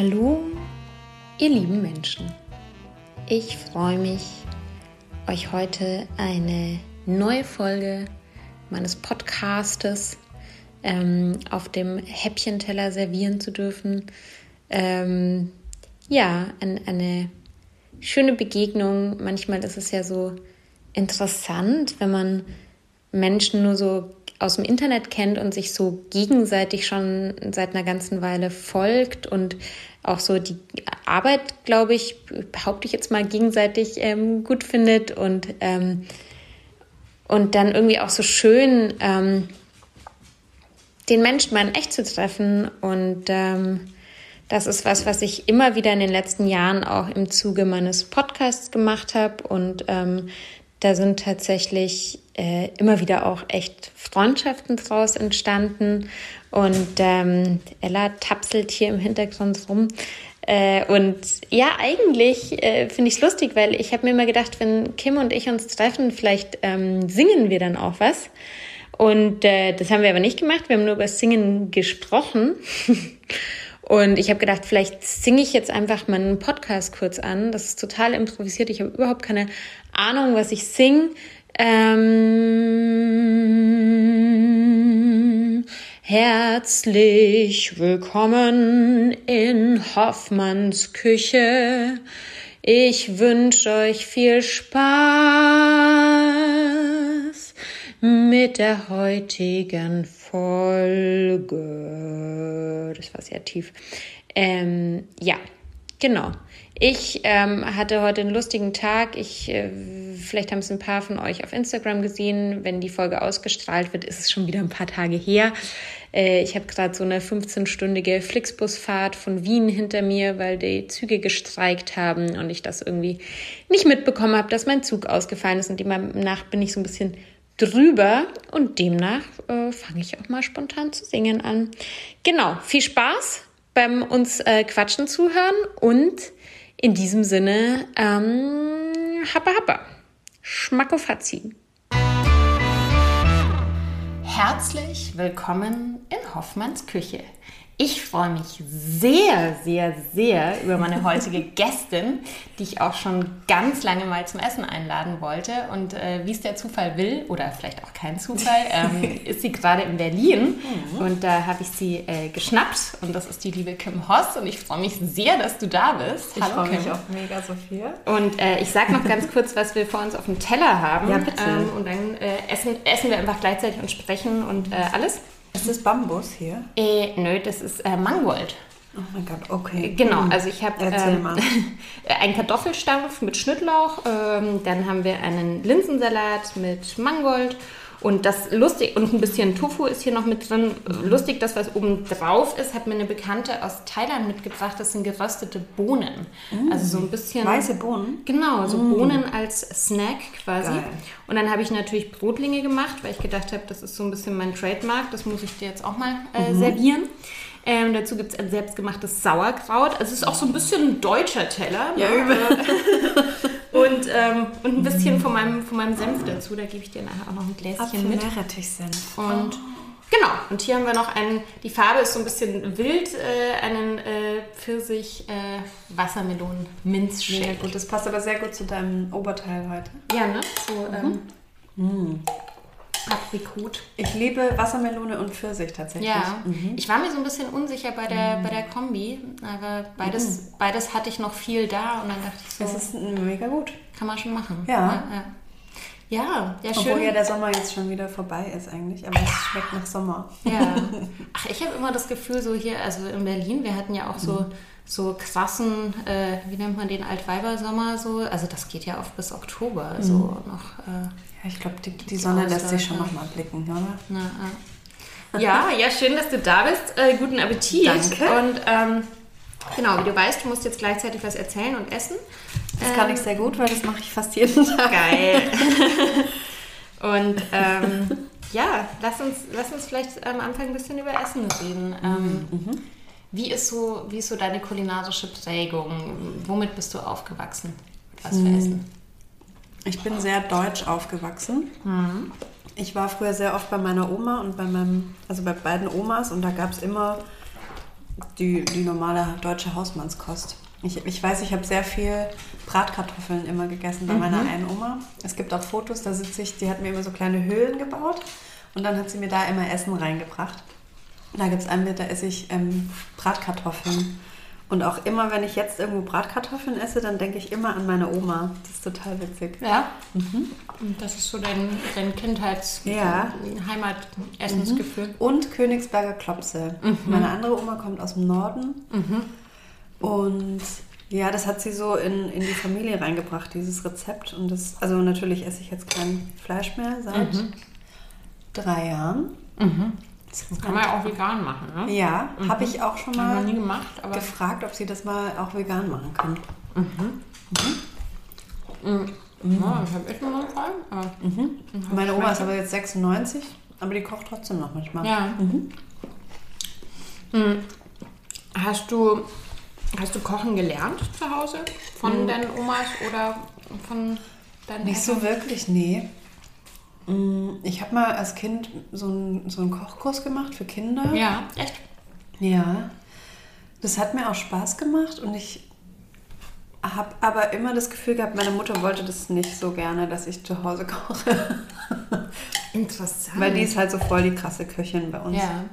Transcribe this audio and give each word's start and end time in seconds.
Hallo, 0.00 0.38
ihr 1.40 1.48
lieben 1.48 1.82
Menschen. 1.82 2.32
Ich 3.28 3.56
freue 3.56 3.98
mich, 3.98 4.22
euch 5.26 5.50
heute 5.50 6.06
eine 6.16 6.78
neue 7.04 7.42
Folge 7.42 8.04
meines 8.70 8.94
Podcastes 8.94 10.16
ähm, 10.84 11.40
auf 11.50 11.68
dem 11.68 11.98
Häppchenteller 11.98 12.92
servieren 12.92 13.40
zu 13.40 13.50
dürfen. 13.50 14.06
Ähm, 14.70 15.50
ja, 16.08 16.46
ein, 16.60 16.80
eine 16.86 17.28
schöne 17.98 18.34
Begegnung. 18.34 19.20
Manchmal 19.20 19.64
ist 19.64 19.78
es 19.78 19.90
ja 19.90 20.04
so 20.04 20.36
interessant, 20.92 21.96
wenn 21.98 22.12
man 22.12 22.44
Menschen 23.10 23.64
nur 23.64 23.74
so 23.74 24.14
aus 24.38 24.56
dem 24.56 24.64
Internet 24.64 25.10
kennt 25.10 25.38
und 25.38 25.52
sich 25.52 25.72
so 25.72 26.04
gegenseitig 26.10 26.86
schon 26.86 27.34
seit 27.52 27.74
einer 27.74 27.84
ganzen 27.84 28.22
Weile 28.22 28.50
folgt 28.50 29.26
und 29.26 29.56
auch 30.02 30.20
so 30.20 30.38
die 30.38 30.56
Arbeit, 31.04 31.64
glaube 31.64 31.94
ich, 31.94 32.16
behaupte 32.52 32.86
ich 32.86 32.92
jetzt 32.92 33.10
mal 33.10 33.24
gegenseitig 33.24 33.94
ähm, 33.96 34.44
gut 34.44 34.62
findet 34.62 35.10
und, 35.10 35.48
ähm, 35.60 36.06
und 37.26 37.54
dann 37.54 37.74
irgendwie 37.74 37.98
auch 37.98 38.08
so 38.08 38.22
schön 38.22 38.94
ähm, 39.00 39.48
den 41.08 41.22
Menschen 41.22 41.54
mal 41.54 41.66
in 41.66 41.74
echt 41.74 41.92
zu 41.92 42.04
treffen 42.04 42.70
und 42.80 43.24
ähm, 43.28 43.80
das 44.48 44.66
ist 44.66 44.84
was, 44.84 45.04
was 45.04 45.20
ich 45.20 45.48
immer 45.48 45.74
wieder 45.74 45.92
in 45.92 46.00
den 46.00 46.10
letzten 46.10 46.46
Jahren 46.46 46.84
auch 46.84 47.08
im 47.08 47.30
Zuge 47.30 47.64
meines 47.64 48.04
Podcasts 48.04 48.70
gemacht 48.70 49.14
habe 49.14 49.42
und 49.44 49.84
ähm, 49.88 50.28
da 50.80 50.94
sind 50.94 51.20
tatsächlich 51.20 52.20
äh, 52.38 52.70
immer 52.78 53.00
wieder 53.00 53.26
auch 53.26 53.44
echt 53.48 53.90
Freundschaften 53.96 54.76
draus 54.76 55.16
entstanden. 55.16 56.08
Und 56.50 56.88
ähm, 56.98 57.60
Ella 57.80 58.10
tapselt 58.20 58.70
hier 58.70 58.88
im 58.88 58.98
Hintergrund 58.98 59.58
rum. 59.68 59.88
Äh, 60.42 60.84
und 60.86 61.16
ja, 61.50 61.72
eigentlich 61.78 62.62
äh, 62.62 62.88
finde 62.88 63.08
ich 63.08 63.16
es 63.16 63.20
lustig, 63.20 63.50
weil 63.54 63.74
ich 63.74 63.92
habe 63.92 64.06
mir 64.06 64.12
immer 64.12 64.24
gedacht, 64.24 64.60
wenn 64.60 64.96
Kim 64.96 65.18
und 65.18 65.32
ich 65.32 65.48
uns 65.48 65.66
treffen, 65.66 66.10
vielleicht 66.10 66.58
ähm, 66.62 67.08
singen 67.08 67.50
wir 67.50 67.58
dann 67.58 67.76
auch 67.76 67.94
was. 67.98 68.30
Und 68.96 69.44
äh, 69.44 69.74
das 69.74 69.90
haben 69.90 70.02
wir 70.02 70.10
aber 70.10 70.20
nicht 70.20 70.38
gemacht. 70.38 70.68
Wir 70.68 70.76
haben 70.76 70.84
nur 70.84 70.94
über 70.94 71.08
Singen 71.08 71.70
gesprochen. 71.70 72.54
Und 73.88 74.18
ich 74.18 74.28
habe 74.28 74.38
gedacht, 74.38 74.66
vielleicht 74.66 75.02
singe 75.02 75.40
ich 75.40 75.54
jetzt 75.54 75.70
einfach 75.70 76.08
meinen 76.08 76.38
Podcast 76.38 76.94
kurz 76.94 77.18
an. 77.18 77.52
Das 77.52 77.64
ist 77.64 77.80
total 77.80 78.12
improvisiert. 78.12 78.68
Ich 78.68 78.82
habe 78.82 78.90
überhaupt 78.90 79.22
keine 79.22 79.46
Ahnung, 79.92 80.34
was 80.34 80.52
ich 80.52 80.66
singe. 80.66 81.08
Ähm, 81.60 82.04
herzlich 86.02 87.80
willkommen 87.80 89.10
in 89.26 89.82
Hoffmanns 89.96 90.92
Küche. 90.92 91.98
Ich 92.62 93.18
wünsche 93.18 93.70
euch 93.70 94.06
viel 94.06 94.40
Spaß 94.40 94.78
mit 98.02 98.58
der 98.58 98.88
heutigen 98.88 100.04
Folge. 100.04 101.56
Das 102.96 103.12
war 103.12 103.22
sehr 103.22 103.44
tief. 103.44 103.72
Ähm, 104.32 105.08
ja, 105.20 105.38
genau. 105.98 106.30
Ich 106.80 107.22
ähm, 107.24 107.76
hatte 107.76 108.02
heute 108.02 108.20
einen 108.20 108.30
lustigen 108.30 108.72
Tag. 108.72 109.16
Ich, 109.16 109.48
äh, 109.48 109.70
vielleicht 110.16 110.52
haben 110.52 110.60
es 110.60 110.70
ein 110.70 110.78
paar 110.78 111.02
von 111.02 111.18
euch 111.18 111.42
auf 111.42 111.52
Instagram 111.52 112.02
gesehen. 112.02 112.60
Wenn 112.62 112.80
die 112.80 112.88
Folge 112.88 113.20
ausgestrahlt 113.20 113.92
wird, 113.92 114.04
ist 114.04 114.20
es 114.20 114.30
schon 114.30 114.46
wieder 114.46 114.60
ein 114.60 114.68
paar 114.68 114.86
Tage 114.86 115.16
her. 115.16 115.52
Äh, 116.12 116.42
ich 116.44 116.54
habe 116.54 116.66
gerade 116.66 116.94
so 116.94 117.02
eine 117.02 117.18
15-stündige 117.18 118.20
Flixbusfahrt 118.20 119.16
von 119.16 119.44
Wien 119.44 119.68
hinter 119.68 120.02
mir, 120.02 120.38
weil 120.38 120.56
die 120.56 120.86
Züge 120.86 121.18
gestreikt 121.18 121.96
haben 121.96 122.38
und 122.38 122.48
ich 122.48 122.62
das 122.62 122.80
irgendwie 122.80 123.18
nicht 123.68 123.84
mitbekommen 123.84 124.36
habe, 124.36 124.48
dass 124.48 124.66
mein 124.66 124.84
Zug 124.84 125.06
ausgefallen 125.06 125.58
ist. 125.58 125.70
Und 125.70 125.80
demnach 125.80 126.44
bin 126.44 126.62
ich 126.62 126.72
so 126.72 126.78
ein 126.78 126.84
bisschen 126.84 127.16
drüber 127.56 128.28
und 128.52 128.78
demnach 128.78 129.24
äh, 129.48 129.72
fange 129.72 130.00
ich 130.00 130.16
auch 130.16 130.28
mal 130.28 130.44
spontan 130.44 130.92
zu 130.92 131.04
singen 131.04 131.40
an. 131.40 131.72
Genau, 132.22 132.56
viel 132.64 132.82
Spaß 132.82 133.42
beim 133.74 134.02
uns 134.02 134.38
äh, 134.38 134.62
Quatschen 134.62 135.08
zuhören 135.08 135.54
und 135.80 136.20
in 136.80 136.94
diesem 136.94 137.24
Sinne, 137.24 137.86
ähm, 137.96 139.24
happa 139.34 139.50
happa. 139.58 139.80
Schmackofazzi. 140.42 141.54
Herzlich 144.22 145.16
willkommen 145.16 146.06
in 146.08 146.34
Hoffmanns 146.34 146.86
Küche. 146.86 147.24
Ich 147.80 148.04
freue 148.04 148.30
mich 148.30 148.60
sehr, 148.68 149.54
sehr, 149.62 149.94
sehr 150.12 150.60
über 150.64 150.78
meine 150.78 151.04
heutige 151.04 151.42
Gästin, 151.54 152.18
die 152.58 152.64
ich 152.64 152.80
auch 152.80 152.94
schon 152.94 153.30
ganz 153.46 153.84
lange 153.84 154.04
mal 154.04 154.26
zum 154.26 154.40
Essen 154.40 154.64
einladen 154.64 155.20
wollte. 155.20 155.52
Und 155.72 155.94
äh, 155.94 156.22
wie 156.24 156.32
es 156.32 156.40
der 156.40 156.56
Zufall 156.56 156.96
will, 156.96 157.24
oder 157.28 157.52
vielleicht 157.52 157.84
auch 157.84 157.92
kein 157.92 158.18
Zufall, 158.18 158.64
ähm, 158.72 159.20
ist 159.24 159.42
sie 159.42 159.52
gerade 159.52 159.82
in 159.82 159.96
Berlin. 159.96 160.56
Mhm. 160.92 160.98
Und 160.98 161.22
da 161.22 161.46
habe 161.46 161.62
ich 161.62 161.68
sie 161.68 161.98
äh, 162.08 162.30
geschnappt. 162.30 162.98
Und 163.00 163.14
das 163.14 163.26
ist 163.26 163.44
die 163.44 163.52
liebe 163.52 163.74
Kim 163.74 164.08
Hoss. 164.08 164.36
Und 164.36 164.48
ich 164.48 164.58
freue 164.58 164.80
mich 164.80 164.98
sehr, 165.00 165.38
dass 165.38 165.58
du 165.58 165.68
da 165.68 165.92
bist. 165.92 166.36
Ich 166.36 166.42
freue 166.42 166.70
mich 166.70 166.90
auch 166.90 166.98
mega, 167.10 167.40
Sophia. 167.42 167.94
Und 168.06 168.40
äh, 168.40 168.58
ich 168.58 168.72
sage 168.72 168.92
noch 168.92 169.04
ganz 169.04 169.30
kurz, 169.30 169.54
was 169.54 169.76
wir 169.76 169.86
vor 169.86 170.02
uns 170.02 170.16
auf 170.16 170.24
dem 170.24 170.40
Teller 170.40 170.82
haben. 170.82 171.08
Ja, 171.10 171.18
bitte. 171.18 171.44
Ähm, 171.46 171.70
und 171.76 171.86
dann 171.86 172.16
äh, 172.16 172.38
essen, 172.48 172.74
essen 172.84 173.10
wir 173.10 173.18
einfach 173.18 173.38
gleichzeitig 173.38 173.80
und 173.80 173.88
sprechen 173.88 174.42
und 174.42 174.72
äh, 174.72 174.76
alles. 174.92 175.20
Ist 175.52 175.68
das 175.68 175.82
Bambus 175.82 176.32
hier? 176.32 176.64
Äh, 176.76 177.20
nö, 177.20 177.40
das 177.40 177.62
ist 177.62 177.80
äh, 177.80 177.96
Mangold. 177.96 178.54
Oh 178.96 179.00
mein 179.12 179.26
Gott, 179.26 179.50
okay. 179.50 179.94
Genau, 179.96 180.22
also 180.30 180.48
ich 180.48 180.64
habe 180.64 180.84
ähm, 180.84 181.28
einen 182.20 182.34
Kartoffelstampf 182.34 183.22
mit 183.22 183.36
Schnittlauch, 183.36 184.04
ähm, 184.06 184.60
dann 184.64 184.86
haben 184.86 185.04
wir 185.04 185.20
einen 185.22 185.62
Linsensalat 185.62 186.56
mit 186.56 186.98
Mangold 186.98 187.56
und 188.00 188.24
das 188.24 188.52
lustig, 188.52 188.96
und 188.96 189.12
ein 189.12 189.20
bisschen 189.20 189.56
Tofu 189.56 189.86
ist 189.86 190.02
hier 190.02 190.12
noch 190.12 190.24
mit 190.24 190.48
drin. 190.48 190.70
Lustig, 191.02 191.40
das, 191.40 191.56
was 191.56 191.74
oben 191.74 192.04
drauf 192.04 192.56
ist, 192.56 192.72
hat 192.72 192.86
mir 192.86 192.94
eine 192.94 193.04
Bekannte 193.04 193.64
aus 193.64 193.84
Thailand 193.86 194.28
mitgebracht. 194.28 194.76
Das 194.78 194.92
sind 194.92 195.02
geröstete 195.02 195.58
Bohnen. 195.76 196.26
Mm. 196.52 196.70
Also 196.70 196.98
so 196.98 197.04
ein 197.04 197.10
bisschen. 197.10 197.44
Weiße 197.44 197.74
Bohnen? 197.74 198.22
Genau, 198.24 198.66
so 198.66 198.78
mm. 198.78 198.92
Bohnen 198.92 199.24
als 199.32 199.60
Snack 199.60 200.18
quasi. 200.44 200.70
Geil. 200.70 200.84
Und 201.26 201.36
dann 201.36 201.50
habe 201.50 201.62
ich 201.62 201.72
natürlich 201.72 202.12
Brotlinge 202.12 202.62
gemacht, 202.62 202.96
weil 203.02 203.10
ich 203.10 203.18
gedacht 203.18 203.52
habe, 203.52 203.64
das 203.66 203.82
ist 203.82 203.96
so 203.96 204.04
ein 204.04 204.10
bisschen 204.10 204.36
mein 204.36 204.54
Trademark. 204.54 205.10
Das 205.10 205.26
muss 205.26 205.42
ich 205.42 205.58
dir 205.58 205.68
jetzt 205.68 205.84
auch 205.84 205.98
mal 205.98 206.20
äh, 206.34 206.52
mhm. 206.52 206.58
servieren. 206.58 207.02
Ähm, 207.68 207.92
dazu 207.92 208.16
gibt 208.16 208.32
es 208.32 208.38
ein 208.38 208.50
selbstgemachtes 208.50 209.22
Sauerkraut. 209.22 209.92
Also 210.00 210.04
es 210.04 210.12
ist 210.12 210.26
auch 210.26 210.34
so 210.34 210.46
ein 210.46 210.54
bisschen 210.54 210.88
ein 210.88 211.00
deutscher 211.02 211.50
Teller. 211.50 211.92
Ja, 211.96 212.08
ne? 212.08 212.38
und, 213.72 214.08
ähm, 214.10 214.46
und 214.62 214.78
ein 214.78 214.82
bisschen 214.82 215.20
von 215.20 215.34
meinem, 215.34 215.62
von 215.62 215.76
meinem 215.76 215.94
Senf 215.94 216.24
dazu. 216.24 216.56
Da 216.56 216.64
gebe 216.64 216.82
ich 216.82 216.90
dir 216.90 217.02
nachher 217.02 217.28
auch 217.28 217.34
noch 217.34 217.42
ein 217.42 217.54
Gläschen 217.58 217.82
Apfel 217.82 218.00
mit. 218.00 218.24
Meerrettichsenf. 218.24 219.18
Und 219.18 219.58
genau. 220.10 220.30
Und 220.48 220.62
hier 220.62 220.76
haben 220.76 220.86
wir 220.86 220.94
noch 220.94 221.14
einen, 221.14 221.42
die 221.62 221.68
Farbe 221.68 222.00
ist 222.00 222.14
so 222.14 222.20
ein 222.20 222.24
bisschen 222.24 222.78
wild, 222.78 223.10
äh, 223.12 223.62
einen 223.62 223.98
äh, 223.98 224.40
Pfirsich 224.56 225.28
äh, 225.28 225.58
Wassermelonen 225.90 226.64
Minzshake. 226.84 227.44
Sehr 227.44 227.54
gut, 227.56 227.74
das 227.74 227.86
passt 227.86 228.08
aber 228.08 228.22
sehr 228.22 228.38
gut 228.38 228.54
zu 228.54 228.64
deinem 228.64 229.12
Oberteil 229.12 229.68
heute. 229.68 229.90
Ja, 230.16 230.26
ne? 230.26 230.40
So, 230.66 230.86
ähm, 230.96 231.18
mhm. 231.76 232.20
Aprikot. 233.10 233.80
Ich 233.96 234.14
liebe 234.14 234.52
Wassermelone 234.56 235.18
und 235.18 235.30
Pfirsich 235.30 235.72
tatsächlich. 235.72 236.10
Ja, 236.10 236.42
mhm. 236.44 236.74
ich 236.76 236.88
war 236.88 236.98
mir 236.98 237.10
so 237.10 237.16
ein 237.16 237.24
bisschen 237.24 237.48
unsicher 237.50 237.92
bei 237.92 238.06
der, 238.06 238.38
mhm. 238.38 238.42
bei 238.42 238.50
der 238.50 238.62
Kombi, 238.64 239.20
aber 239.42 239.86
beides, 239.96 240.52
mhm. 240.52 240.58
beides 240.58 240.94
hatte 240.94 241.08
ich 241.08 241.18
noch 241.18 241.32
viel 241.32 241.66
da 241.68 242.02
und 242.02 242.08
dann 242.08 242.22
dachte 242.22 242.38
ich 242.46 242.54
so. 242.54 242.64
Es 242.64 242.74
ist 242.74 242.94
mega 242.94 243.46
gut. 243.46 243.72
Kann 243.98 244.06
man 244.06 244.18
schon 244.18 244.34
machen. 244.34 244.64
Ja. 244.66 244.74
Ja, 244.74 246.22
ja. 246.22 246.56
Ja, 246.62 246.74
schön. 246.74 246.92
Obwohl 246.92 247.02
ja 247.02 247.12
der 247.12 247.24
Sommer 247.24 247.48
jetzt 247.48 247.74
schon 247.74 247.90
wieder 247.90 248.08
vorbei 248.08 248.52
ist 248.56 248.68
eigentlich, 248.72 249.06
aber 249.06 249.20
es 249.20 249.30
schmeckt 249.30 249.72
nach 249.72 249.86
Sommer. 249.86 250.28
Ja. 250.44 250.74
Ach, 251.34 251.46
ich 251.46 251.64
habe 251.64 251.76
immer 251.76 251.92
das 251.92 252.08
Gefühl, 252.08 252.40
so 252.40 252.54
hier, 252.54 252.82
also 252.82 253.06
in 253.06 253.24
Berlin, 253.24 253.62
wir 253.62 253.76
hatten 253.76 253.94
ja 253.94 254.10
auch 254.10 254.18
so, 254.18 254.32
mhm. 254.32 254.52
so 254.86 255.16
krassen, 255.18 255.92
äh, 256.06 256.38
wie 256.48 256.56
nennt 256.56 256.76
man 256.76 256.88
den 256.88 257.04
Altweibersommer 257.04 257.98
so, 257.98 258.20
also 258.20 258.46
das 258.46 258.68
geht 258.68 258.86
ja 258.86 258.98
oft 258.98 259.14
bis 259.16 259.32
Oktober, 259.32 259.96
so 260.00 260.38
noch. 260.46 260.78
Äh, 260.86 261.08
ja, 261.42 261.48
ich 261.48 261.60
glaube, 261.60 261.76
die, 261.84 261.90
die, 261.90 262.16
Sonne 262.16 262.46
lässt 262.46 262.68
sich 262.68 262.84
schon 262.84 262.98
nochmal 262.98 263.28
blicken, 263.34 263.64
oder? 263.70 263.98
Na, 264.08 265.40
Ja, 265.40 265.70
ja, 265.70 265.90
schön, 265.90 266.16
dass 266.16 266.30
du 266.30 266.38
da 266.38 266.64
bist. 266.64 266.96
Äh, 266.96 267.16
guten 267.16 267.38
Appetit. 267.38 267.86
Danke. 267.86 268.24
Und 268.38 268.60
ähm, 268.66 269.02
genau, 269.76 269.98
wie 269.98 270.04
du 270.04 270.14
weißt, 270.16 270.44
du 270.44 270.48
musst 270.48 270.64
jetzt 270.64 270.78
gleichzeitig 270.78 271.22
was 271.22 271.36
erzählen 271.36 271.76
und 271.76 271.92
essen. 271.92 272.16
Das 272.80 272.94
kann 272.94 273.10
ich 273.10 273.18
sehr 273.18 273.34
gut, 273.34 273.58
weil 273.58 273.68
das 273.68 273.82
mache 273.82 274.00
ich 274.00 274.10
fast 274.10 274.36
jeden 274.36 274.64
Tag. 274.64 274.90
Geil. 274.90 275.42
und 277.00 277.42
ähm, 277.52 278.28
ja, 278.52 278.88
lass 279.02 279.20
uns, 279.20 279.36
lass 279.52 279.72
uns 279.72 279.86
vielleicht 279.86 280.26
am 280.26 280.40
Anfang 280.40 280.68
ein 280.68 280.72
bisschen 280.72 280.98
über 280.98 281.12
Essen 281.20 281.46
reden. 281.62 281.96
Ähm, 282.02 282.48
wie, 283.32 283.50
ist 283.50 283.68
so, 283.68 284.06
wie 284.08 284.18
ist 284.18 284.28
so 284.28 284.36
deine 284.36 284.60
kulinarische 284.60 285.26
Prägung? 285.28 286.42
Womit 286.46 286.74
bist 286.74 286.94
du 286.94 286.98
aufgewachsen? 286.98 287.74
Was 288.22 288.38
für 288.38 288.48
Essen? 288.48 288.97
Ich 289.88 290.02
bin 290.02 290.20
sehr 290.20 290.40
deutsch 290.40 290.86
aufgewachsen. 290.86 291.70
Ich 292.74 292.94
war 292.94 293.08
früher 293.08 293.32
sehr 293.32 293.54
oft 293.54 293.70
bei 293.70 293.78
meiner 293.78 294.12
Oma 294.12 294.40
und 294.40 294.54
bei 294.56 294.64
meinem, 294.64 295.14
also 295.28 295.42
bei 295.42 295.54
beiden 295.54 295.88
Omas 295.88 296.30
und 296.30 296.42
da 296.42 296.50
gab 296.50 296.72
es 296.72 296.82
immer 296.82 297.18
die, 298.38 298.66
die 298.66 298.84
normale 298.84 299.34
deutsche 299.40 299.74
Hausmannskost. 299.74 300.56
Ich, 300.82 301.04
ich 301.06 301.22
weiß, 301.22 301.40
ich 301.40 301.52
habe 301.54 301.64
sehr 301.64 301.82
viel 301.82 302.28
Bratkartoffeln 302.66 303.46
immer 303.46 303.66
gegessen 303.66 304.06
bei 304.06 304.14
meiner 304.14 304.40
einen 304.40 304.68
Oma. 304.68 304.98
Es 305.24 305.34
gibt 305.36 305.54
auch 305.54 305.62
Fotos, 305.62 306.02
da 306.02 306.12
sitze 306.12 306.42
ich, 306.42 306.58
die 306.58 306.68
hat 306.68 306.82
mir 306.82 306.90
immer 306.90 307.02
so 307.02 307.10
kleine 307.10 307.42
Höhlen 307.42 307.78
gebaut 307.78 308.20
und 308.74 308.84
dann 308.84 308.96
hat 308.96 309.08
sie 309.08 309.18
mir 309.18 309.28
da 309.28 309.46
immer 309.46 309.68
Essen 309.72 309.94
reingebracht. 309.94 310.62
Da 311.32 311.48
gibt 311.48 311.62
es 311.62 311.68
einen 311.68 311.84
mit, 311.84 311.98
da 311.98 312.04
esse 312.04 312.26
ich 312.26 312.50
ähm, 312.50 312.90
Bratkartoffeln. 313.16 314.20
Und 314.70 314.82
auch 314.82 315.06
immer, 315.06 315.30
wenn 315.30 315.44
ich 315.44 315.56
jetzt 315.56 315.80
irgendwo 315.80 316.02
Bratkartoffeln 316.02 316.78
esse, 316.78 317.00
dann 317.00 317.16
denke 317.16 317.38
ich 317.38 317.52
immer 317.52 317.74
an 317.74 317.86
meine 317.86 318.06
Oma. 318.12 318.50
Das 318.62 318.72
ist 318.72 318.84
total 318.84 319.18
witzig. 319.20 319.58
Ja. 319.62 319.90
Und 320.80 321.00
das 321.00 321.14
ist 321.14 321.30
so 321.30 321.38
dein, 321.38 321.70
dein 321.94 322.14
Kindheits-, 322.14 322.82
Ja. 322.84 323.32
Heimatessensgefühl. 323.66 325.14
Und 325.18 325.50
Königsberger 325.52 326.12
Klopse. 326.12 326.76
Meine 327.06 327.28
andere 327.30 327.58
Oma 327.58 327.76
kommt 327.76 327.98
aus 328.00 328.14
dem 328.14 328.26
Norden. 328.26 328.74
Und 330.00 330.60
ja, 331.08 331.30
das 331.30 331.46
hat 331.46 331.62
sie 331.62 331.72
so 331.72 331.96
in, 331.96 332.28
in 332.30 332.40
die 332.40 332.46
Familie 332.54 333.00
reingebracht, 333.00 333.54
dieses 333.54 333.82
Rezept. 333.86 334.34
Und 334.34 334.50
das, 334.50 334.76
also 334.80 334.96
natürlich 334.96 335.46
esse 335.46 335.62
ich 335.62 335.70
jetzt 335.70 335.88
kein 335.88 336.28
Fleisch 336.44 336.76
mehr 336.76 336.98
seit 337.02 337.28
drei 338.52 338.88
Jahren. 338.88 339.30
Das 340.30 340.60
Kann 340.60 340.74
man 340.74 340.82
ja 340.82 340.98
auch 340.98 341.04
vegan 341.04 341.44
machen, 341.44 341.68
ne? 341.74 341.90
Ja, 341.92 342.28
habe 342.48 342.64
ich 342.64 342.80
auch 342.82 342.96
schon 342.98 343.16
mal 343.16 343.42
nie 343.44 343.54
gemacht, 343.54 343.86
aber 344.02 344.14
gefragt, 344.14 344.62
ob 344.64 344.74
sie 344.74 344.84
das 344.86 345.04
mal 345.04 345.32
auch 345.38 345.54
vegan 345.54 345.90
machen 345.90 346.12
können. 346.14 346.38
ja, 349.42 349.82
ich 349.84 349.94
habe 349.94 350.08
echt 350.08 350.22
noch 350.22 350.30
mal 350.30 350.44
gefallen. 350.46 350.74
Aber 350.90 351.10
Meine 351.94 352.14
Oma 352.14 352.32
ist 352.32 352.40
aber 352.40 352.54
jetzt 352.54 352.70
96, 352.70 353.42
aber 353.80 353.94
die 353.94 354.02
kocht 354.02 354.26
trotzdem 354.28 354.60
noch 354.60 354.74
manchmal. 354.74 355.06
Ja. 355.06 355.28
Mhm. 357.32 357.64
Hast 358.54 358.90
du, 358.90 359.22
hast 359.98 360.14
du 360.14 360.20
Kochen 360.20 360.56
gelernt 360.56 361.00
zu 361.18 361.28
Hause? 361.30 361.58
Von 361.98 362.26
deinen 362.26 362.50
Omas 362.50 362.86
oder 363.08 363.38
von 363.86 364.18
deinen 364.66 364.84
Nicht 364.84 365.00
so 365.00 365.20
wirklich, 365.22 365.68
nee. 365.68 366.08
Ich 367.62 367.80
habe 367.80 367.94
mal 367.94 368.12
als 368.12 368.34
Kind 368.34 368.68
so 368.92 369.06
einen, 369.06 369.48
so 369.48 369.62
einen 369.62 369.70
Kochkurs 369.70 370.22
gemacht 370.24 370.54
für 370.54 370.64
Kinder. 370.64 371.12
Ja, 371.14 371.44
echt? 371.56 371.74
Ja. 372.38 372.90
Das 373.80 373.96
hat 373.98 374.14
mir 374.14 374.28
auch 374.30 374.34
Spaß 374.34 374.76
gemacht 374.76 375.18
und 375.20 375.34
ich 375.34 375.64
habe 376.82 377.14
aber 377.20 377.52
immer 377.52 377.74
das 377.74 377.90
Gefühl 377.90 378.14
gehabt, 378.16 378.34
meine 378.36 378.50
Mutter 378.50 378.82
wollte 378.82 379.04
das 379.04 379.28
nicht 379.30 379.56
so 379.56 379.72
gerne, 379.72 380.06
dass 380.08 380.26
ich 380.26 380.44
zu 380.44 380.62
Hause 380.62 380.86
koche. 380.86 381.64
Interessant. 382.72 383.40
Weil 383.40 383.54
die 383.54 383.62
ist 383.62 383.76
halt 383.76 383.90
so 383.90 383.98
voll 383.98 384.22
die 384.22 384.34
krasse 384.34 384.64
Köchin 384.66 385.10
bei 385.10 385.20
uns. 385.20 385.36
Ja. 385.38 385.64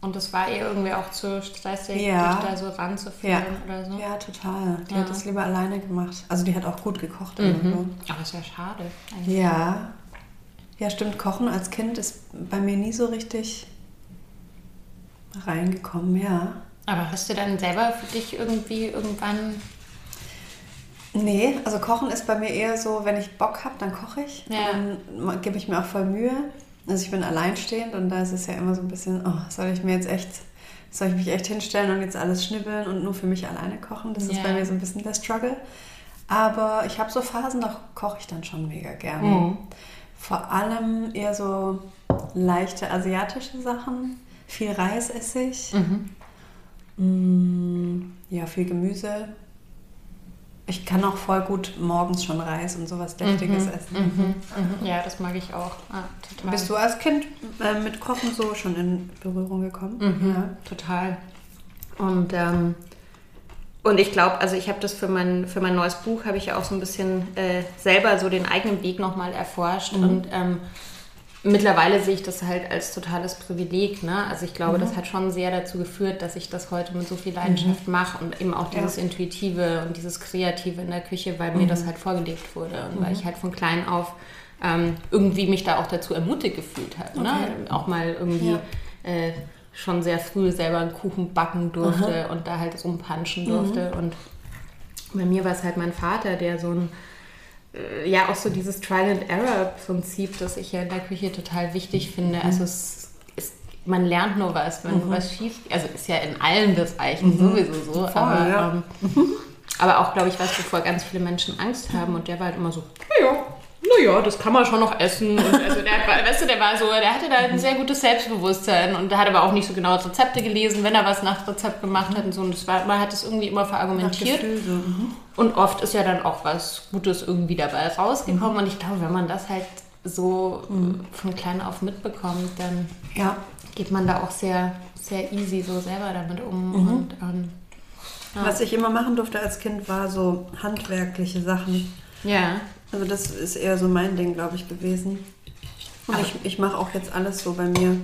Und 0.00 0.16
das 0.16 0.32
war 0.32 0.48
ihr 0.50 0.62
irgendwie 0.66 0.92
auch 0.92 1.10
zu 1.10 1.40
stressig, 1.42 2.02
Ja. 2.02 2.34
dich 2.34 2.48
da 2.50 2.56
so 2.56 2.68
ranzuführen 2.70 3.42
Ja. 3.42 3.64
oder 3.64 3.84
so? 3.84 3.98
Ja, 3.98 4.16
total. 4.16 4.78
Die 4.90 4.94
Ja. 4.94 5.00
hat 5.00 5.10
das 5.10 5.24
lieber 5.24 5.42
alleine 5.44 5.78
gemacht. 5.78 6.24
Also 6.28 6.44
die 6.44 6.54
hat 6.54 6.64
auch 6.64 6.82
gut 6.82 6.98
gekocht. 6.98 7.38
Mhm. 7.38 7.90
Aber 8.08 8.20
ist 8.22 8.34
ja 8.34 8.42
schade. 8.42 8.84
eigentlich. 9.16 9.38
Ja. 9.38 9.92
Ja, 10.82 10.90
stimmt. 10.90 11.16
Kochen 11.16 11.46
als 11.46 11.70
Kind 11.70 11.96
ist 11.96 12.22
bei 12.50 12.58
mir 12.58 12.76
nie 12.76 12.92
so 12.92 13.06
richtig 13.06 13.68
reingekommen, 15.46 16.16
ja. 16.20 16.54
Aber 16.86 17.08
hast 17.12 17.30
du 17.30 17.34
dann 17.34 17.56
selber 17.56 17.92
für 17.92 18.12
dich 18.12 18.36
irgendwie 18.36 18.86
irgendwann. 18.86 19.54
Nee, 21.14 21.60
also 21.64 21.78
Kochen 21.78 22.10
ist 22.10 22.26
bei 22.26 22.36
mir 22.36 22.48
eher 22.48 22.76
so, 22.76 23.02
wenn 23.04 23.16
ich 23.16 23.38
Bock 23.38 23.64
habe, 23.64 23.76
dann 23.78 23.92
koche 23.92 24.22
ich. 24.22 24.44
Ja. 24.48 24.72
Dann 24.72 25.40
gebe 25.40 25.56
ich 25.56 25.68
mir 25.68 25.78
auch 25.78 25.84
voll 25.84 26.04
Mühe. 26.04 26.32
Also 26.88 27.04
ich 27.04 27.12
bin 27.12 27.22
alleinstehend 27.22 27.94
und 27.94 28.08
da 28.08 28.20
ist 28.22 28.32
es 28.32 28.48
ja 28.48 28.54
immer 28.54 28.74
so 28.74 28.80
ein 28.80 28.88
bisschen, 28.88 29.24
oh, 29.24 29.38
soll 29.50 29.68
ich 29.68 29.84
mir 29.84 29.94
jetzt 29.94 30.08
echt, 30.08 30.28
soll 30.90 31.08
ich 31.10 31.14
mich 31.14 31.28
echt 31.28 31.46
hinstellen 31.46 31.92
und 31.92 32.02
jetzt 32.02 32.16
alles 32.16 32.44
schnibbeln 32.44 32.88
und 32.88 33.04
nur 33.04 33.14
für 33.14 33.28
mich 33.28 33.46
alleine 33.46 33.76
kochen? 33.80 34.14
Das 34.14 34.24
Ja. 34.26 34.32
ist 34.32 34.42
bei 34.42 34.52
mir 34.52 34.66
so 34.66 34.72
ein 34.72 34.80
bisschen 34.80 35.04
der 35.04 35.14
Struggle. 35.14 35.56
Aber 36.26 36.84
ich 36.86 36.98
habe 36.98 37.12
so 37.12 37.22
Phasen, 37.22 37.60
da 37.60 37.76
koche 37.94 38.16
ich 38.18 38.26
dann 38.26 38.42
schon 38.42 38.66
mega 38.66 38.94
gerne. 38.94 39.28
Mhm. 39.28 39.58
Vor 40.22 40.52
allem 40.52 41.10
eher 41.14 41.34
so 41.34 41.80
leichte 42.34 42.88
asiatische 42.88 43.60
Sachen. 43.60 44.20
Viel 44.46 44.70
Reis 44.70 45.10
esse 45.10 45.40
ich. 45.40 45.74
Mm, 46.96 48.02
ja, 48.30 48.46
viel 48.46 48.66
Gemüse. 48.66 49.30
Ich 50.66 50.86
kann 50.86 51.02
auch 51.02 51.16
voll 51.16 51.40
gut 51.40 51.74
morgens 51.80 52.22
schon 52.24 52.40
Reis 52.40 52.76
und 52.76 52.88
sowas 52.88 53.16
Deftiges 53.16 53.66
essen. 53.66 54.36
Mhm. 54.80 54.86
Ja, 54.86 55.02
das 55.02 55.18
mag 55.18 55.34
ich 55.34 55.52
auch. 55.54 55.72
Ah. 55.90 56.04
Bist 56.48 56.70
du 56.70 56.76
als 56.76 57.00
Kind 57.00 57.26
äh, 57.58 57.80
mit 57.80 57.98
Kochen 57.98 58.32
so 58.32 58.54
schon 58.54 58.76
in 58.76 59.10
Berührung 59.24 59.62
gekommen? 59.62 59.98
Mhm. 59.98 60.34
Ja. 60.34 60.48
Total. 60.64 61.16
Und, 61.98 62.32
ähm, 62.32 62.76
und 63.84 63.98
ich 63.98 64.12
glaube, 64.12 64.40
also 64.40 64.54
ich 64.56 64.68
habe 64.68 64.78
das 64.80 64.92
für 64.94 65.08
mein, 65.08 65.46
für 65.46 65.60
mein 65.60 65.74
neues 65.74 65.96
Buch, 65.96 66.24
habe 66.24 66.36
ich 66.36 66.46
ja 66.46 66.56
auch 66.58 66.64
so 66.64 66.74
ein 66.74 66.80
bisschen 66.80 67.26
äh, 67.36 67.62
selber 67.78 68.18
so 68.18 68.28
den 68.28 68.46
eigenen 68.46 68.82
Weg 68.82 68.98
nochmal 69.00 69.32
erforscht. 69.32 69.92
Und 69.94 70.26
ähm, 70.32 70.60
mittlerweile 71.42 72.00
sehe 72.00 72.14
ich 72.14 72.22
das 72.22 72.42
halt 72.42 72.70
als 72.70 72.94
totales 72.94 73.34
Privileg. 73.34 74.02
Ne? 74.04 74.24
Also 74.30 74.44
ich 74.44 74.54
glaube, 74.54 74.78
das 74.78 74.94
hat 74.96 75.06
schon 75.08 75.32
sehr 75.32 75.50
dazu 75.50 75.78
geführt, 75.78 76.22
dass 76.22 76.36
ich 76.36 76.48
das 76.48 76.70
heute 76.70 76.96
mit 76.96 77.08
so 77.08 77.16
viel 77.16 77.34
Leidenschaft 77.34 77.88
mache 77.88 78.22
und 78.24 78.40
eben 78.40 78.54
auch 78.54 78.70
dieses 78.70 78.96
Ja. 78.96 79.02
Intuitive 79.02 79.84
und 79.86 79.96
dieses 79.96 80.20
Kreative 80.20 80.80
in 80.80 80.90
der 80.90 81.00
Küche, 81.00 81.34
weil 81.38 81.52
mir 81.56 81.66
das 81.66 81.84
halt 81.84 81.98
vorgelebt 81.98 82.54
wurde 82.54 82.88
und 82.94 83.04
weil 83.04 83.12
ich 83.12 83.24
halt 83.24 83.36
von 83.36 83.50
klein 83.50 83.88
auf 83.88 84.12
ähm, 84.64 84.94
irgendwie 85.10 85.48
mich 85.48 85.64
da 85.64 85.80
auch 85.80 85.88
dazu 85.88 86.14
ermutigt 86.14 86.54
gefühlt 86.54 86.96
habe. 86.98 87.20
Ne? 87.20 87.32
Auch 87.68 87.88
mal 87.88 88.14
irgendwie 88.16 88.52
Ja. 88.52 88.60
äh, 89.02 89.32
schon 89.72 90.02
sehr 90.02 90.18
früh 90.18 90.52
selber 90.52 90.78
einen 90.78 90.92
Kuchen 90.92 91.32
backen 91.32 91.72
durfte 91.72 92.28
und 92.28 92.46
da 92.46 92.58
halt 92.58 92.82
rumpanschen 92.84 93.46
durfte. 93.46 93.92
Und 93.92 94.14
bei 95.14 95.24
mir 95.24 95.44
war 95.44 95.52
es 95.52 95.62
halt 95.62 95.76
mein 95.76 95.92
Vater, 95.92 96.36
der 96.36 96.58
so 96.58 96.70
ein, 96.70 96.88
äh, 97.74 98.08
ja 98.08 98.28
auch 98.28 98.34
so 98.34 98.50
dieses 98.50 98.80
Trial-and-Error-Prinzip, 98.80 100.38
das 100.38 100.56
ich 100.56 100.72
ja 100.72 100.82
in 100.82 100.90
der 100.90 101.00
Küche 101.00 101.32
total 101.32 101.74
wichtig 101.74 102.10
finde. 102.10 102.42
Also 102.44 102.64
es 102.64 103.10
ist, 103.36 103.54
man 103.86 104.04
lernt 104.04 104.38
nur 104.38 104.54
was, 104.54 104.84
wenn 104.84 105.08
was 105.10 105.32
schief, 105.34 105.60
also 105.70 105.86
ist 105.94 106.08
ja 106.08 106.16
in 106.16 106.40
allen 106.40 106.74
Bereichen 106.74 107.38
sowieso 107.38 107.92
so, 107.92 108.06
aber, 108.06 108.48
ja. 108.48 108.72
ähm, 108.72 108.82
aber 109.78 110.00
auch, 110.00 110.12
glaube 110.12 110.28
ich, 110.28 110.38
was 110.38 110.56
wovor 110.58 110.80
ganz 110.80 111.02
viele 111.02 111.24
Menschen 111.24 111.58
Angst 111.58 111.92
haben 111.92 112.14
und 112.14 112.28
der 112.28 112.38
war 112.38 112.46
halt 112.46 112.56
immer 112.56 112.72
so, 112.72 112.82
naja, 113.18 113.41
naja, 114.06 114.20
das 114.22 114.38
kann 114.38 114.52
man 114.52 114.64
schon 114.66 114.80
noch 114.80 114.98
essen. 115.00 115.38
Und 115.38 115.54
also 115.54 115.80
der, 115.82 115.92
weißt 116.26 116.42
du, 116.42 116.46
der 116.46 116.58
war 116.60 116.76
so, 116.76 116.86
der 116.86 117.14
hatte 117.14 117.28
da 117.28 117.36
ein 117.36 117.58
sehr 117.58 117.74
gutes 117.74 118.00
Selbstbewusstsein 118.00 118.94
und 118.94 119.16
hat 119.16 119.28
aber 119.28 119.42
auch 119.44 119.52
nicht 119.52 119.66
so 119.66 119.74
genau 119.74 119.96
Rezepte 119.96 120.42
gelesen, 120.42 120.84
wenn 120.84 120.94
er 120.94 121.04
was 121.04 121.22
nach 121.22 121.46
Rezept 121.46 121.80
gemacht 121.80 122.16
hat 122.16 122.24
und 122.24 122.32
so. 122.32 122.40
Und 122.42 122.54
das 122.54 122.66
war, 122.66 122.84
man 122.84 123.00
hat 123.00 123.12
es 123.12 123.24
irgendwie 123.24 123.48
immer 123.48 123.64
verargumentiert. 123.64 124.40
So. 124.64 124.72
Mhm. 124.72 125.14
Und 125.36 125.56
oft 125.56 125.80
ist 125.82 125.94
ja 125.94 126.02
dann 126.02 126.24
auch 126.24 126.44
was 126.44 126.88
Gutes 126.92 127.22
irgendwie 127.22 127.56
dabei 127.56 127.88
rausgekommen. 127.88 128.56
Und 128.58 128.66
ich 128.66 128.78
glaube, 128.78 129.00
wenn 129.00 129.12
man 129.12 129.28
das 129.28 129.48
halt 129.48 129.64
so 130.04 130.62
äh, 130.68 131.16
von 131.16 131.34
klein 131.34 131.60
auf 131.60 131.80
mitbekommt, 131.82 132.50
dann 132.58 132.88
Ja. 133.14 133.36
geht 133.74 133.90
man 133.90 134.06
da 134.06 134.20
auch 134.22 134.30
sehr, 134.30 134.72
sehr 135.00 135.32
easy 135.32 135.62
so 135.62 135.80
selber 135.80 136.10
damit 136.12 136.42
um. 136.44 136.74
Und, 136.74 137.14
ähm, 137.22 137.50
ja. 138.34 138.46
Was 138.46 138.60
ich 138.60 138.72
immer 138.72 138.88
machen 138.90 139.14
durfte 139.14 139.38
als 139.40 139.58
Kind, 139.58 139.88
war 139.88 140.08
so 140.08 140.46
handwerkliche 140.62 141.40
Sachen. 141.42 141.92
ja. 142.24 142.60
Also 142.92 143.06
das 143.06 143.30
ist 143.30 143.56
eher 143.56 143.78
so 143.78 143.88
mein 143.88 144.16
Ding, 144.16 144.34
glaube 144.34 144.56
ich, 144.56 144.68
gewesen. 144.68 145.18
Und 146.06 146.18
ich, 146.20 146.34
ich 146.42 146.58
mache 146.58 146.76
auch 146.76 146.92
jetzt 146.94 147.14
alles 147.14 147.42
so 147.42 147.54
bei 147.54 147.64
mir. 147.64 147.96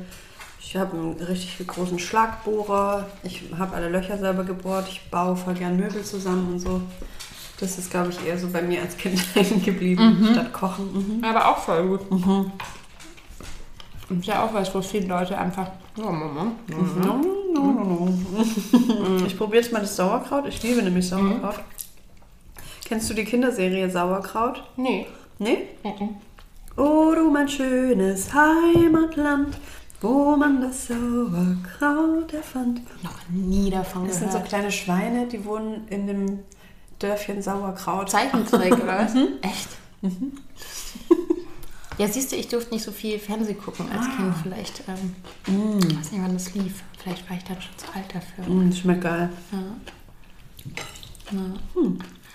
Ich 0.61 0.77
habe 0.77 0.97
einen 0.97 1.13
richtig 1.15 1.67
großen 1.67 1.99
Schlagbohrer. 1.99 3.07
Ich 3.23 3.43
habe 3.59 3.75
alle 3.75 3.89
Löcher 3.89 4.19
selber 4.19 4.45
gebohrt. 4.45 4.87
Ich 4.89 5.11
baue 5.11 5.37
voll 5.37 5.55
gern 5.55 5.77
Möbel 5.77 6.03
zusammen 6.03 6.53
und 6.53 6.61
so. 6.61 6.81
Das 7.61 7.77
ist, 7.77 7.91
glaube 7.91 8.11
ich, 8.11 8.27
eher 8.27 8.39
so 8.39 8.49
bei 8.49 8.63
mir 8.63 8.83
als 8.83 8.97
Kind 8.97 9.21
hängen 9.35 9.63
geblieben, 9.63 10.29
statt 10.33 10.53
kochen. 10.53 11.19
Mhm. 11.19 11.25
Aber 11.25 11.49
auch 11.49 11.59
voll 11.59 11.89
gut. 11.89 12.01
Ist 14.11 14.27
ja 14.27 14.45
auch 14.45 14.55
was, 14.55 14.73
wo 14.75 14.81
viele 14.81 15.07
Leute 15.07 15.37
einfach. 15.37 15.71
Ja, 15.97 16.11
Mama. 16.11 16.53
Ich 19.27 19.37
probiere 19.37 19.63
jetzt 19.63 19.73
mal 19.73 19.81
das 19.81 19.97
Sauerkraut. 19.97 20.47
Ich 20.47 20.63
liebe 20.63 20.83
nämlich 20.83 21.09
Sauerkraut. 21.09 21.57
Kennst 22.89 23.11
du 23.11 23.15
die 23.15 23.25
Kinderserie 23.25 23.91
Sauerkraut? 23.91 24.63
Nee. 24.79 25.07
Nee? 25.39 25.69
Mhm. 25.85 26.17
Oh, 26.75 27.13
du 27.15 27.31
mein 27.31 27.47
schönes 27.47 28.33
Heimatland, 28.33 29.59
Wo 30.01 30.35
man 30.37 30.63
das 30.63 30.87
Sauerkraut 30.87 32.33
erfand. 32.33 32.81
Noch 33.03 33.29
nie 33.29 33.69
davon 33.71 34.07
Das 34.07 34.21
sind 34.21 34.33
so 34.33 34.41
kleine 34.41 34.73
Schweine, 34.73 35.27
die 35.27 35.45
wohnen 35.45 35.87
in 35.89 36.07
dem 36.07 36.39
Dörfchen 36.99 37.43
Sauerkraut. 37.43 38.09
Zeichentrick, 38.09 38.73
oder 38.73 39.01
was? 39.01 39.15
Echt? 39.43 39.69
Ja, 41.99 42.09
siehst 42.09 42.33
du, 42.33 42.37
ich 42.37 42.49
durfte 42.49 42.73
nicht 42.73 42.85
so 42.85 42.93
viel 42.93 43.19
Fernseh 43.19 43.55
gucken 43.55 43.87
als 43.93 44.07
Kind. 44.17 44.35
Vielleicht, 44.43 44.83
ähm, 44.89 45.15
ich 45.81 45.99
weiß 45.99 46.13
nicht, 46.13 46.23
wann 46.23 46.33
das 46.33 46.55
lief. 46.55 46.85
Vielleicht 46.97 47.29
war 47.29 47.37
ich 47.37 47.45
dann 47.45 47.61
schon 47.61 47.77
zu 47.77 47.87
alt 47.95 48.15
dafür. 48.15 48.45
Mm, 48.55 48.73
schmeckt 48.73 49.03
geil. 49.03 49.29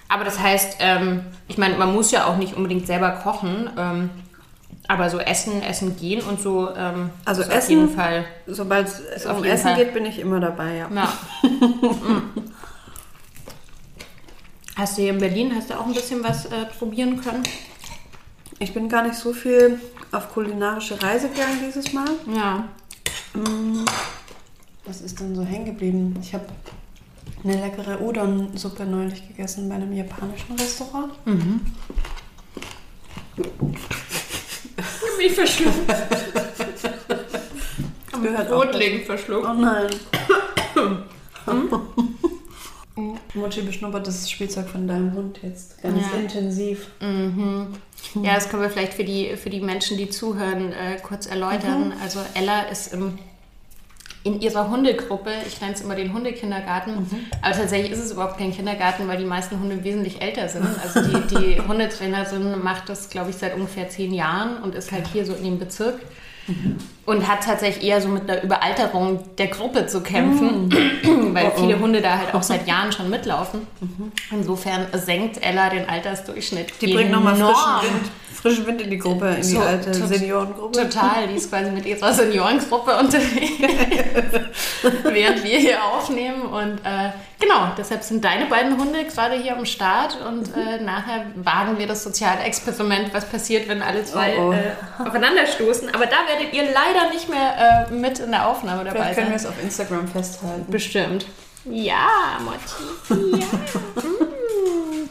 Aber 0.09 0.23
das 0.23 0.39
heißt, 0.39 0.77
ähm, 0.79 1.21
ich 1.47 1.57
meine, 1.57 1.75
man 1.77 1.93
muss 1.93 2.11
ja 2.11 2.25
auch 2.25 2.37
nicht 2.37 2.55
unbedingt 2.55 2.85
selber 2.87 3.11
kochen. 3.11 3.69
Ähm, 3.77 4.09
aber 4.87 5.09
so 5.09 5.17
essen, 5.19 5.61
essen 5.63 5.95
gehen 5.95 6.21
und 6.21 6.41
so. 6.41 6.69
Ähm, 6.75 7.09
Also 7.25 7.41
ist 7.41 7.47
auf 7.49 7.55
Essen- 7.55 7.69
jeden 7.71 7.89
Fall. 7.89 8.25
Sobald 8.47 8.87
es 9.15 9.25
um 9.25 9.43
Essen 9.43 9.67
Fall. 9.69 9.75
geht, 9.77 9.93
bin 9.93 10.05
ich 10.05 10.19
immer 10.19 10.39
dabei, 10.41 10.75
ja. 10.75 10.89
Ja. 10.93 11.13
Mm. 11.49 12.33
Hast 14.75 14.97
du 14.97 15.03
hier 15.03 15.11
in 15.11 15.19
Berlin, 15.19 15.53
hast 15.55 15.69
du 15.69 15.75
auch 15.79 15.85
ein 15.85 15.93
bisschen 15.93 16.23
was 16.23 16.45
äh, 16.47 16.65
probieren 16.77 17.21
können? 17.21 17.43
Ich 18.57 18.73
bin 18.73 18.89
gar 18.89 19.03
nicht 19.03 19.13
so 19.15 19.31
viel 19.31 19.79
auf 20.11 20.33
kulinarische 20.33 21.01
Reise 21.01 21.29
gegangen 21.29 21.59
dieses 21.65 21.93
Mal. 21.93 22.09
Ja. 22.35 22.67
Was 24.85 25.01
ist 25.01 25.19
denn 25.19 25.35
so 25.35 25.43
hängen 25.43 25.65
geblieben? 25.65 26.17
Ich 26.21 26.33
habe 26.33 26.45
eine 27.43 27.55
leckere 27.59 27.99
Udon-Suppe 28.01 28.85
neulich 28.85 29.27
gegessen 29.27 29.67
bei 29.69 29.75
einem 29.75 29.91
japanischen 29.93 30.55
Restaurant. 30.57 31.11
Mich 35.17 35.31
verschluckt. 35.33 35.75
Gehört 38.21 38.51
Rotling 38.51 39.03
verschluckt. 39.05 39.47
Oh 39.49 39.53
nein. 39.53 39.89
Mochi 43.33 43.61
beschnuppert 43.63 44.05
das 44.05 44.29
Spielzeug 44.29 44.69
von 44.69 44.87
deinem 44.87 45.13
Hund 45.13 45.39
jetzt 45.41 45.81
ganz 45.81 45.99
Ja. 46.13 46.19
intensiv. 46.19 46.87
Ja, 47.01 48.35
das 48.35 48.47
können 48.49 48.61
wir 48.61 48.69
vielleicht 48.69 48.93
für 48.93 49.03
die, 49.03 49.35
für 49.35 49.49
die 49.49 49.59
Menschen, 49.59 49.97
die 49.97 50.09
zuhören, 50.09 50.71
äh, 50.71 50.97
kurz 51.01 51.25
erläutern. 51.25 51.93
Also 52.01 52.19
Ella 52.35 52.61
ist 52.63 52.93
im, 52.93 53.17
in 54.23 54.39
ihrer 54.39 54.69
Hundegruppe, 54.69 55.31
ich 55.45 55.59
nenne 55.59 55.73
es 55.73 55.81
immer 55.81 55.95
den 55.95 56.13
Hundekindergarten, 56.13 57.05
aber 57.41 57.53
tatsächlich 57.53 57.91
ist 57.91 57.99
es 57.99 58.11
überhaupt 58.13 58.37
kein 58.37 58.53
Kindergarten, 58.53 59.07
weil 59.07 59.17
die 59.17 59.25
meisten 59.25 59.59
Hunde 59.59 59.83
wesentlich 59.83 60.21
älter 60.21 60.47
sind. 60.47 60.65
Also 60.81 61.01
die, 61.01 61.35
die 61.35 61.61
Hundetrainerin 61.67 62.63
macht 62.63 62.87
das, 62.87 63.09
glaube 63.09 63.31
ich, 63.31 63.35
seit 63.35 63.55
ungefähr 63.55 63.89
zehn 63.89 64.13
Jahren 64.13 64.63
und 64.63 64.75
ist 64.75 64.91
halt 64.91 65.07
hier 65.07 65.25
so 65.25 65.33
in 65.33 65.43
dem 65.43 65.59
Bezirk. 65.59 65.99
Und 67.05 67.27
hat 67.27 67.43
tatsächlich 67.43 67.83
eher 67.83 67.99
so 68.01 68.07
mit 68.07 68.29
einer 68.29 68.41
Überalterung 68.43 69.19
der 69.37 69.47
Gruppe 69.47 69.87
zu 69.87 69.99
kämpfen, 70.01 70.71
weil 71.33 71.51
viele 71.57 71.77
Hunde 71.77 72.01
da 72.01 72.17
halt 72.17 72.33
auch 72.33 72.43
seit 72.43 72.65
Jahren 72.65 72.93
schon 72.93 73.09
mitlaufen. 73.09 73.67
Insofern 74.31 74.87
senkt 74.93 75.43
Ella 75.45 75.69
den 75.69 75.89
Altersdurchschnitt. 75.89 76.73
Die 76.81 76.93
bringt 76.93 77.11
nochmal 77.11 77.35
frischen. 77.35 77.81
Wind, 77.93 78.11
frischen 78.41 78.65
Wind 78.67 78.81
in 78.81 78.89
die 78.89 78.97
Gruppe, 78.99 79.27
in 79.31 79.35
die 79.35 79.43
So, 79.43 79.59
alte 79.59 79.91
tot- 79.91 80.07
Seniorengruppe. 80.07 80.81
Total, 80.89 81.27
die 81.27 81.35
ist 81.35 81.49
quasi 81.49 81.71
mit 81.71 81.85
ihrer 81.85 82.13
Seniorengruppe 82.13 82.95
unterwegs, 82.99 83.59
während 85.03 85.43
wir 85.43 85.57
hier 85.59 85.83
aufnehmen. 85.83 86.41
Und 86.43 86.79
äh, 86.85 87.09
genau, 87.39 87.67
deshalb 87.77 88.03
sind 88.03 88.23
deine 88.23 88.45
beiden 88.45 88.77
Hunde 88.77 89.03
gerade 89.05 89.35
hier 89.35 89.57
am 89.57 89.65
Start 89.65 90.17
und 90.27 90.47
äh, 90.55 90.81
nachher 90.81 91.25
wagen 91.35 91.77
wir 91.77 91.87
das 91.87 92.03
soziale 92.03 92.41
Experiment, 92.43 93.13
was 93.13 93.25
passiert, 93.25 93.67
wenn 93.67 93.81
alle 93.81 94.03
zwei 94.03 94.35
Oh, 94.37 94.49
oh. 94.49 94.53
Äh, 94.53 95.07
aufeinanderstoßen. 95.07 95.89
Aber 95.93 96.05
da 96.05 96.17
werdet 96.27 96.53
ihr 96.53 96.63
leider 96.93 97.09
nicht 97.13 97.29
mehr 97.29 97.87
äh, 97.89 97.91
mit 97.91 98.19
in 98.19 98.31
der 98.31 98.47
Aufnahme 98.47 98.83
dabei 98.83 98.99
Vielleicht 98.99 99.15
können 99.15 99.31
wir 99.31 99.39
sein. 99.39 99.51
es 99.51 99.57
auf 99.57 99.63
Instagram 99.63 100.07
festhalten. 100.07 100.71
Bestimmt. 100.71 101.25
Ja, 101.65 102.39
Motti. 102.43 103.39
Ja. 103.39 103.45
mm. 104.01 105.09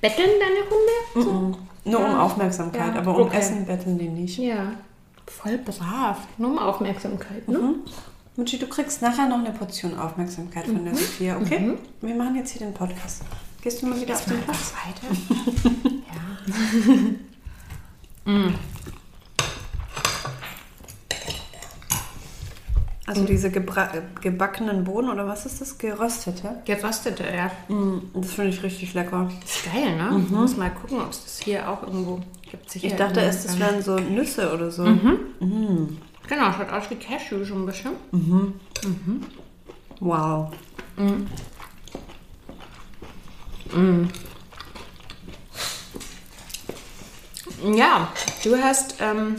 Betteln 0.00 0.30
deine 0.40 0.62
Hunde? 0.70 1.58
Nur 1.84 2.00
um 2.00 2.14
Aufmerksamkeit, 2.14 2.94
Ja, 2.94 3.00
aber 3.00 3.16
um 3.16 3.22
okay. 3.26 3.38
Essen 3.38 3.66
betteln 3.66 3.98
die 3.98 4.08
nicht. 4.08 4.38
Ja. 4.38 4.72
Voll 5.26 5.58
brav. 5.58 6.18
Nur 6.38 6.50
um 6.50 6.58
Aufmerksamkeit, 6.58 7.46
ne? 7.48 7.74
Mutschi, 8.36 8.58
du 8.58 8.66
kriegst 8.66 9.02
nachher 9.02 9.28
noch 9.28 9.38
eine 9.38 9.50
Portion 9.50 9.98
Aufmerksamkeit 9.98 10.64
von 10.64 10.84
der 10.84 10.94
Sophia, 10.94 11.36
okay? 11.36 11.76
Wir 12.00 12.14
machen 12.14 12.36
jetzt 12.36 12.52
hier 12.52 12.66
den 12.66 12.72
Podcast. 12.72 13.22
Gehst 13.62 13.82
du 13.82 13.86
mal 13.86 14.00
wieder 14.00 14.14
auf 14.14 14.24
den 14.24 14.40
Platz? 14.40 14.72
Weiter. 14.74 15.14
Also 23.10 23.24
diese 23.24 23.48
gebra- 23.48 23.92
äh, 23.92 24.02
gebackenen 24.20 24.84
Bohnen 24.84 25.08
oder 25.10 25.26
was 25.26 25.44
ist 25.44 25.60
das? 25.60 25.78
Geröstete? 25.78 26.62
Geröstete, 26.64 27.24
ja. 27.24 27.50
Mm, 27.74 28.02
Das 28.14 28.32
finde 28.34 28.50
ich 28.50 28.62
richtig 28.62 28.94
lecker. 28.94 29.28
Das 29.40 29.56
ist 29.56 29.64
geil, 29.72 29.96
ne? 29.96 30.22
Ich 30.24 30.30
muss 30.30 30.56
mal 30.56 30.70
gucken, 30.70 31.00
ob 31.00 31.10
es 31.10 31.24
das 31.24 31.40
hier 31.40 31.68
auch 31.68 31.82
irgendwo 31.82 32.20
gibt. 32.48 32.70
Sicher 32.70 32.86
Ich 32.86 32.94
dachte 32.94 33.20
erst, 33.20 33.46
das 33.46 33.58
wären 33.58 33.82
so 33.82 33.96
Nüsse 33.96 34.52
oder 34.54 34.70
so. 34.70 34.84
Genau, 34.84 36.52
schaut 36.52 36.70
aus 36.70 36.88
wie 36.90 36.94
Cashew 36.94 37.44
schon 37.44 37.62
ein 37.62 37.66
bisschen. 37.66 37.90
Wow. 39.98 40.52
Ja, 47.64 48.08
du 48.42 48.56
hast 48.56 48.94
ähm, 49.00 49.36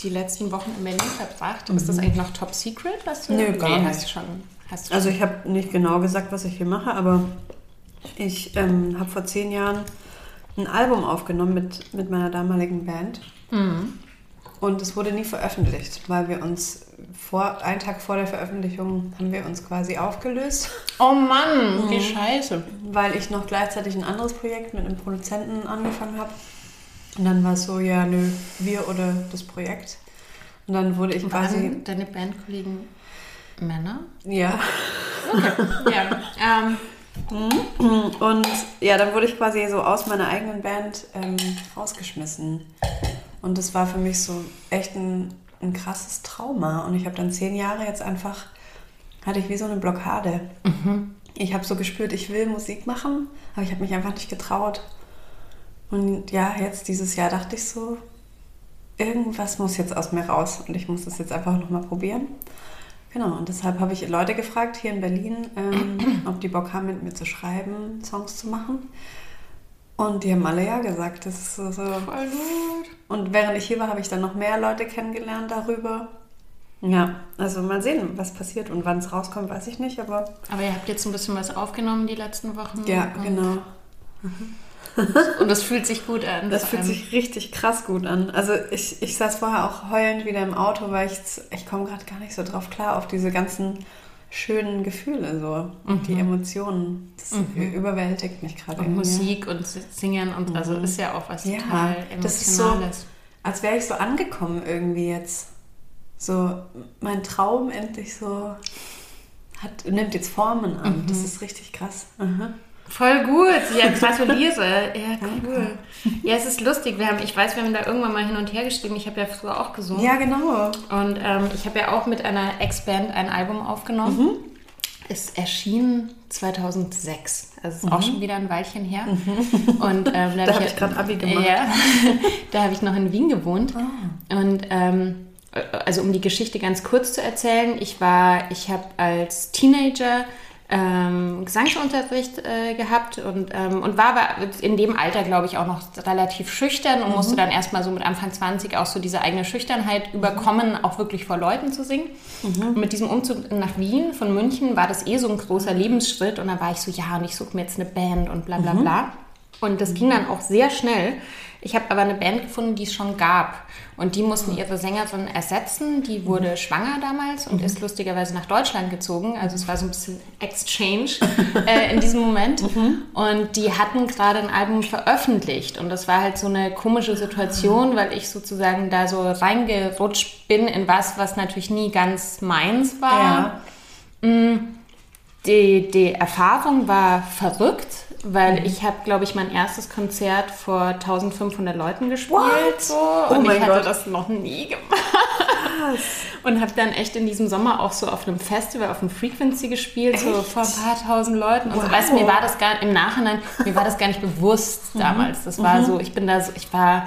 die 0.00 0.08
letzten 0.10 0.52
Wochen 0.52 0.70
in 0.78 0.84
Berlin 0.84 1.00
verbracht. 1.00 1.68
Ist 1.70 1.88
das 1.88 1.98
eigentlich 1.98 2.16
noch 2.16 2.30
top 2.30 2.54
secret, 2.54 2.98
was 3.04 3.26
du 3.26 3.34
Nö, 3.34 3.52
gar 3.52 3.78
nicht. 3.78 3.88
Hast 3.88 4.04
du 4.04 4.08
schon. 4.08 4.24
Hast 4.70 4.90
du 4.90 4.94
Also 4.94 5.08
ich 5.08 5.22
habe 5.22 5.48
nicht 5.50 5.72
genau 5.72 6.00
gesagt, 6.00 6.32
was 6.32 6.44
ich 6.44 6.56
hier 6.56 6.66
mache, 6.66 6.92
aber 6.92 7.24
ich 8.16 8.56
ähm, 8.56 8.98
habe 8.98 9.10
vor 9.10 9.24
zehn 9.24 9.50
Jahren 9.52 9.80
ein 10.56 10.66
Album 10.66 11.04
aufgenommen 11.04 11.54
mit, 11.54 11.92
mit 11.94 12.10
meiner 12.10 12.30
damaligen 12.30 12.86
Band. 12.86 13.20
Und 14.60 14.82
es 14.82 14.96
wurde 14.96 15.12
nie 15.12 15.24
veröffentlicht, 15.24 16.08
weil 16.08 16.28
wir 16.28 16.42
uns 16.42 16.86
vor, 17.12 17.62
einen 17.62 17.78
Tag 17.78 18.00
vor 18.00 18.16
der 18.16 18.26
Veröffentlichung 18.26 19.12
haben 19.18 19.32
wir 19.32 19.44
uns 19.44 19.66
quasi 19.66 19.98
aufgelöst, 19.98 20.70
oh 20.98 21.12
Mann, 21.12 21.90
wie 21.90 22.00
scheiße. 22.00 22.62
weil 22.90 23.14
ich 23.16 23.30
noch 23.30 23.46
gleichzeitig 23.46 23.94
ein 23.94 24.04
anderes 24.04 24.32
Projekt 24.32 24.72
mit 24.74 24.86
einem 24.86 24.96
Produzenten 24.96 25.66
angefangen 25.66 26.18
habe. 26.18 26.30
Und 27.18 27.24
dann 27.24 27.42
war 27.44 27.54
es 27.54 27.64
so, 27.64 27.80
ja, 27.80 28.04
nö, 28.04 28.28
wir 28.58 28.88
oder 28.88 29.14
das 29.32 29.42
Projekt. 29.42 29.98
Und 30.66 30.74
dann 30.74 30.96
wurde 30.96 31.14
ich 31.14 31.28
quasi, 31.28 31.56
Waren 31.56 31.84
deine 31.84 32.06
Bandkollegen 32.06 32.80
Männer? 33.60 34.00
ja, 34.24 34.58
ja. 35.90 36.20
Ähm, 36.42 36.76
Und 38.18 38.46
ja, 38.80 38.98
dann 38.98 39.14
wurde 39.14 39.26
ich 39.26 39.36
quasi 39.36 39.66
so 39.68 39.82
aus 39.82 40.06
meiner 40.06 40.28
eigenen 40.28 40.62
Band 40.62 41.06
ähm, 41.14 41.36
rausgeschmissen. 41.76 42.60
Und 43.42 43.58
das 43.58 43.74
war 43.74 43.86
für 43.86 43.98
mich 43.98 44.22
so 44.22 44.44
echt 44.70 44.94
ein, 44.96 45.32
ein 45.62 45.72
krasses 45.72 46.22
Trauma. 46.22 46.84
Und 46.86 46.94
ich 46.94 47.06
habe 47.06 47.16
dann 47.16 47.32
zehn 47.32 47.56
Jahre 47.56 47.84
jetzt 47.84 48.02
einfach, 48.02 48.46
hatte 49.24 49.38
ich 49.38 49.48
wie 49.48 49.56
so 49.56 49.64
eine 49.64 49.76
Blockade. 49.76 50.40
Ich 51.34 51.54
habe 51.54 51.64
so 51.64 51.76
gespürt, 51.76 52.12
ich 52.12 52.30
will 52.30 52.46
Musik 52.46 52.86
machen, 52.86 53.28
aber 53.54 53.62
ich 53.64 53.70
habe 53.70 53.80
mich 53.82 53.94
einfach 53.94 54.14
nicht 54.14 54.28
getraut. 54.28 54.82
Und 55.90 56.30
ja, 56.32 56.54
jetzt 56.58 56.88
dieses 56.88 57.16
Jahr 57.16 57.30
dachte 57.30 57.56
ich 57.56 57.68
so, 57.68 57.98
irgendwas 58.98 59.58
muss 59.58 59.76
jetzt 59.76 59.96
aus 59.96 60.12
mir 60.12 60.26
raus 60.26 60.62
und 60.66 60.74
ich 60.74 60.88
muss 60.88 61.04
das 61.04 61.18
jetzt 61.18 61.32
einfach 61.32 61.58
nochmal 61.58 61.82
probieren. 61.82 62.28
Genau, 63.12 63.36
und 63.36 63.48
deshalb 63.48 63.80
habe 63.80 63.92
ich 63.92 64.06
Leute 64.08 64.34
gefragt 64.34 64.76
hier 64.76 64.92
in 64.92 65.00
Berlin, 65.00 65.46
ähm, 65.56 66.22
ob 66.26 66.40
die 66.40 66.48
Bock 66.48 66.72
haben, 66.72 66.86
mit 66.86 67.02
mir 67.02 67.14
zu 67.14 67.24
schreiben, 67.24 68.02
Songs 68.04 68.36
zu 68.36 68.48
machen. 68.48 68.90
Und 69.96 70.24
die 70.24 70.32
haben 70.32 70.44
alle 70.44 70.64
ja 70.66 70.80
gesagt. 70.80 71.24
Das 71.24 71.34
ist 71.34 71.56
so, 71.56 71.72
voll 71.72 72.28
gut. 72.28 72.86
Und 73.08 73.32
während 73.32 73.56
ich 73.56 73.64
hier 73.64 73.78
war, 73.78 73.88
habe 73.88 74.00
ich 74.00 74.08
dann 74.08 74.20
noch 74.20 74.34
mehr 74.34 74.60
Leute 74.60 74.86
kennengelernt 74.86 75.50
darüber. 75.50 76.08
Ja, 76.82 77.20
also 77.38 77.62
mal 77.62 77.80
sehen, 77.80 78.10
was 78.16 78.34
passiert 78.34 78.68
und 78.68 78.84
wann 78.84 78.98
es 78.98 79.10
rauskommt, 79.10 79.48
weiß 79.48 79.66
ich 79.68 79.78
nicht, 79.78 79.98
aber 79.98 80.26
Aber 80.52 80.62
ihr 80.62 80.74
habt 80.74 80.88
jetzt 80.88 81.06
ein 81.06 81.12
bisschen 81.12 81.34
was 81.34 81.56
aufgenommen 81.56 82.06
die 82.06 82.14
letzten 82.14 82.54
Wochen. 82.56 82.84
ja, 82.86 83.06
genau. 83.22 83.58
Und 85.40 85.48
das 85.48 85.62
fühlt 85.62 85.86
sich 85.86 86.06
gut 86.06 86.24
an. 86.24 86.50
Das 86.50 86.64
fühlt 86.68 86.84
sich 86.84 87.12
richtig 87.12 87.52
krass 87.52 87.84
gut 87.84 88.06
an. 88.06 88.30
Also 88.30 88.52
ich, 88.70 89.02
ich 89.02 89.16
saß 89.16 89.36
vorher 89.36 89.64
auch 89.64 89.90
heulend 89.90 90.24
wieder 90.24 90.42
im 90.42 90.54
Auto, 90.54 90.90
weil 90.90 91.06
ich, 91.10 91.18
ich 91.50 91.66
komme 91.66 91.84
gerade 91.84 92.04
gar 92.04 92.18
nicht 92.18 92.34
so 92.34 92.42
drauf 92.42 92.70
klar 92.70 92.96
auf 92.96 93.06
diese 93.06 93.30
ganzen 93.30 93.78
schönen 94.30 94.82
Gefühle 94.82 95.38
so 95.40 95.70
und 95.90 96.08
die 96.08 96.18
Emotionen. 96.18 97.12
Das 97.16 97.32
überwältigt 97.54 98.42
mich 98.42 98.56
gerade. 98.56 98.80
Und. 98.80 98.96
Musik 98.96 99.46
und 99.46 99.66
Singen 99.66 100.34
und 100.34 100.56
also 100.56 100.74
ist 100.76 100.98
ja 100.98 101.14
auch 101.14 101.28
was 101.28 101.44
Ja, 101.44 101.58
total 101.58 101.96
das 102.20 102.40
ist 102.42 102.56
so- 102.56 102.62
Emotionales. 102.64 103.06
Als 103.42 103.62
wäre 103.62 103.76
ich 103.76 103.84
so 103.86 103.94
angekommen 103.94 104.62
irgendwie 104.66 105.08
jetzt. 105.08 105.48
So 106.18 106.58
mein 107.00 107.22
Traum 107.22 107.70
endlich 107.70 108.16
so 108.16 108.56
hat, 109.58 109.84
nimmt 109.84 110.14
jetzt 110.14 110.30
Formen 110.30 110.76
an. 110.78 111.04
Das 111.06 111.18
ist 111.18 111.40
richtig 111.42 111.72
krass. 111.72 112.06
Aha. 112.18 112.54
Voll 112.88 113.24
gut, 113.24 113.78
ja, 113.78 113.88
gratuliere. 113.98 114.92
Ja, 114.94 115.18
cool. 115.44 115.78
Ja, 116.22 116.36
es 116.36 116.46
ist 116.46 116.60
lustig. 116.60 116.98
Wir 116.98 117.08
haben, 117.08 117.18
ich 117.22 117.36
weiß, 117.36 117.56
wir 117.56 117.62
haben 117.62 117.72
da 117.72 117.84
irgendwann 117.86 118.12
mal 118.12 118.24
hin 118.24 118.36
und 118.36 118.52
her 118.52 118.64
geschrieben. 118.64 118.96
Ich 118.96 119.06
habe 119.06 119.20
ja 119.20 119.26
früher 119.26 119.60
auch 119.60 119.72
gesungen. 119.72 120.02
Ja, 120.02 120.16
genau. 120.16 120.66
Und 120.90 121.18
ähm, 121.22 121.48
ich 121.54 121.66
habe 121.66 121.78
ja 121.78 121.92
auch 121.92 122.06
mit 122.06 122.24
einer 122.24 122.60
Ex-Band 122.60 123.14
ein 123.14 123.28
Album 123.28 123.60
aufgenommen. 123.66 124.18
Mhm. 124.18 124.30
Es 125.08 125.30
erschien 125.30 126.10
2006. 126.28 127.52
Also 127.62 127.76
ist 127.76 127.84
mhm. 127.84 127.92
auch 127.92 128.02
schon 128.02 128.20
wieder 128.20 128.34
ein 128.34 128.50
Weilchen 128.50 128.84
her. 128.84 129.06
Mhm. 129.06 129.76
Und 129.80 130.10
ähm, 130.14 130.36
da, 130.36 130.54
habe 130.54 130.64
ich, 130.64 130.70
ich 130.70 130.76
gerade 130.76 130.96
Abi 130.96 131.16
gemacht. 131.16 131.46
Ja, 131.46 131.66
da 132.52 132.62
habe 132.62 132.72
ich 132.72 132.82
noch 132.82 132.96
in 132.96 133.12
Wien 133.12 133.28
gewohnt. 133.28 133.74
Oh. 133.76 134.36
Und 134.36 134.66
ähm, 134.70 135.26
also 135.84 136.02
um 136.02 136.12
die 136.12 136.20
Geschichte 136.20 136.58
ganz 136.58 136.82
kurz 136.84 137.14
zu 137.14 137.22
erzählen, 137.22 137.76
ich 137.80 138.00
war, 138.00 138.50
ich 138.50 138.68
habe 138.68 138.84
als 138.96 139.52
Teenager 139.52 140.24
ähm, 140.68 141.44
Gesangsunterricht 141.44 142.38
äh, 142.38 142.74
gehabt 142.74 143.18
und, 143.18 143.50
ähm, 143.54 143.82
und 143.82 143.96
war 143.96 144.16
aber 144.16 144.52
in 144.60 144.76
dem 144.76 144.96
Alter, 144.96 145.22
glaube 145.22 145.46
ich, 145.46 145.58
auch 145.58 145.66
noch 145.66 145.82
relativ 146.04 146.52
schüchtern 146.52 147.02
und 147.02 147.10
mhm. 147.10 147.14
musste 147.14 147.36
dann 147.36 147.50
erstmal 147.50 147.84
so 147.84 147.90
mit 147.90 148.04
Anfang 148.04 148.32
20 148.32 148.76
auch 148.76 148.86
so 148.86 148.98
diese 148.98 149.20
eigene 149.20 149.44
Schüchternheit 149.44 150.12
mhm. 150.12 150.18
überkommen, 150.18 150.84
auch 150.84 150.98
wirklich 150.98 151.24
vor 151.24 151.36
Leuten 151.36 151.72
zu 151.72 151.84
singen. 151.84 152.06
Mhm. 152.42 152.68
Und 152.68 152.76
mit 152.78 152.92
diesem 152.92 153.08
Umzug 153.08 153.50
nach 153.52 153.78
Wien 153.78 154.12
von 154.12 154.34
München 154.34 154.76
war 154.76 154.88
das 154.88 155.06
eh 155.06 155.18
so 155.18 155.28
ein 155.28 155.38
großer 155.38 155.72
Lebensschritt 155.72 156.40
und 156.40 156.48
da 156.48 156.60
war 156.60 156.72
ich 156.72 156.78
so, 156.78 156.90
ja, 156.90 157.16
und 157.16 157.24
ich 157.24 157.36
suche 157.36 157.56
mir 157.56 157.62
jetzt 157.62 157.78
eine 157.78 157.88
Band 157.88 158.28
und 158.28 158.46
bla 158.46 158.58
bla 158.58 158.74
mhm. 158.74 158.80
bla. 158.80 159.12
Und 159.60 159.80
das 159.80 159.94
ging 159.94 160.10
dann 160.10 160.28
auch 160.28 160.40
sehr 160.40 160.70
schnell. 160.70 161.14
Ich 161.60 161.74
habe 161.74 161.86
aber 161.88 162.02
eine 162.02 162.14
Band 162.14 162.42
gefunden, 162.42 162.74
die 162.74 162.84
es 162.84 162.94
schon 162.94 163.16
gab. 163.16 163.54
Und 163.96 164.14
die 164.14 164.22
mussten 164.22 164.56
ihre 164.56 164.76
Sängerin 164.76 165.26
ersetzen. 165.26 166.02
Die 166.02 166.26
wurde 166.26 166.50
mhm. 166.50 166.56
schwanger 166.56 167.00
damals 167.00 167.46
und 167.46 167.60
mhm. 167.60 167.66
ist 167.66 167.80
lustigerweise 167.80 168.34
nach 168.34 168.46
Deutschland 168.46 168.90
gezogen. 168.90 169.38
Also 169.40 169.56
es 169.56 169.66
war 169.66 169.76
so 169.76 169.86
ein 169.86 169.88
bisschen 169.88 170.20
Exchange 170.38 171.10
äh, 171.66 171.92
in 171.92 172.00
diesem 172.00 172.20
Moment. 172.20 172.62
Mhm. 172.62 173.02
Und 173.14 173.56
die 173.56 173.72
hatten 173.72 174.06
gerade 174.06 174.38
ein 174.40 174.50
Album 174.50 174.82
veröffentlicht. 174.82 175.78
Und 175.78 175.88
das 175.88 176.06
war 176.08 176.20
halt 176.20 176.36
so 176.38 176.46
eine 176.46 176.72
komische 176.72 177.16
Situation, 177.16 177.96
weil 177.96 178.12
ich 178.12 178.28
sozusagen 178.28 178.90
da 178.90 179.08
so 179.08 179.22
reingerutscht 179.22 180.48
bin 180.48 180.68
in 180.68 180.86
was, 180.86 181.16
was 181.16 181.36
natürlich 181.36 181.70
nie 181.70 181.90
ganz 181.90 182.42
meins 182.42 183.00
war. 183.00 183.62
Ja. 184.22 184.28
Mm, 184.28 184.76
die, 185.46 185.90
die 185.90 186.12
Erfahrung 186.12 186.86
war 186.88 187.22
verrückt 187.22 188.05
weil 188.32 188.60
mhm. 188.60 188.66
ich 188.66 188.82
habe, 188.82 188.96
glaube 189.04 189.24
ich, 189.24 189.34
mein 189.34 189.50
erstes 189.52 189.88
Konzert 189.88 190.50
vor 190.50 190.82
1500 190.82 191.76
Leuten 191.76 192.10
gespielt. 192.10 192.40
So, 192.78 192.94
oh 192.94 193.34
und 193.34 193.44
ich 193.44 193.60
hatte 193.60 193.72
Gott. 193.72 193.86
das 193.86 194.06
noch 194.06 194.28
nie 194.28 194.68
gemacht. 194.68 194.84
Was? 195.80 196.00
Und 196.42 196.60
habe 196.60 196.72
dann 196.74 196.88
echt 196.88 197.16
in 197.16 197.26
diesem 197.26 197.48
Sommer 197.48 197.80
auch 197.80 197.92
so 197.92 198.08
auf 198.08 198.26
einem 198.26 198.38
Festival, 198.38 198.90
auf 198.90 199.00
dem 199.00 199.10
Frequency 199.10 199.68
gespielt, 199.68 200.14
echt? 200.14 200.24
so 200.24 200.42
vor 200.42 200.62
ein 200.62 200.68
paar 200.68 200.98
tausend 201.06 201.36
Leuten. 201.36 201.70
Und 201.70 201.76
wow. 201.76 201.84
so, 201.84 201.90
weißt 201.90 202.10
du, 202.10 202.14
mir 202.14 202.26
war 202.26 202.40
das 202.40 202.58
gar 202.58 202.80
im 202.82 202.92
Nachhinein, 202.92 203.40
mir 203.64 203.74
war 203.74 203.84
das 203.84 203.98
gar 203.98 204.08
nicht 204.08 204.20
bewusst 204.20 204.94
mhm. 204.94 205.00
damals. 205.00 205.44
Das 205.44 205.58
war 205.62 205.80
mhm. 205.80 205.84
so, 205.84 206.00
ich 206.00 206.12
bin 206.12 206.26
da 206.26 206.40
so, 206.40 206.52
ich 206.54 206.72
war 206.72 207.06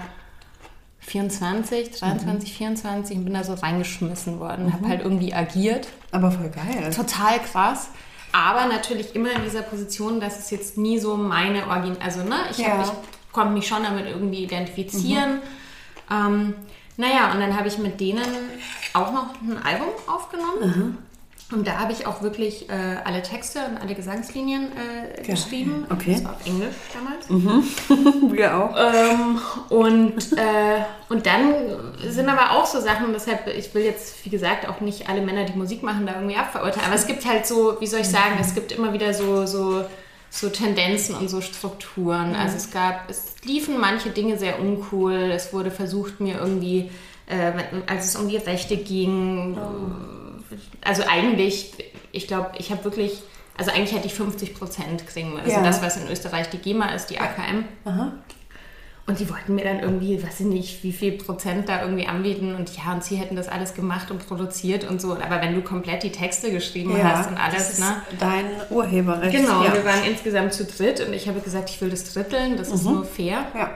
24, 1.00 1.92
23, 2.00 2.52
mhm. 2.52 2.56
24 2.56 3.18
und 3.18 3.26
bin 3.26 3.34
da 3.34 3.44
so 3.44 3.54
reingeschmissen 3.54 4.40
worden. 4.40 4.68
Mhm. 4.68 4.74
Habe 4.74 4.88
halt 4.88 5.02
irgendwie 5.02 5.34
agiert. 5.34 5.88
Aber 6.12 6.32
voll 6.32 6.50
geil. 6.50 6.92
Total 6.94 7.40
krass. 7.40 7.90
Aber 8.32 8.66
natürlich 8.66 9.16
immer 9.16 9.32
in 9.32 9.44
dieser 9.44 9.62
Position, 9.62 10.20
dass 10.20 10.40
es 10.40 10.52
jetzt 10.52 10.78
nie 10.78 11.00
so 11.00 11.18
meine 11.18 11.68
Origin, 11.68 11.98
also 12.02 12.24
ne, 12.24 12.36
ich, 12.52 12.58
ja. 12.60 12.82
ich 12.82 12.90
konnte 13.32 13.54
mich 13.54 13.68
schon 13.68 13.84
damit 13.84 14.08
irgendwie 14.08 14.44
identifizieren. 14.44 15.36
Mhm. 15.36 15.42
Ähm, 16.12 16.54
naja, 16.98 17.32
und 17.32 17.40
dann 17.40 17.58
habe 17.58 17.68
ich 17.68 17.78
mit 17.78 18.00
denen 18.00 18.26
auch 18.94 19.12
noch 19.14 19.42
ein 19.42 19.58
Album 19.64 19.88
aufgenommen. 20.08 20.60
Mhm. 20.62 20.98
Und 21.52 21.66
da 21.66 21.80
habe 21.80 21.92
ich 21.92 22.06
auch 22.06 22.22
wirklich 22.22 22.70
äh, 22.70 22.74
alle 23.04 23.24
Texte 23.24 23.60
und 23.66 23.82
alle 23.82 23.96
Gesangslinien 23.96 24.72
äh, 24.72 25.24
geschrieben. 25.24 25.88
Okay. 25.90 26.14
Das 26.14 26.24
war 26.24 26.36
auf 26.36 26.46
Englisch 26.46 26.76
damals. 26.94 27.30
Mhm. 27.30 28.32
Wir 28.38 28.56
auch. 28.56 28.76
Ähm, 28.78 29.40
und, 29.70 30.38
äh, 30.38 30.84
und 31.10 31.26
dann 31.26 31.56
sind 32.08 32.30
aber 32.30 32.52
auch 32.52 32.68
so 32.68 32.80
Sachen, 32.80 33.14
deshalb, 33.14 33.48
ich 33.48 33.74
will 33.74 33.84
jetzt, 33.84 34.24
wie 34.26 34.30
gesagt, 34.30 34.70
auch 34.70 34.80
nicht 34.80 35.10
alle 35.10 35.22
Männer, 35.22 35.46
die 35.46 35.58
Musik 35.58 35.82
machen, 35.82 36.06
da 36.06 36.14
irgendwie 36.16 36.36
abverurteilen. 36.36 36.86
Aber 36.86 36.96
es 36.96 37.08
gibt 37.08 37.26
halt 37.26 37.48
so, 37.48 37.78
wie 37.80 37.88
soll 37.88 38.02
ich 38.02 38.10
sagen, 38.10 38.36
es 38.40 38.54
gibt 38.54 38.72
immer 38.72 38.94
wieder 38.94 39.16
so, 39.16 39.48
so, 39.48 39.86
so 40.30 40.50
Tendenzen 40.50 41.16
und 41.16 41.30
so 41.32 41.42
Strukturen. 41.42 42.30
Mhm. 42.30 42.36
Also 42.36 42.58
es 42.58 42.70
gab, 42.70 43.10
es 43.10 43.34
liefen 43.44 43.80
manche 43.80 44.12
Dinge 44.12 44.38
sehr 44.38 44.62
uncool. 44.62 45.32
Es 45.32 45.52
wurde 45.52 45.72
versucht, 45.72 46.20
mir 46.20 46.38
irgendwie, 46.38 46.92
äh, 47.26 47.54
als 47.88 48.06
es 48.06 48.16
um 48.16 48.30
die 48.30 48.38
Rechte 48.38 48.78
ging, 48.78 49.58
oh 49.58 50.29
also 50.82 51.04
eigentlich, 51.08 51.72
ich 52.12 52.28
glaube, 52.28 52.52
ich 52.58 52.72
habe 52.72 52.84
wirklich, 52.84 53.22
also 53.58 53.72
eigentlich 53.72 53.94
hätte 53.94 54.08
ich 54.08 54.14
50 54.14 54.56
Prozent 54.56 55.08
kriegen 55.08 55.34
müssen. 55.34 55.50
Ja. 55.50 55.64
Das, 55.64 55.82
was 55.82 55.98
in 55.98 56.08
Österreich 56.10 56.50
die 56.50 56.58
GEMA 56.58 56.94
ist, 56.94 57.08
die 57.08 57.20
AKM. 57.20 57.66
Aha. 57.86 58.14
Und 59.10 59.20
die 59.20 59.28
wollten 59.28 59.56
mir 59.56 59.64
dann 59.64 59.80
irgendwie, 59.80 60.22
weiß 60.22 60.42
ich 60.42 60.46
nicht, 60.46 60.84
wie 60.84 60.92
viel 60.92 61.14
Prozent 61.14 61.68
da 61.68 61.82
irgendwie 61.82 62.06
anbieten. 62.06 62.54
Und 62.54 62.78
ja, 62.78 62.94
und 62.94 63.04
sie 63.04 63.16
hätten 63.16 63.36
das 63.36 63.48
alles 63.48 63.74
gemacht 63.74 64.12
und 64.12 64.28
produziert 64.28 64.88
und 64.88 65.02
so. 65.02 65.14
Aber 65.14 65.42
wenn 65.42 65.56
du 65.56 65.64
komplett 65.64 66.04
die 66.04 66.12
Texte 66.12 66.52
geschrieben 66.52 66.96
ja, 66.96 67.18
hast 67.18 67.32
und 67.32 67.38
alles, 67.38 67.58
das 67.58 67.70
ist 67.72 67.80
ne? 67.80 68.04
Dein 68.20 68.46
Urheberrecht. 68.70 69.36
Genau, 69.36 69.64
ja. 69.64 69.74
wir 69.74 69.84
waren 69.84 70.04
insgesamt 70.04 70.54
zu 70.54 70.64
dritt 70.64 71.02
und 71.02 71.12
ich 71.14 71.28
habe 71.28 71.40
gesagt, 71.40 71.72
ich 71.72 71.82
will 71.82 71.90
das 71.90 72.14
dritteln, 72.14 72.56
das 72.56 72.70
mhm. 72.70 72.76
ist 72.76 72.84
nur 72.84 73.04
fair. 73.04 73.48
Ja. 73.56 73.72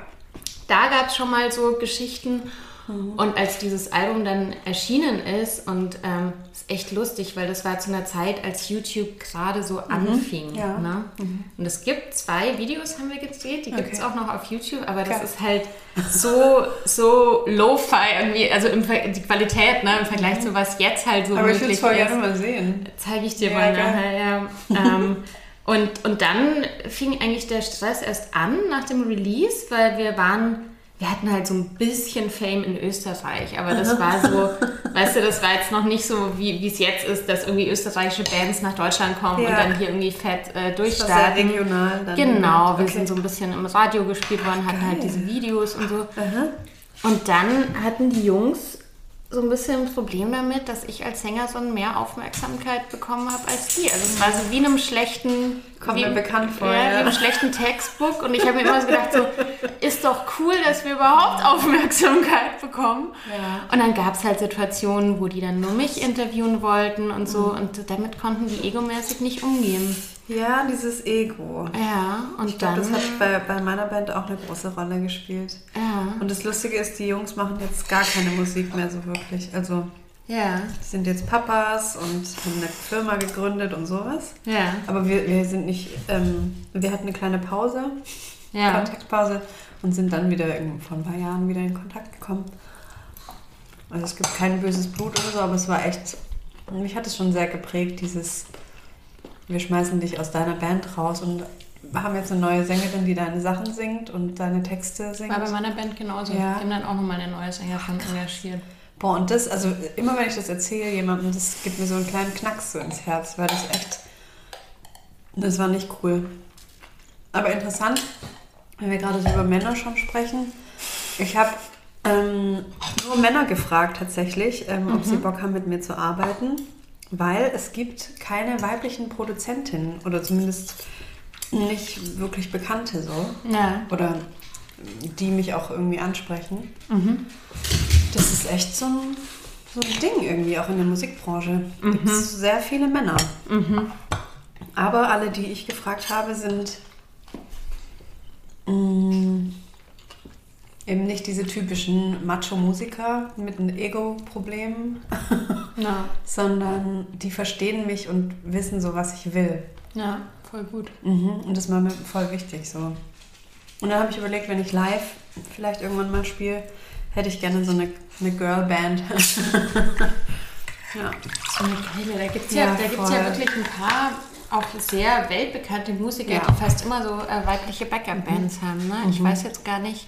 Da 0.68 0.90
gab 0.90 1.08
es 1.08 1.16
schon 1.16 1.32
mal 1.32 1.52
so 1.52 1.78
Geschichten. 1.80 2.44
Mhm. 2.88 3.14
Und 3.14 3.38
als 3.38 3.60
dieses 3.60 3.92
Album 3.92 4.26
dann 4.26 4.54
erschienen 4.66 5.20
ist, 5.20 5.68
und 5.68 5.98
ähm, 6.04 6.34
ist 6.52 6.70
echt 6.70 6.92
lustig, 6.92 7.36
weil 7.36 7.48
das 7.48 7.64
war 7.64 7.80
zu 7.80 7.94
einer 7.94 8.06
Zeit, 8.06 8.44
als 8.44 8.70
YouTube 8.70 9.20
gerade 9.20 9.64
so 9.64 9.76
mhm. 9.76 9.82
anfing. 9.90 10.56
Ja. 10.56 10.78
Ne? 10.78 11.06
Mhm. 11.18 11.44
Und 11.58 11.66
es 11.66 11.84
gibt 11.84 12.14
zwei 12.14 12.58
Videos, 12.58 13.00
haben 13.00 13.10
wir 13.10 13.20
gedreht, 13.20 13.66
die 13.66 13.74
okay. 13.74 13.84
gibt 13.84 13.94
es 13.94 14.02
auch 14.02 14.16
noch 14.16 14.34
auf 14.34 14.46
YouTube, 14.46 14.82
aber 14.88 15.04
das 15.04 15.16
Klar. 15.16 15.24
ist 15.24 15.40
halt 15.40 15.62
so, 16.10 16.66
so 16.86 17.46
low-fi 17.48 18.22
irgendwie, 18.22 18.52
also 18.52 18.68
im 18.68 18.84
die 18.84 19.22
Qualität 19.22 19.84
ne, 19.84 20.00
im 20.00 20.06
Vergleich 20.06 20.40
mhm. 20.40 20.42
zu 20.42 20.54
was 20.54 20.80
jetzt 20.80 21.06
halt 21.06 21.28
so 21.28 21.34
aber 21.36 21.48
möglich 21.48 21.72
ist. 21.72 21.84
Aber 21.84 21.94
ich 21.94 22.00
will 22.00 22.08
es 22.08 22.10
voll 22.10 22.18
gerne 22.18 22.28
mal 22.28 22.36
sehen. 22.36 22.90
Zeige 22.98 23.26
ich 23.26 23.36
dir 23.36 23.52
ja, 23.52 23.58
mal 23.58 23.74
nachher, 23.74 24.12
ja. 24.12 24.50
ähm, 24.70 25.18
und, 25.66 26.04
und 26.04 26.22
dann 26.22 26.66
fing 26.90 27.22
eigentlich 27.22 27.48
der 27.48 27.62
Stress 27.62 28.02
erst 28.02 28.36
an 28.36 28.58
nach 28.70 28.84
dem 28.84 29.08
Release, 29.08 29.68
weil 29.70 29.98
wir 29.98 30.18
waren 30.18 30.73
wir 31.04 31.12
hatten 31.12 31.30
halt 31.30 31.46
so 31.46 31.54
ein 31.54 31.66
bisschen 31.78 32.30
Fame 32.30 32.64
in 32.64 32.82
Österreich, 32.82 33.60
aber 33.60 33.74
das 33.74 34.00
war 34.00 34.22
so, 34.22 34.50
weißt 34.94 35.18
du, 35.18 35.22
das 35.22 35.44
war 35.44 35.54
jetzt 35.56 35.70
noch 35.70 35.84
nicht 35.84 36.06
so, 36.06 36.32
wie 36.38 36.66
es 36.66 36.80
jetzt 36.80 37.06
ist, 37.06 37.28
dass 37.28 37.46
irgendwie 37.46 37.68
österreichische 37.68 38.24
Bands 38.24 38.62
nach 38.62 38.74
Deutschland 38.74 39.20
kommen 39.20 39.44
ja. 39.44 39.50
und 39.50 39.58
dann 39.58 39.78
hier 39.78 39.90
irgendwie 39.90 40.12
fett 40.12 40.56
äh, 40.56 40.74
durchstarten. 40.74 41.36
Sehr 41.36 41.60
regional. 41.60 42.02
Dann 42.06 42.16
genau, 42.16 42.72
okay. 42.72 42.84
wir 42.84 42.88
sind 42.88 43.10
so 43.10 43.16
ein 43.16 43.22
bisschen 43.22 43.52
im 43.52 43.66
Radio 43.66 44.06
gespielt 44.06 44.46
worden, 44.46 44.66
hatten 44.66 44.80
halt 44.80 45.02
Geil. 45.02 45.02
halt 45.02 45.04
diese 45.04 45.28
Videos 45.28 45.76
und 45.76 45.90
so. 45.90 46.08
Aha. 46.16 46.48
Und 47.04 47.28
dann 47.28 47.84
hatten 47.84 48.10
die 48.10 48.26
Jungs 48.26 48.80
so 49.34 49.42
ein 49.42 49.50
bisschen 49.50 49.88
ein 49.88 49.94
Problem 49.94 50.32
damit, 50.32 50.70
dass 50.70 50.84
ich 50.84 51.04
als 51.04 51.24
Sängerin 51.24 51.74
mehr 51.74 52.00
Aufmerksamkeit 52.00 52.90
bekommen 52.90 53.32
habe 53.32 53.48
als 53.48 53.76
die. 53.76 53.90
Also 53.92 54.04
es 54.04 54.20
war 54.20 54.32
so 54.32 54.52
wie 54.52 54.58
in 54.58 54.66
einem 54.66 54.78
schlechten, 54.78 55.64
Kommt 55.80 55.98
wie, 55.98 56.06
mir 56.06 56.12
bekannt 56.12 56.52
vor, 56.52 56.68
ja, 56.68 56.74
ja. 56.74 56.92
wie 56.92 56.96
einem 56.98 57.12
schlechten 57.12 57.52
Textbook. 57.52 58.22
Und 58.22 58.36
ich 58.36 58.46
habe 58.46 58.54
mir 58.54 58.62
immer 58.62 58.80
so 58.80 58.88
gedacht, 58.88 59.12
so, 59.12 59.26
ist 59.82 60.06
doch 60.06 60.26
cool, 60.40 60.54
dass 60.64 60.86
wir 60.86 60.94
überhaupt 60.94 61.44
Aufmerksamkeit 61.44 62.62
bekommen. 62.62 63.14
Ja. 63.28 63.74
Und 63.74 63.80
dann 63.80 63.96
gab 63.96 64.14
es 64.14 64.24
halt 64.24 64.38
Situationen, 64.38 65.20
wo 65.20 65.28
die 65.28 65.42
dann 65.42 65.60
nur 65.60 65.72
mich 65.72 66.02
interviewen 66.02 66.62
wollten 66.62 67.10
und 67.10 67.28
so. 67.28 67.48
Mhm. 67.48 67.58
Und 67.58 67.90
damit 67.90 68.20
konnten 68.20 68.48
die 68.48 68.68
egomäßig 68.68 69.20
nicht 69.22 69.42
umgehen. 69.42 69.96
Ja, 70.28 70.66
dieses 70.70 71.06
Ego. 71.06 71.68
Ja, 71.78 72.30
und 72.38 72.48
ich 72.48 72.58
dann. 72.58 72.76
Glaub, 72.76 72.92
das 72.92 72.94
hat 72.94 73.20
bei, 73.20 73.40
bei 73.40 73.62
meiner 73.62 73.86
Band 73.86 74.10
auch 74.12 74.28
eine 74.28 74.38
große 74.38 74.74
Rolle 74.74 75.02
gespielt. 75.02 75.58
Ja. 75.76 76.14
Und 76.20 76.32
das 76.32 76.44
Lustige 76.44 76.78
ist, 76.78 76.98
die 76.98 77.08
Jungs 77.08 77.36
machen 77.36 77.58
jetzt 77.60 77.90
gar 77.90 78.04
keine 78.04 78.30
Musik 78.32 78.74
mehr 78.76 78.90
so 78.90 79.04
wirklich. 79.06 79.50
Also. 79.54 79.88
Ja. 80.26 80.62
sind 80.82 81.06
jetzt 81.06 81.28
Papas 81.28 81.98
und 81.98 82.06
haben 82.06 82.58
eine 82.58 82.68
Firma 82.68 83.18
gegründet 83.18 83.74
und 83.74 83.86
sowas. 83.86 84.34
Ja. 84.46 84.76
Aber 84.88 85.06
wir, 85.06 85.28
wir 85.28 85.44
sind 85.44 85.66
nicht. 85.66 85.90
Ähm, 86.08 86.56
wir 86.72 86.92
hatten 86.92 87.04
eine 87.04 87.14
kleine 87.14 87.40
Pause. 87.40 87.84
Ja. 88.54 88.72
Kontaktpause 88.72 89.42
und 89.82 89.94
sind 89.94 90.14
dann 90.14 90.30
wieder 90.30 90.46
vor 90.88 90.98
ein 90.98 91.04
paar 91.04 91.18
Jahren 91.18 91.50
wieder 91.50 91.60
in 91.60 91.74
Kontakt 91.74 92.14
gekommen. 92.14 92.46
Also 93.90 94.06
es 94.06 94.16
gibt 94.16 94.34
kein 94.36 94.62
böses 94.62 94.88
Blut 94.88 95.20
oder 95.20 95.32
so, 95.34 95.40
aber 95.40 95.56
es 95.56 95.68
war 95.68 95.86
echt. 95.86 96.18
Mich 96.72 96.96
hat 96.96 97.06
es 97.06 97.18
schon 97.18 97.34
sehr 97.34 97.48
geprägt, 97.48 98.00
dieses 98.00 98.46
wir 99.48 99.60
schmeißen 99.60 100.00
dich 100.00 100.20
aus 100.20 100.32
deiner 100.32 100.56
Band 100.56 100.98
raus 100.98 101.22
und 101.22 101.44
haben 101.94 102.16
jetzt 102.16 102.32
eine 102.32 102.42
neue 102.42 102.64
Sängerin, 102.64 103.06
die 103.06 103.14
deine 103.14 103.42
Sachen 103.42 103.66
singt 103.66 104.10
und 104.10 104.40
deine 104.40 104.64
Texte 104.64 105.14
singt. 105.14 105.32
War 105.32 105.40
bei 105.40 105.52
meiner 105.52 105.72
Band 105.72 105.96
genauso. 105.98 106.34
Ja. 106.34 106.40
Wir 106.40 106.56
haben 106.56 106.70
dann 106.70 106.84
auch 106.84 106.96
nochmal 106.96 107.20
eine 107.20 107.32
neue 107.32 107.52
Sängerin 107.52 108.00
engagiert. 108.00 108.62
Boah, 109.00 109.18
und 109.18 109.30
das, 109.30 109.48
also 109.48 109.70
immer 109.96 110.18
wenn 110.18 110.28
ich 110.28 110.36
das 110.36 110.48
erzähle 110.48 110.92
jemandem, 110.92 111.34
das 111.34 111.58
gibt 111.64 111.78
mir 111.80 111.86
so 111.86 111.96
einen 111.96 112.08
kleinen 112.08 112.34
Knacks 112.34 112.72
so 112.72 112.80
ins 112.80 113.06
Herz, 113.06 113.38
weil 113.38 113.48
das 113.48 113.70
echt, 113.72 114.00
das 115.36 115.60
war 115.60 115.68
nicht 115.68 115.90
cool. 116.02 116.30
Aber 117.34 117.52
interessant, 117.52 118.02
wenn 118.80 118.92
wir 118.92 118.98
gerade 118.98 119.22
so 119.22 119.28
über 119.30 119.44
Männer 119.44 119.76
schon 119.76 119.98
sprechen. 119.98 120.54
Ich 121.18 121.36
habe 121.36 121.52
ähm, 122.06 122.66
nur 123.06 123.18
Männer 123.18 123.46
gefragt 123.46 123.98
tatsächlich, 123.98 124.70
ähm, 124.70 124.86
mhm. 124.86 124.96
ob 124.96 125.04
sie 125.04 125.18
Bock 125.18 125.42
haben, 125.42 125.54
mit 125.54 125.68
mir 125.68 125.82
zu 125.82 125.98
arbeiten 125.98 126.58
weil 127.16 127.52
es 127.54 127.72
gibt 127.74 128.20
keine 128.20 128.60
weiblichen 128.62 129.08
Produzentinnen 129.08 130.00
oder 130.04 130.24
zumindest 130.24 130.74
nicht 131.52 132.18
wirklich 132.18 132.52
Bekannte 132.52 133.04
so. 133.04 133.30
Ja. 133.48 133.86
Oder 133.92 134.16
die 135.20 135.28
mich 135.28 135.54
auch 135.54 135.70
irgendwie 135.70 136.00
ansprechen. 136.00 136.74
Das 138.14 138.34
ist 138.34 138.52
echt 138.52 138.76
so 138.76 138.86
ein, 138.86 139.16
so 139.74 139.80
ein 139.80 140.00
Ding 140.00 140.24
irgendwie, 140.24 140.58
auch 140.58 140.68
in 140.70 140.78
der 140.78 140.86
Musikbranche. 140.86 141.64
Gibt 141.84 142.10
es 142.10 142.32
sehr 142.32 142.60
viele 142.60 142.88
Männer. 142.88 143.18
Aber 144.76 145.10
alle, 145.10 145.30
die 145.30 145.46
ich 145.46 145.68
gefragt 145.68 146.10
habe, 146.10 146.34
sind 146.34 146.80
mh, 148.66 149.52
eben 150.86 151.06
nicht 151.06 151.28
diese 151.28 151.46
typischen 151.46 152.26
Macho-Musiker 152.26 153.32
mit 153.38 153.60
einem 153.60 153.78
Ego-Problem, 153.78 154.98
Ja. 155.78 156.06
sondern 156.26 157.08
die 157.14 157.32
verstehen 157.32 157.86
mich 157.88 158.10
und 158.10 158.34
wissen 158.44 158.82
so, 158.82 158.94
was 158.94 159.14
ich 159.26 159.34
will. 159.34 159.64
Ja, 159.94 160.20
voll 160.50 160.64
gut. 160.64 160.92
Mhm. 161.04 161.40
Und 161.46 161.56
das 161.58 161.72
war 161.72 161.80
mir 161.80 161.90
voll 161.92 162.30
wichtig 162.32 162.70
so. 162.70 162.80
Und 163.82 163.90
dann 163.90 164.00
habe 164.02 164.12
ich 164.12 164.18
überlegt, 164.18 164.48
wenn 164.50 164.62
ich 164.62 164.72
live 164.72 165.12
vielleicht 165.56 165.82
irgendwann 165.82 166.12
mal 166.12 166.24
spiele, 166.26 166.64
hätte 167.12 167.30
ich 167.30 167.40
gerne 167.40 167.64
so 167.66 167.72
eine, 167.72 167.90
eine 168.20 168.32
Girlband. 168.32 169.04
ja. 170.96 171.12
So 171.58 171.64
eine 171.64 171.76
geile, 171.76 172.18
da 172.28 172.28
gibt 172.32 172.46
es 172.50 172.56
Ja, 172.56 172.66
ja, 172.66 172.72
da 172.76 172.82
gibt's 172.84 172.96
voll. 172.96 173.14
ja 173.14 173.26
wirklich 173.26 173.50
ein 173.56 173.64
paar 173.64 174.12
auch 174.52 174.64
sehr 174.80 175.28
weltbekannte 175.30 175.94
Musiker, 175.94 176.34
Ja. 176.34 176.42
die 176.48 176.54
fast 176.62 176.86
immer 176.86 177.02
so 177.02 177.10
äh, 177.16 177.46
weibliche 177.48 177.86
Backup-Bands 177.86 178.62
haben. 178.62 178.88
Ne? 178.88 178.96
Ich 179.10 179.22
weiß 179.24 179.44
jetzt 179.44 179.66
gar 179.66 179.80
nicht. 179.80 180.06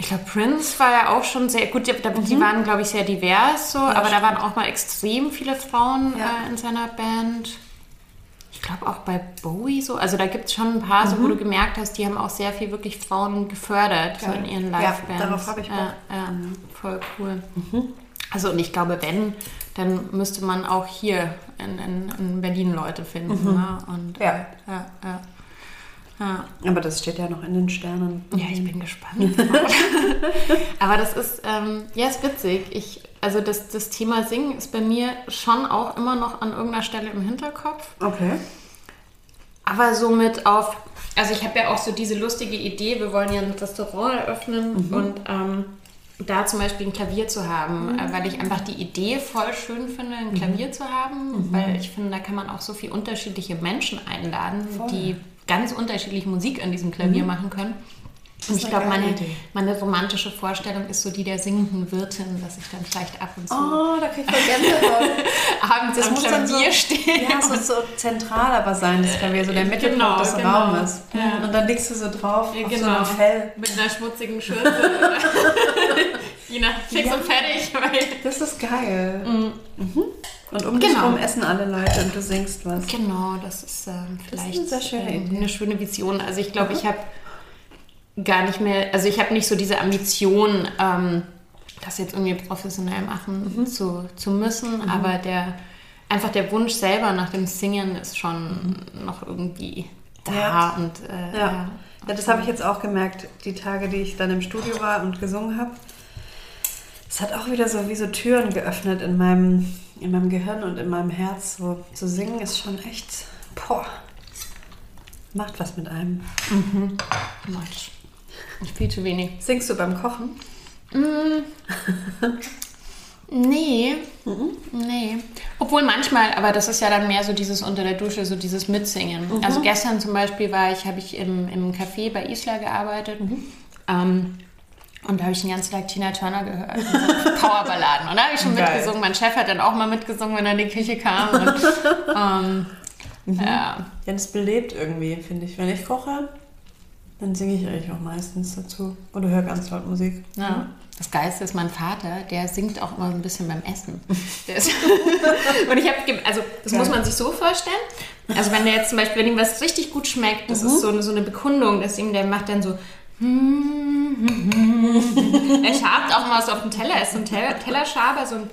Ich 0.00 0.06
glaube, 0.06 0.24
Prince 0.24 0.78
war 0.78 0.90
ja 0.92 1.08
auch 1.10 1.24
schon 1.24 1.48
sehr 1.48 1.66
gut. 1.66 1.86
Die, 1.88 1.92
die 1.92 2.40
waren, 2.40 2.62
glaube 2.64 2.82
ich, 2.82 2.88
sehr 2.88 3.02
divers, 3.04 3.72
so, 3.72 3.78
aber 3.80 4.08
da 4.08 4.22
waren 4.22 4.36
auch 4.36 4.54
mal 4.54 4.66
extrem 4.66 5.30
viele 5.32 5.56
Frauen 5.56 6.14
Ja. 6.16 6.26
äh, 6.46 6.50
in 6.50 6.56
seiner 6.56 6.86
Band. 6.88 7.50
Ich 8.52 8.62
glaube 8.62 8.86
auch 8.88 8.98
bei 8.98 9.20
Bowie 9.42 9.82
so. 9.82 9.96
Also 9.96 10.16
da 10.16 10.26
gibt 10.26 10.46
es 10.46 10.54
schon 10.54 10.74
ein 10.76 10.82
paar, 10.82 11.06
so, 11.06 11.20
wo 11.22 11.26
du 11.28 11.36
gemerkt 11.36 11.76
hast, 11.78 11.98
die 11.98 12.06
haben 12.06 12.16
auch 12.16 12.30
sehr 12.30 12.52
viel 12.52 12.70
wirklich 12.70 12.98
Frauen 12.98 13.48
gefördert 13.48 14.20
so 14.20 14.30
in 14.32 14.44
ihren 14.46 14.72
Ja, 14.72 14.80
Live-Bands. 14.80 15.22
darauf 15.22 15.46
habe 15.48 15.60
ich 15.60 15.68
Bock. 15.68 15.76
Ja, 16.10 16.16
ja, 16.16 16.28
voll 16.80 17.00
cool. 17.18 17.42
Also 18.30 18.50
und 18.50 18.58
ich 18.58 18.72
glaube, 18.72 18.98
wenn, 19.00 19.34
dann 19.74 20.10
müsste 20.12 20.44
man 20.44 20.64
auch 20.64 20.86
hier 20.86 21.34
in, 21.58 21.78
in, 21.78 22.12
in 22.18 22.40
Berlin 22.40 22.72
Leute 22.74 23.04
finden. 23.04 23.54
Ne? 23.54 23.78
Und, 23.86 24.18
Ja. 24.18 24.30
äh, 24.30 24.44
ja, 24.66 24.86
ja. 25.04 25.20
Ja. 26.18 26.44
Aber 26.66 26.80
das 26.80 27.00
steht 27.00 27.18
ja 27.18 27.28
noch 27.28 27.44
in 27.44 27.54
den 27.54 27.68
Sternen. 27.68 28.24
Ja, 28.34 28.46
ich 28.50 28.64
bin 28.64 28.80
gespannt. 28.80 29.38
Aber 30.80 30.96
das 30.96 31.16
ist, 31.16 31.42
ähm, 31.44 31.84
ja, 31.94 32.08
ist 32.08 32.22
witzig. 32.22 32.66
Ich, 32.70 33.02
also 33.20 33.40
das, 33.40 33.68
das 33.68 33.90
Thema 33.90 34.24
Singen 34.24 34.58
ist 34.58 34.72
bei 34.72 34.80
mir 34.80 35.10
schon 35.28 35.64
auch 35.64 35.96
immer 35.96 36.16
noch 36.16 36.40
an 36.40 36.52
irgendeiner 36.52 36.82
Stelle 36.82 37.10
im 37.10 37.22
Hinterkopf. 37.22 37.88
Okay. 38.00 38.32
Aber 39.64 39.94
somit 39.94 40.46
auf, 40.46 40.76
also 41.14 41.32
ich 41.32 41.44
habe 41.44 41.58
ja 41.58 41.72
auch 41.72 41.78
so 41.78 41.92
diese 41.92 42.18
lustige 42.18 42.56
Idee, 42.56 42.98
wir 42.98 43.12
wollen 43.12 43.32
ja 43.32 43.40
ein 43.40 43.52
Restaurant 43.52 44.14
eröffnen 44.14 44.88
und 44.90 45.20
ähm, 45.28 45.66
da 46.18 46.46
zum 46.46 46.58
Beispiel 46.58 46.86
ein 46.86 46.92
Klavier 46.92 47.28
zu 47.28 47.48
haben, 47.48 47.98
äh, 47.98 48.12
weil 48.12 48.26
ich 48.26 48.40
einfach 48.40 48.60
die 48.60 48.72
Idee 48.72 49.18
voll 49.18 49.52
schön 49.52 49.88
finde, 49.88 50.16
ein 50.16 50.34
Klavier 50.34 50.72
zu 50.72 50.84
haben, 50.84 51.52
weil 51.52 51.76
ich 51.76 51.90
finde, 51.90 52.10
da 52.10 52.18
kann 52.18 52.34
man 52.34 52.48
auch 52.50 52.60
so 52.60 52.72
viele 52.72 52.92
unterschiedliche 52.92 53.54
Menschen 53.56 54.00
einladen, 54.06 54.66
die 54.90 55.16
ganz 55.48 55.72
unterschiedliche 55.72 56.28
Musik 56.28 56.62
an 56.62 56.70
diesem 56.70 56.92
Klavier 56.92 57.24
machen 57.24 57.50
können. 57.50 57.74
Und 58.48 58.56
ich 58.56 58.68
glaube, 58.68 58.86
meine, 58.86 59.14
meine 59.52 59.76
romantische 59.78 60.30
Vorstellung 60.30 60.86
ist 60.88 61.02
so 61.02 61.10
die 61.10 61.24
der 61.24 61.40
singenden 61.40 61.90
Wirtin, 61.90 62.40
dass 62.40 62.56
ich 62.56 62.64
dann 62.70 62.84
vielleicht 62.84 63.20
ab 63.20 63.30
und 63.36 63.48
zu 63.48 63.54
Oh, 63.54 63.96
da 64.00 64.06
krieg 64.06 64.24
ich 64.28 64.32
voll 64.32 64.44
Gänsehaut. 64.46 65.10
abends 65.60 65.98
Das 65.98 66.06
am 66.06 66.14
muss 66.14 66.22
dann 66.22 66.46
Klavier 66.46 66.70
so, 66.70 66.78
stehe. 66.78 67.22
Ja, 67.24 67.38
es 67.40 67.48
muss 67.48 67.66
so 67.66 67.74
zentral 67.96 68.52
aber 68.54 68.74
sein, 68.76 69.02
das 69.02 69.18
Klavier, 69.18 69.44
so 69.44 69.52
der 69.52 69.64
Mittelpunkt 69.64 69.98
Genau, 69.98 70.18
des 70.20 70.36
genau. 70.36 70.66
Raumes. 70.66 71.00
Ja. 71.12 71.44
Und 71.44 71.52
dann 71.52 71.66
liegst 71.66 71.90
du 71.90 71.94
so 71.96 72.08
drauf 72.10 72.54
Ja, 72.54 72.64
auf 72.64 72.72
so 72.72 72.78
genau. 72.78 72.96
einem 72.98 73.06
Fell. 73.06 73.52
Mit 73.56 73.72
einer 73.76 73.90
schmutzigen 73.90 74.40
Schürze. 74.40 74.62
Je 76.48 76.60
nach 76.60 76.78
fix 76.88 77.08
Ja. 77.08 77.14
und 77.14 77.24
fertig. 77.24 77.72
Das 78.22 78.40
ist 78.40 78.60
geil. 78.60 79.20
Mhm. 79.76 80.02
Und 80.50 80.64
um 80.64 80.80
dich 80.80 80.88
Genau. 80.90 81.02
herum 81.02 81.16
essen 81.18 81.42
alle 81.42 81.66
Leute 81.66 82.00
und 82.02 82.14
du 82.14 82.22
singst 82.22 82.64
was. 82.64 82.86
genau, 82.86 83.36
das 83.42 83.62
ist 83.62 83.86
ähm, 83.86 84.18
Das 84.30 84.40
ist 84.40 84.46
vielleicht 84.46 84.58
eine 84.58 84.68
sehr 84.68 84.80
schöne 84.80 85.10
ähm, 85.14 85.36
eine 85.36 85.48
schöne 85.48 85.78
Vision. 85.80 86.20
Also 86.20 86.40
ich 86.40 86.52
glaube, 86.52 86.72
ich 86.72 86.86
habe 86.86 86.96
gar 88.24 88.42
nicht 88.44 88.60
mehr, 88.60 88.92
also 88.94 89.08
ich 89.08 89.20
habe 89.20 89.32
nicht 89.34 89.46
so 89.46 89.54
diese 89.56 89.80
Ambition, 89.80 90.66
ähm, 90.80 91.22
das 91.84 91.98
jetzt 91.98 92.14
irgendwie 92.14 92.34
professionell 92.34 93.02
machen 93.02 93.54
Mhm. 93.56 93.66
zu, 93.66 94.08
zu 94.16 94.30
müssen, 94.30 94.88
aber 94.90 95.18
der 95.18 95.54
einfach 96.08 96.30
der 96.30 96.50
Wunsch 96.50 96.72
selber 96.72 97.12
nach 97.12 97.28
dem 97.30 97.46
Singen 97.46 97.94
ist 97.96 98.16
schon 98.18 98.76
noch 99.04 99.24
irgendwie 99.26 99.84
da 100.24 100.30
Mhm. 100.32 100.36
Ja. 100.38 100.74
und 100.78 100.92
äh, 101.10 101.38
Ja. 101.38 101.68
Ja, 102.06 102.14
das 102.14 102.26
habe 102.26 102.40
ich 102.40 102.46
jetzt 102.46 102.64
auch 102.64 102.80
gemerkt, 102.80 103.26
die 103.44 103.54
Tage, 103.54 103.88
die 103.88 103.96
ich 103.98 104.16
dann 104.16 104.30
im 104.30 104.40
Studio 104.40 104.80
war 104.80 105.02
und 105.02 105.20
gesungen 105.20 105.58
habe. 105.58 105.72
Es 107.10 107.20
hat 107.20 107.32
auch 107.34 107.50
wieder 107.50 107.68
so 107.68 107.88
wie 107.88 107.94
so 107.94 108.06
Türen 108.06 108.52
geöffnet 108.54 109.02
in 109.02 109.16
meinem, 109.18 109.74
in 110.00 110.10
meinem 110.10 110.30
Gehirn 110.30 110.62
und 110.62 110.78
in 110.78 110.88
meinem 110.88 111.10
Herz. 111.10 111.56
So 111.56 111.84
zu 111.94 112.08
singen 112.08 112.40
ist 112.40 112.58
schon 112.58 112.78
echt, 112.78 113.26
boah, 113.54 113.86
macht 115.34 115.58
was 115.60 115.76
mit 115.76 115.88
einem. 115.88 116.22
Much. 117.48 117.92
Viel 118.74 118.88
zu 118.88 119.04
wenig. 119.04 119.32
Singst 119.40 119.70
du 119.70 119.74
beim 119.74 120.00
Kochen? 120.00 120.30
Nee, 123.30 123.96
nee. 124.72 125.18
Obwohl 125.58 125.82
manchmal, 125.82 126.32
aber 126.32 126.52
das 126.52 126.68
ist 126.68 126.80
ja 126.80 126.88
dann 126.88 127.06
mehr 127.08 127.22
so 127.22 127.34
dieses 127.34 127.62
unter 127.62 127.82
der 127.84 127.94
Dusche, 127.94 128.24
so 128.24 128.36
dieses 128.36 128.68
Mitsingen. 128.68 129.44
Also 129.44 129.60
gestern 129.60 130.00
zum 130.00 130.14
Beispiel 130.14 130.50
war 130.50 130.72
ich, 130.72 130.86
habe 130.86 130.98
ich 130.98 131.16
im, 131.16 131.48
im 131.48 131.72
Café 131.72 132.10
bei 132.10 132.24
Isla 132.24 132.56
gearbeitet. 132.56 133.20
Ähm, 133.86 134.38
und 135.08 135.18
da 135.18 135.24
habe 135.24 135.32
ich 135.32 135.40
den 135.40 135.50
ganzen 135.50 135.72
Tag 135.72 135.88
Tina 135.88 136.12
Turner 136.12 136.44
gehört. 136.44 136.76
Powerballaden. 137.40 138.08
Und 138.10 138.16
da 138.16 138.24
habe 138.24 138.34
ich 138.34 138.40
schon 138.40 138.54
Geil. 138.54 138.74
mitgesungen. 138.74 139.00
Mein 139.00 139.14
Chef 139.14 139.34
hat 139.34 139.48
dann 139.48 139.60
auch 139.60 139.74
mal 139.74 139.88
mitgesungen, 139.88 140.36
wenn 140.36 140.44
er 140.44 140.52
in 140.52 140.58
die 140.58 140.68
Küche 140.68 140.98
kam. 140.98 141.30
Und, 141.30 141.54
ähm, 142.14 142.66
ja. 143.26 143.76
Ja, 144.06 144.12
das 144.12 144.26
belebt 144.26 144.74
irgendwie, 144.74 145.16
finde 145.16 145.46
ich. 145.46 145.56
Wenn 145.56 145.70
ich 145.70 145.86
koche, 145.86 146.28
dann 147.20 147.34
singe 147.34 147.54
ich 147.54 147.66
eigentlich 147.66 147.90
auch 147.90 148.00
meistens 148.00 148.54
dazu. 148.54 148.98
Oder 149.14 149.28
höre 149.28 149.42
ganz 149.42 149.70
laut 149.70 149.86
Musik. 149.86 150.24
Ja. 150.36 150.66
Das 150.98 151.10
Geilste 151.10 151.44
ist 151.44 151.54
mein 151.54 151.70
Vater, 151.70 152.18
der 152.30 152.46
singt 152.48 152.82
auch 152.82 152.98
immer 152.98 153.08
so 153.08 153.14
ein 153.14 153.22
bisschen 153.22 153.48
beim 153.48 153.62
Essen. 153.62 154.00
Und 154.08 155.78
ich 155.78 155.88
habe, 155.88 155.96
also 156.24 156.40
das 156.62 156.72
Geil. 156.72 156.80
muss 156.80 156.90
man 156.90 157.02
sich 157.04 157.14
so 157.14 157.32
vorstellen. 157.32 157.76
Also 158.36 158.50
wenn 158.50 158.64
der 158.64 158.74
jetzt 158.74 158.90
zum 158.90 158.98
Beispiel, 158.98 159.22
wenn 159.22 159.32
ihm 159.32 159.38
was 159.38 159.62
richtig 159.62 159.90
gut 159.90 160.06
schmeckt, 160.06 160.50
das 160.50 160.62
ist 160.62 160.82
so 160.82 160.88
eine, 160.88 161.02
so 161.02 161.12
eine 161.12 161.22
Bekundung, 161.22 161.80
dass 161.80 161.98
ihm 161.98 162.12
der 162.12 162.26
macht 162.26 162.50
dann 162.50 162.62
so. 162.62 162.76
Er 165.62 165.74
schabt 165.74 166.14
auch 166.14 166.26
mal 166.28 166.40
so 166.42 166.52
auf 166.52 166.62
den 166.62 166.70
Teller, 166.70 166.94
er 166.94 167.02
ist 167.02 167.12
so 167.12 167.18
ein 167.18 167.24
Teller, 167.24 167.58
Tellerschaber, 167.58 168.26
so 168.26 168.36
ein. 168.36 168.50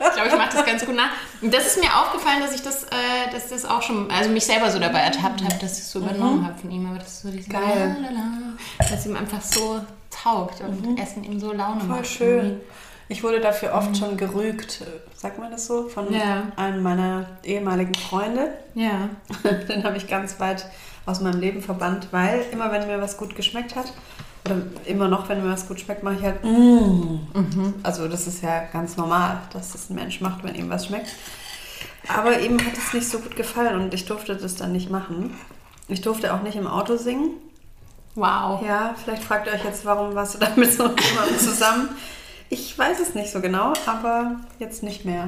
Ich 0.00 0.12
glaube, 0.14 0.28
ich 0.28 0.36
mache 0.36 0.56
das 0.56 0.64
ganz 0.64 0.86
gut 0.86 0.94
nach. 0.94 1.10
Und 1.42 1.52
das 1.52 1.66
ist 1.66 1.78
mir 1.80 1.90
aufgefallen, 1.94 2.40
dass 2.40 2.54
ich 2.54 2.62
das, 2.62 2.84
äh, 2.84 3.30
dass 3.32 3.48
das 3.48 3.64
auch 3.64 3.82
schon, 3.82 4.10
also 4.10 4.30
mich 4.30 4.46
selber 4.46 4.70
so 4.70 4.78
dabei 4.78 5.00
ertappt 5.00 5.42
habe, 5.42 5.54
dass 5.60 5.72
ich 5.78 5.84
es 5.84 5.90
so 5.92 5.98
übernommen 5.98 6.46
habe 6.46 6.56
von 6.58 6.70
ihm. 6.70 6.86
Aber 6.86 6.98
das 6.98 7.08
ist 7.08 7.22
so 7.22 7.30
dieses 7.30 7.48
Geil. 7.50 7.96
Lalala, 8.00 8.54
dass 8.78 9.04
ihm 9.06 9.16
einfach 9.16 9.42
so 9.42 9.80
taugt 10.10 10.60
und 10.62 10.98
Essen 10.98 11.24
ihm 11.24 11.38
so 11.40 11.52
Laune 11.52 11.80
Voll 11.80 11.88
macht. 11.88 12.06
schön. 12.06 12.60
Ich 13.08 13.22
wurde 13.22 13.40
dafür 13.40 13.74
oft 13.74 13.94
schon 13.98 14.16
gerügt, 14.16 14.80
sagt 15.14 15.38
man 15.38 15.50
das 15.50 15.66
so, 15.66 15.88
von 15.88 16.10
Ja. 16.14 16.44
einem 16.56 16.82
meiner 16.82 17.26
ehemaligen 17.42 17.94
Freunde. 17.94 18.54
Ja. 18.74 19.10
Den 19.68 19.84
habe 19.84 19.98
ich 19.98 20.06
ganz 20.08 20.40
weit 20.40 20.64
aus 21.06 21.20
meinem 21.20 21.40
Leben 21.40 21.62
verbannt, 21.62 22.08
weil 22.10 22.44
immer 22.52 22.72
wenn 22.72 22.86
mir 22.86 23.00
was 23.00 23.16
gut 23.16 23.34
geschmeckt 23.36 23.76
hat, 23.76 23.92
oder 24.44 24.56
immer 24.84 25.08
noch, 25.08 25.28
wenn 25.28 25.42
mir 25.42 25.50
was 25.50 25.66
gut 25.66 25.80
schmeckt, 25.80 26.02
mache 26.02 26.16
ich 26.16 26.22
halt 26.22 26.44
mm. 26.44 27.18
Also 27.82 28.08
das 28.08 28.26
ist 28.26 28.42
ja 28.42 28.64
ganz 28.72 28.96
normal, 28.96 29.40
dass 29.52 29.72
das 29.72 29.88
ein 29.88 29.94
Mensch 29.94 30.20
macht, 30.20 30.44
wenn 30.44 30.54
ihm 30.54 30.68
was 30.68 30.86
schmeckt. 30.86 31.08
Aber 32.08 32.38
ihm 32.40 32.58
hat 32.58 32.76
es 32.76 32.92
nicht 32.92 33.08
so 33.08 33.18
gut 33.18 33.36
gefallen 33.36 33.80
und 33.80 33.94
ich 33.94 34.04
durfte 34.04 34.36
das 34.36 34.56
dann 34.56 34.72
nicht 34.72 34.90
machen. 34.90 35.34
Ich 35.88 36.02
durfte 36.02 36.34
auch 36.34 36.42
nicht 36.42 36.56
im 36.56 36.66
Auto 36.66 36.96
singen. 36.96 37.30
Wow. 38.14 38.62
Ja, 38.64 38.94
vielleicht 39.02 39.24
fragt 39.24 39.46
ihr 39.46 39.54
euch 39.54 39.64
jetzt, 39.64 39.84
warum 39.86 40.14
warst 40.14 40.34
du 40.34 40.38
da 40.40 40.48
mit 40.56 40.72
so 40.72 40.84
jemandem 40.84 41.38
zusammen? 41.38 41.88
Ich 42.50 42.78
weiß 42.78 43.00
es 43.00 43.14
nicht 43.14 43.32
so 43.32 43.40
genau, 43.40 43.72
aber 43.86 44.36
jetzt 44.58 44.82
nicht 44.82 45.04
mehr. 45.04 45.26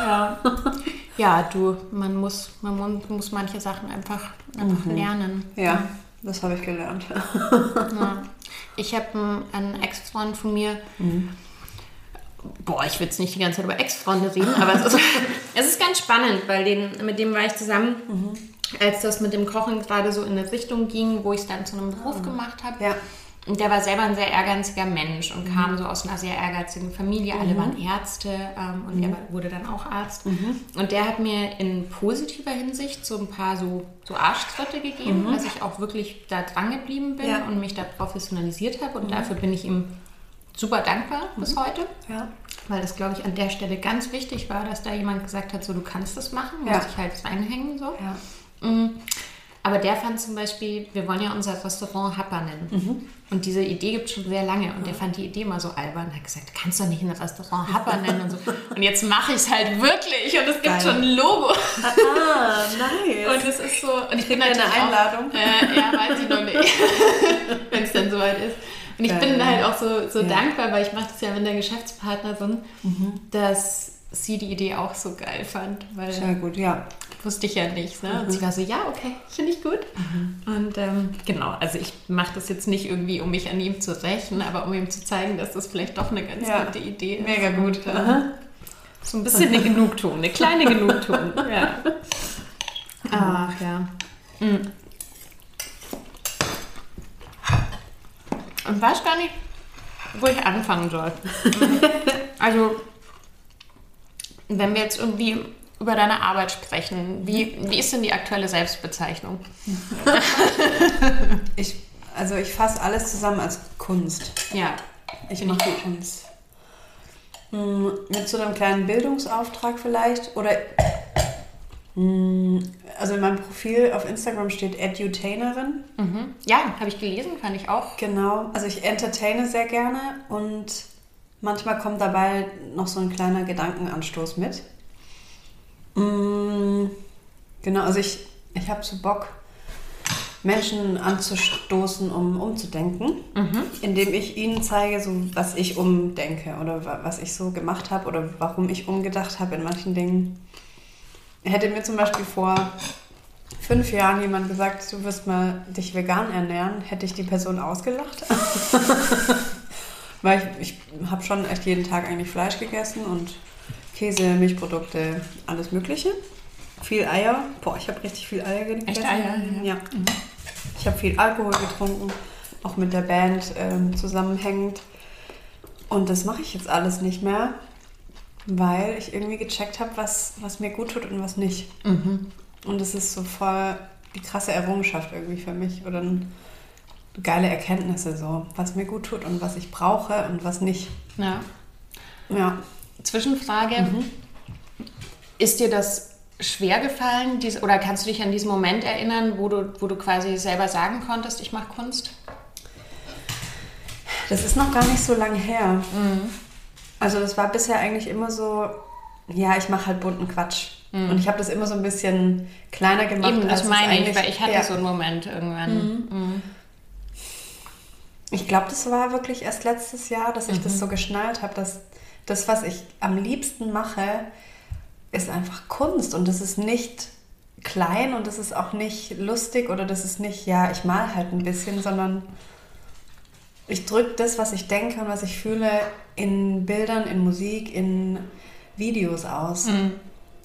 Ja. 0.00 0.38
ja, 1.16 1.48
du, 1.52 1.76
man 1.90 2.14
muss, 2.16 2.50
man 2.62 3.02
muss 3.08 3.32
manche 3.32 3.60
Sachen 3.60 3.90
einfach, 3.90 4.30
einfach 4.58 4.84
lernen. 4.86 5.44
Ja, 5.56 5.82
das 6.22 6.42
habe 6.42 6.54
ich 6.54 6.62
gelernt. 6.62 7.06
Ja. 7.98 8.22
Ich 8.76 8.94
habe 8.94 9.42
einen, 9.52 9.82
Ex-Freund 9.82 10.36
von 10.36 10.52
mir. 10.52 10.78
Boah, 12.64 12.84
ich 12.84 13.00
will 13.00 13.06
jetzt 13.06 13.18
nicht 13.18 13.34
die 13.34 13.38
ganze 13.38 13.56
Zeit 13.56 13.64
über 13.64 13.80
Ex-Freunde 13.80 14.34
reden, 14.34 14.54
aber 14.54 14.74
es 14.74 14.92
ist, 14.92 15.00
es 15.54 15.66
ist 15.66 15.80
ganz 15.80 15.98
spannend, 15.98 16.42
weil 16.46 16.64
den, 16.64 17.04
mit 17.04 17.18
dem 17.18 17.32
war 17.32 17.44
ich 17.44 17.56
zusammen, 17.56 17.96
als 18.80 19.00
das 19.00 19.20
mit 19.20 19.32
dem 19.32 19.46
Kochen 19.46 19.80
gerade 19.80 20.12
so 20.12 20.22
in 20.22 20.32
eine 20.32 20.50
Richtung 20.52 20.88
ging, 20.88 21.24
wo 21.24 21.32
ich 21.32 21.40
es 21.40 21.46
dann 21.46 21.64
zu 21.64 21.76
einem 21.76 21.90
Beruf 21.90 22.22
gemacht 22.22 22.62
habe. 22.62 22.84
Ja. 22.84 22.94
Und 23.46 23.60
der 23.60 23.70
war 23.70 23.80
selber 23.80 24.02
ein 24.02 24.14
sehr 24.16 24.30
ehrgeiziger 24.30 24.84
Mensch 24.84 25.32
und 25.34 25.52
kam 25.54 25.78
so 25.78 25.84
aus 25.86 26.06
einer 26.06 26.18
sehr 26.18 26.34
ehrgeizigen 26.36 26.90
Familie. 26.92 27.34
Alle 27.38 27.56
waren 27.56 27.80
Ärzte 27.80 28.28
ähm, 28.58 28.84
und 28.86 29.02
er 29.02 29.16
wurde 29.30 29.48
dann 29.48 29.66
auch 29.66 29.86
Arzt. 29.86 30.26
Und 30.26 30.90
der 30.92 31.06
hat 31.06 31.18
mir 31.20 31.58
in 31.60 31.88
positiver 31.88 32.50
Hinsicht 32.50 33.06
so 33.06 33.18
ein 33.18 33.28
paar 33.28 33.56
so, 33.56 33.86
so 34.04 34.16
Arschtritte 34.16 34.80
gegeben, 34.80 35.26
dass 35.32 35.44
ich 35.44 35.62
auch 35.62 35.78
wirklich 35.78 36.24
da 36.28 36.42
dran 36.42 36.70
geblieben 36.72 37.16
bin 37.16 37.28
Ja. 37.30 37.44
und 37.46 37.60
mich 37.60 37.74
da 37.74 37.84
professionalisiert 37.84 38.82
habe. 38.82 38.98
Und 38.98 39.10
dafür 39.12 39.36
bin 39.36 39.52
ich 39.52 39.64
ihm 39.64 39.84
super 40.56 40.80
dankbar 40.80 41.22
bis 41.36 41.54
heute. 41.56 41.86
Ja. 42.08 42.28
Weil 42.68 42.80
das, 42.80 42.96
glaube 42.96 43.14
ich, 43.16 43.24
an 43.24 43.34
der 43.36 43.50
Stelle 43.50 43.76
ganz 43.76 44.10
wichtig 44.10 44.50
war, 44.50 44.64
dass 44.64 44.82
da 44.82 44.92
jemand 44.92 45.22
gesagt 45.22 45.52
hat, 45.52 45.62
so 45.62 45.72
du 45.72 45.82
kannst 45.82 46.16
das 46.16 46.32
machen, 46.32 46.60
musst 46.62 46.72
Ja. 46.72 46.80
dich 46.80 46.96
halt 46.96 47.12
reinhängen. 47.24 47.78
So. 47.78 47.84
Ja. 48.00 48.16
Aber 49.66 49.78
der 49.78 49.96
fand 49.96 50.20
zum 50.20 50.36
Beispiel, 50.36 50.86
wir 50.92 51.08
wollen 51.08 51.20
ja 51.20 51.32
unser 51.32 51.52
Restaurant 51.64 52.16
Happer 52.16 52.42
nennen. 52.42 52.68
Mhm. 52.70 53.08
Und 53.30 53.44
diese 53.44 53.60
Idee 53.62 53.90
gibt 53.90 54.04
es 54.04 54.12
schon 54.14 54.22
sehr 54.28 54.44
lange. 54.44 54.72
Und 54.74 54.86
der 54.86 54.94
fand 54.94 55.16
die 55.16 55.24
Idee 55.24 55.44
mal 55.44 55.58
so 55.58 55.70
albern. 55.70 56.14
Hat 56.14 56.22
gesagt, 56.22 56.48
du 56.48 56.52
kannst 56.56 56.78
doch 56.78 56.86
nicht 56.86 57.02
ein 57.02 57.10
Restaurant 57.10 57.72
Happer 57.72 57.96
nennen 58.02 58.20
und 58.20 58.30
so. 58.30 58.36
Und 58.76 58.80
jetzt 58.80 59.02
mache 59.02 59.32
ich 59.32 59.38
es 59.38 59.50
halt 59.50 59.82
wirklich. 59.82 60.38
Und 60.38 60.46
es 60.46 60.62
gibt 60.62 60.66
Geil. 60.66 60.80
schon 60.80 60.96
ein 61.02 61.16
Logo. 61.16 61.48
Ah, 61.82 62.62
nice. 62.78 63.26
Und 63.42 63.48
es 63.48 63.58
ist 63.58 63.80
so. 63.80 63.88
Und 63.92 64.18
ich 64.20 64.28
bin 64.28 64.38
Kriegt 64.38 64.54
ihr 64.56 64.62
natürlich 64.62 64.72
eine 64.72 64.84
Einladung? 64.84 65.30
Auch, 65.32 65.34
äh, 65.34 65.76
ja, 65.76 65.92
weiß 65.98 66.20
ich 66.22 66.28
noch 66.28 66.44
nicht. 66.44 66.74
Wenn 67.72 67.82
es 67.82 67.92
dann 67.92 68.08
soweit 68.08 68.38
ist. 68.38 68.56
Und 68.98 69.04
ich 69.04 69.10
Geil. 69.10 69.32
bin 69.32 69.44
halt 69.44 69.64
auch 69.64 69.76
so, 69.76 70.08
so 70.08 70.20
Ja. 70.20 70.28
dankbar, 70.28 70.70
weil 70.70 70.86
ich 70.86 70.92
mache 70.92 71.08
das 71.10 71.20
ja 71.20 71.30
mit 71.34 71.44
der 71.44 71.54
Geschäftspartnerin, 71.56 72.58
dass 73.32 73.92
sie 74.12 74.38
die 74.38 74.52
Idee 74.52 74.74
auch 74.76 74.94
so 74.94 75.14
geil 75.16 75.44
fand. 75.44 75.84
Weil 75.94 76.12
Sehr 76.12 76.34
gut, 76.36 76.56
ja. 76.56 76.86
Wusste 77.26 77.44
ich 77.46 77.56
ja 77.56 77.68
nicht. 77.68 78.02
Ne? 78.02 78.22
Und 78.22 78.30
sie 78.30 78.40
war 78.40 78.52
so, 78.52 78.62
ja, 78.62 78.86
okay, 78.88 79.16
finde 79.28 79.50
ich 79.52 79.62
gut. 79.62 79.80
Und 80.46 80.78
ähm, 80.78 81.10
genau, 81.26 81.50
also 81.60 81.76
ich 81.78 81.92
mache 82.08 82.32
das 82.36 82.48
jetzt 82.48 82.68
nicht 82.68 82.86
irgendwie, 82.88 83.20
um 83.20 83.30
mich 83.30 83.50
an 83.50 83.60
ihm 83.60 83.80
zu 83.80 84.00
rächen, 84.02 84.40
aber 84.40 84.64
um 84.64 84.72
ihm 84.72 84.88
zu 84.88 85.04
zeigen, 85.04 85.36
dass 85.36 85.52
das 85.52 85.66
vielleicht 85.66 85.98
doch 85.98 86.10
eine 86.10 86.24
ganz 86.24 86.48
Ja. 86.48 86.64
gute 86.64 86.78
Idee 86.78 87.16
ist. 87.16 87.26
Mega 87.26 87.50
gut. 87.50 87.78
Und, 87.84 87.86
äh, 87.86 88.20
so 89.02 89.18
ein 89.18 89.24
bisschen 89.24 89.48
eine 89.48 89.60
Genugtuung, 89.62 90.14
eine 90.18 90.30
kleine 90.30 90.64
Genugtuung. 90.72 91.32
ja. 91.50 91.74
Ach 93.10 93.52
ja. 93.60 93.88
Mm. 94.40 94.72
Und 98.68 98.82
weiß 98.82 99.04
gar 99.04 99.16
nicht, 99.16 99.30
wo 100.20 100.26
ich 100.26 100.38
anfangen 100.44 100.90
soll. 100.90 101.12
also, 102.38 102.76
wenn 104.48 104.74
wir 104.74 104.82
jetzt 104.82 104.98
irgendwie 104.98 105.38
über 105.78 105.94
deine 105.94 106.22
Arbeit 106.22 106.52
sprechen, 106.52 107.26
wie, 107.26 107.58
wie 107.68 107.78
ist 107.78 107.92
denn 107.92 108.02
die 108.02 108.12
aktuelle 108.12 108.48
Selbstbezeichnung? 108.48 109.40
Ich, 111.56 111.76
also 112.16 112.34
ich 112.36 112.52
fasse 112.52 112.80
alles 112.82 113.10
zusammen 113.10 113.40
als 113.40 113.60
Kunst. 113.78 114.32
Ja, 114.52 114.74
Ich 115.30 115.44
mache 115.44 115.58
gut. 115.58 115.82
Kunst. 115.82 116.24
Hm, 117.50 117.92
Mit 118.08 118.28
so 118.28 118.38
einem 118.40 118.54
kleinen 118.54 118.86
Bildungsauftrag 118.86 119.78
vielleicht. 119.78 120.36
Oder 120.36 120.50
hm, 121.94 122.62
also 122.98 123.14
in 123.14 123.20
meinem 123.20 123.36
Profil 123.38 123.92
auf 123.94 124.08
Instagram 124.08 124.50
steht 124.50 124.78
Edutainerin. 124.78 125.84
mhm. 125.96 126.34
ja, 126.46 126.74
habe 126.78 126.88
ich 126.88 126.98
gelesen, 127.00 127.32
fand 127.40 127.56
ich 127.56 127.68
auch. 127.68 127.96
Genau. 127.96 128.50
Also 128.52 128.66
ich 128.66 128.84
entertaine 128.84 129.46
sehr 129.48 129.66
gerne 129.66 129.98
und 130.28 130.66
manchmal 131.40 131.78
kommt 131.78 132.00
dabei 132.00 132.46
noch 132.74 132.86
so 132.86 133.00
ein 133.00 133.10
kleiner 133.10 133.44
Gedankenanstoß 133.44 134.36
mit. 134.36 134.62
Mm, 135.96 136.90
Genau, 137.62 137.82
also 137.82 137.98
ich, 137.98 138.20
ich 138.54 138.68
habe 138.68 138.84
so 138.84 138.96
Bock, 138.98 139.26
Menschen 140.44 140.96
anzustoßen, 140.98 142.12
um 142.12 142.40
umzudenken, 142.40 143.16
indem 143.82 144.14
ich 144.14 144.36
ihnen 144.36 144.62
zeige, 144.62 145.02
so, 145.02 145.10
was 145.34 145.56
ich 145.56 145.76
umdenke 145.76 146.54
oder 146.60 146.84
wa- 146.84 147.00
was 147.02 147.18
ich 147.18 147.34
so 147.34 147.50
gemacht 147.50 147.90
habe 147.90 148.06
oder 148.06 148.28
warum 148.38 148.68
ich 148.68 148.86
umgedacht 148.86 149.40
habe 149.40 149.56
in 149.56 149.64
manchen 149.64 149.94
Dingen. 149.94 150.38
Hätte 151.42 151.68
mir 151.70 151.82
zum 151.82 151.96
Beispiel 151.96 152.24
vor 152.24 152.54
fünf 153.60 153.90
Jahren 153.90 154.20
jemand 154.20 154.48
gesagt, 154.48 154.92
du 154.92 155.02
wirst 155.02 155.26
mal 155.26 155.64
dich 155.76 155.92
vegan 155.94 156.30
ernähren, 156.30 156.80
hätte 156.82 157.04
ich 157.06 157.14
die 157.14 157.24
Person 157.24 157.58
ausgelacht. 157.58 158.24
Weil 160.22 160.54
ich, 160.60 160.74
ich 161.00 161.10
habe 161.10 161.22
schon 161.24 161.44
echt 161.46 161.66
jeden 161.66 161.82
Tag 161.88 162.06
eigentlich 162.08 162.30
Fleisch 162.30 162.58
gegessen 162.60 163.04
und 163.04 163.34
Käse, 163.96 164.34
Milchprodukte, 164.34 165.22
alles 165.46 165.72
Mögliche. 165.72 166.10
Viel 166.82 167.06
Eier. 167.06 167.44
Boah, 167.62 167.76
ich 167.78 167.88
habe 167.88 168.02
richtig 168.02 168.28
viel 168.28 168.42
Eier 168.42 168.64
gegessen. 168.64 168.88
Echt 168.88 169.04
Eier? 169.04 169.36
Ja. 169.62 169.76
Ich 170.78 170.86
habe 170.86 170.98
viel 170.98 171.18
Alkohol 171.18 171.52
getrunken, 171.52 172.12
auch 172.62 172.76
mit 172.76 172.92
der 172.92 173.00
Band 173.00 173.54
ähm, 173.56 173.96
zusammenhängend. 173.96 174.82
Und 175.88 176.10
das 176.10 176.24
mache 176.24 176.42
ich 176.42 176.52
jetzt 176.52 176.68
alles 176.68 177.00
nicht 177.00 177.22
mehr, 177.22 177.54
weil 178.44 178.96
ich 178.98 179.14
irgendwie 179.14 179.38
gecheckt 179.38 179.80
habe, 179.80 179.90
was, 179.94 180.34
was 180.40 180.60
mir 180.60 180.70
gut 180.70 180.90
tut 180.90 181.10
und 181.10 181.22
was 181.22 181.38
nicht. 181.38 181.70
Und 182.66 182.80
das 182.80 182.94
ist 182.94 183.14
so 183.14 183.22
voll 183.22 183.76
die 184.14 184.20
krasse 184.20 184.52
Errungenschaft 184.52 185.12
irgendwie 185.12 185.40
für 185.40 185.52
mich 185.52 185.86
oder 185.86 186.00
ein, 186.00 186.32
geile 187.22 187.48
Erkenntnisse 187.48 188.14
so, 188.14 188.46
was 188.56 188.74
mir 188.74 188.84
gut 188.84 189.06
tut 189.06 189.24
und 189.24 189.40
was 189.40 189.56
ich 189.56 189.70
brauche 189.70 190.28
und 190.28 190.44
was 190.44 190.60
nicht. 190.60 190.88
Ja. 191.16 191.40
Ja. 192.28 192.58
Zwischenfrage. 193.02 193.86
Ist 195.38 195.60
dir 195.60 195.70
das 195.70 196.10
schwer 196.40 196.80
gefallen, 196.80 197.40
dies- 197.40 197.62
oder 197.62 197.78
kannst 197.78 198.04
du 198.06 198.10
dich 198.10 198.22
an 198.22 198.30
diesen 198.32 198.48
Moment 198.48 198.84
erinnern, 198.84 199.38
wo 199.38 199.48
du, 199.48 199.72
wo 199.80 199.86
du 199.86 199.96
quasi 199.96 200.36
selber 200.38 200.68
sagen 200.68 201.02
konntest, 201.06 201.40
ich 201.40 201.52
mache 201.52 201.68
Kunst? 201.68 202.10
Das 204.28 204.44
ist 204.44 204.56
noch 204.56 204.72
gar 204.72 204.84
nicht 204.84 205.02
so 205.02 205.14
lange 205.14 205.38
her. 205.38 205.82
Also 206.98 207.20
das 207.20 207.36
war 207.36 207.50
bisher 207.52 207.78
eigentlich 207.78 208.08
immer 208.08 208.30
so, 208.30 208.68
ja, 209.28 209.56
ich 209.56 209.68
mache 209.68 209.86
halt 209.86 210.00
bunten 210.00 210.28
Quatsch. 210.28 210.68
Und 210.92 211.18
ich 211.18 211.28
habe 211.28 211.36
das 211.36 211.50
immer 211.50 211.66
so 211.66 211.74
ein 211.74 211.82
bisschen 211.82 212.48
kleiner 212.72 213.04
gemacht. 213.04 213.30
Eben, 213.32 213.46
das 213.48 213.64
meine 213.64 213.98
ich, 214.08 214.16
weil 214.16 214.30
ich 214.30 214.40
hatte 214.40 214.52
ja. 214.52 214.62
so 214.62 214.72
einen 214.74 214.82
Moment 214.82 215.26
irgendwann. 215.26 216.06
Mhm. 216.08 216.42
Ich 218.30 218.48
glaube, 218.48 218.66
das 218.70 218.90
war 218.90 219.12
wirklich 219.12 219.42
erst 219.42 219.64
letztes 219.64 220.08
Jahr, 220.08 220.32
dass 220.32 220.48
ich 220.48 220.58
Mhm. 220.58 220.64
das 220.64 220.78
so 220.78 220.86
geschnallt 220.86 221.42
habe, 221.42 221.52
dass 221.54 221.80
das, 222.26 222.48
was 222.48 222.62
ich 222.62 222.82
am 223.00 223.16
liebsten 223.16 223.72
mache, 223.72 224.26
ist 225.12 225.30
einfach 225.30 225.68
Kunst. 225.68 226.14
Und 226.14 226.28
das 226.28 226.40
ist 226.40 226.58
nicht 226.58 227.08
klein 227.62 228.14
und 228.14 228.26
das 228.26 228.38
ist 228.38 228.54
auch 228.54 228.72
nicht 228.72 229.18
lustig 229.18 229.70
oder 229.70 229.84
das 229.84 230.04
ist 230.04 230.20
nicht, 230.20 230.46
ja, 230.46 230.70
ich 230.70 230.84
mal 230.84 231.14
halt 231.14 231.32
ein 231.32 231.42
bisschen, 231.42 231.82
sondern 231.82 232.22
ich 233.68 233.86
drücke 233.86 234.14
das, 234.16 234.38
was 234.38 234.52
ich 234.52 234.68
denke 234.68 235.00
und 235.00 235.08
was 235.08 235.22
ich 235.22 235.36
fühle, 235.36 235.70
in 236.14 236.66
Bildern, 236.66 237.04
in 237.04 237.18
Musik, 237.18 237.74
in 237.74 238.18
Videos 238.76 239.24
aus. 239.24 239.66
Mhm. 239.66 239.92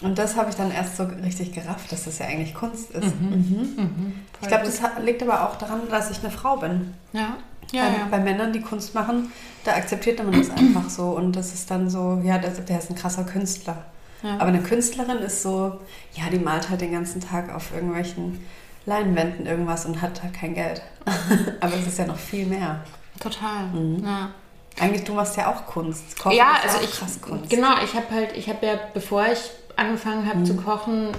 Und 0.02 0.18
das 0.18 0.36
habe 0.36 0.50
ich 0.50 0.56
dann 0.56 0.72
erst 0.72 0.98
so 0.98 1.04
richtig 1.04 1.54
gerafft, 1.54 1.92
dass 1.92 2.06
das 2.06 2.18
ja 2.20 2.26
eigentlich 2.26 2.54
Kunst 2.54 2.92
ist. 2.92 3.20
Mhm. 3.22 4.14
Ich 4.42 4.48
glaube, 4.48 4.66
das 4.66 4.82
liegt 5.04 5.22
aber 5.22 5.48
auch 5.48 5.56
daran, 5.58 5.82
dass 5.90 6.10
ich 6.10 6.20
eine 6.24 6.32
Frau 6.32 6.58
bin. 6.58 6.94
Ja, 7.14 7.38
ja, 7.72 7.84
bei, 7.84 7.98
ja. 7.98 8.08
bei 8.10 8.20
Männern, 8.20 8.52
die 8.52 8.62
Kunst 8.62 8.96
machen, 8.96 9.32
da 9.64 9.74
akzeptiert 9.74 10.18
man 10.24 10.32
das 10.32 10.50
einfach 10.50 10.90
so. 10.90 11.10
Und 11.10 11.36
das 11.36 11.54
ist 11.54 11.70
dann 11.70 11.90
so, 11.90 12.22
ja, 12.24 12.38
der, 12.38 12.52
der 12.52 12.80
ist 12.80 12.90
ein 12.90 12.96
krasser 12.96 13.24
Künstler. 13.24 13.86
Ja. 14.24 14.36
Aber 14.36 14.48
eine 14.48 14.62
Künstlerin 14.62 15.18
ist 15.18 15.42
so, 15.42 15.80
ja, 16.14 16.30
die 16.32 16.40
malt 16.40 16.70
halt 16.70 16.82
den 16.82 16.92
ganzen 16.92 17.22
Tag 17.22 17.54
auf 17.54 17.74
irgendwelchen 17.74 18.44
Leinwänden 18.86 19.46
irgendwas 19.46 19.86
und 19.86 20.02
hat 20.02 20.22
halt 20.24 20.34
kein 20.34 20.54
Geld. 20.54 20.82
Aber 21.60 21.74
es 21.76 21.88
ist 21.88 21.98
ja 21.98 22.06
noch 22.06 22.18
viel 22.18 22.46
mehr. 22.46 22.84
Total. 23.20 23.70
Ja. 24.04 24.32
Eigentlich, 24.80 25.04
du 25.04 25.14
machst 25.14 25.38
ja 25.38 25.52
auch 25.52 25.66
Kunst. 25.66 26.18
Kochen 26.18 26.36
ja, 26.36 26.54
also 26.64 26.78
ich 26.84 26.92
krass 26.92 27.20
Kunst. 27.22 27.50
genau, 27.50 27.76
ich 27.84 27.94
habe 27.94 28.10
halt, 28.10 28.36
ich 28.36 28.50
habe 28.50 28.66
ja, 28.66 28.74
bevor 28.94 29.26
ich 29.28 29.52
angefangen 29.82 30.28
habe 30.28 30.44
zu 30.44 30.56
kochen, 30.56 31.10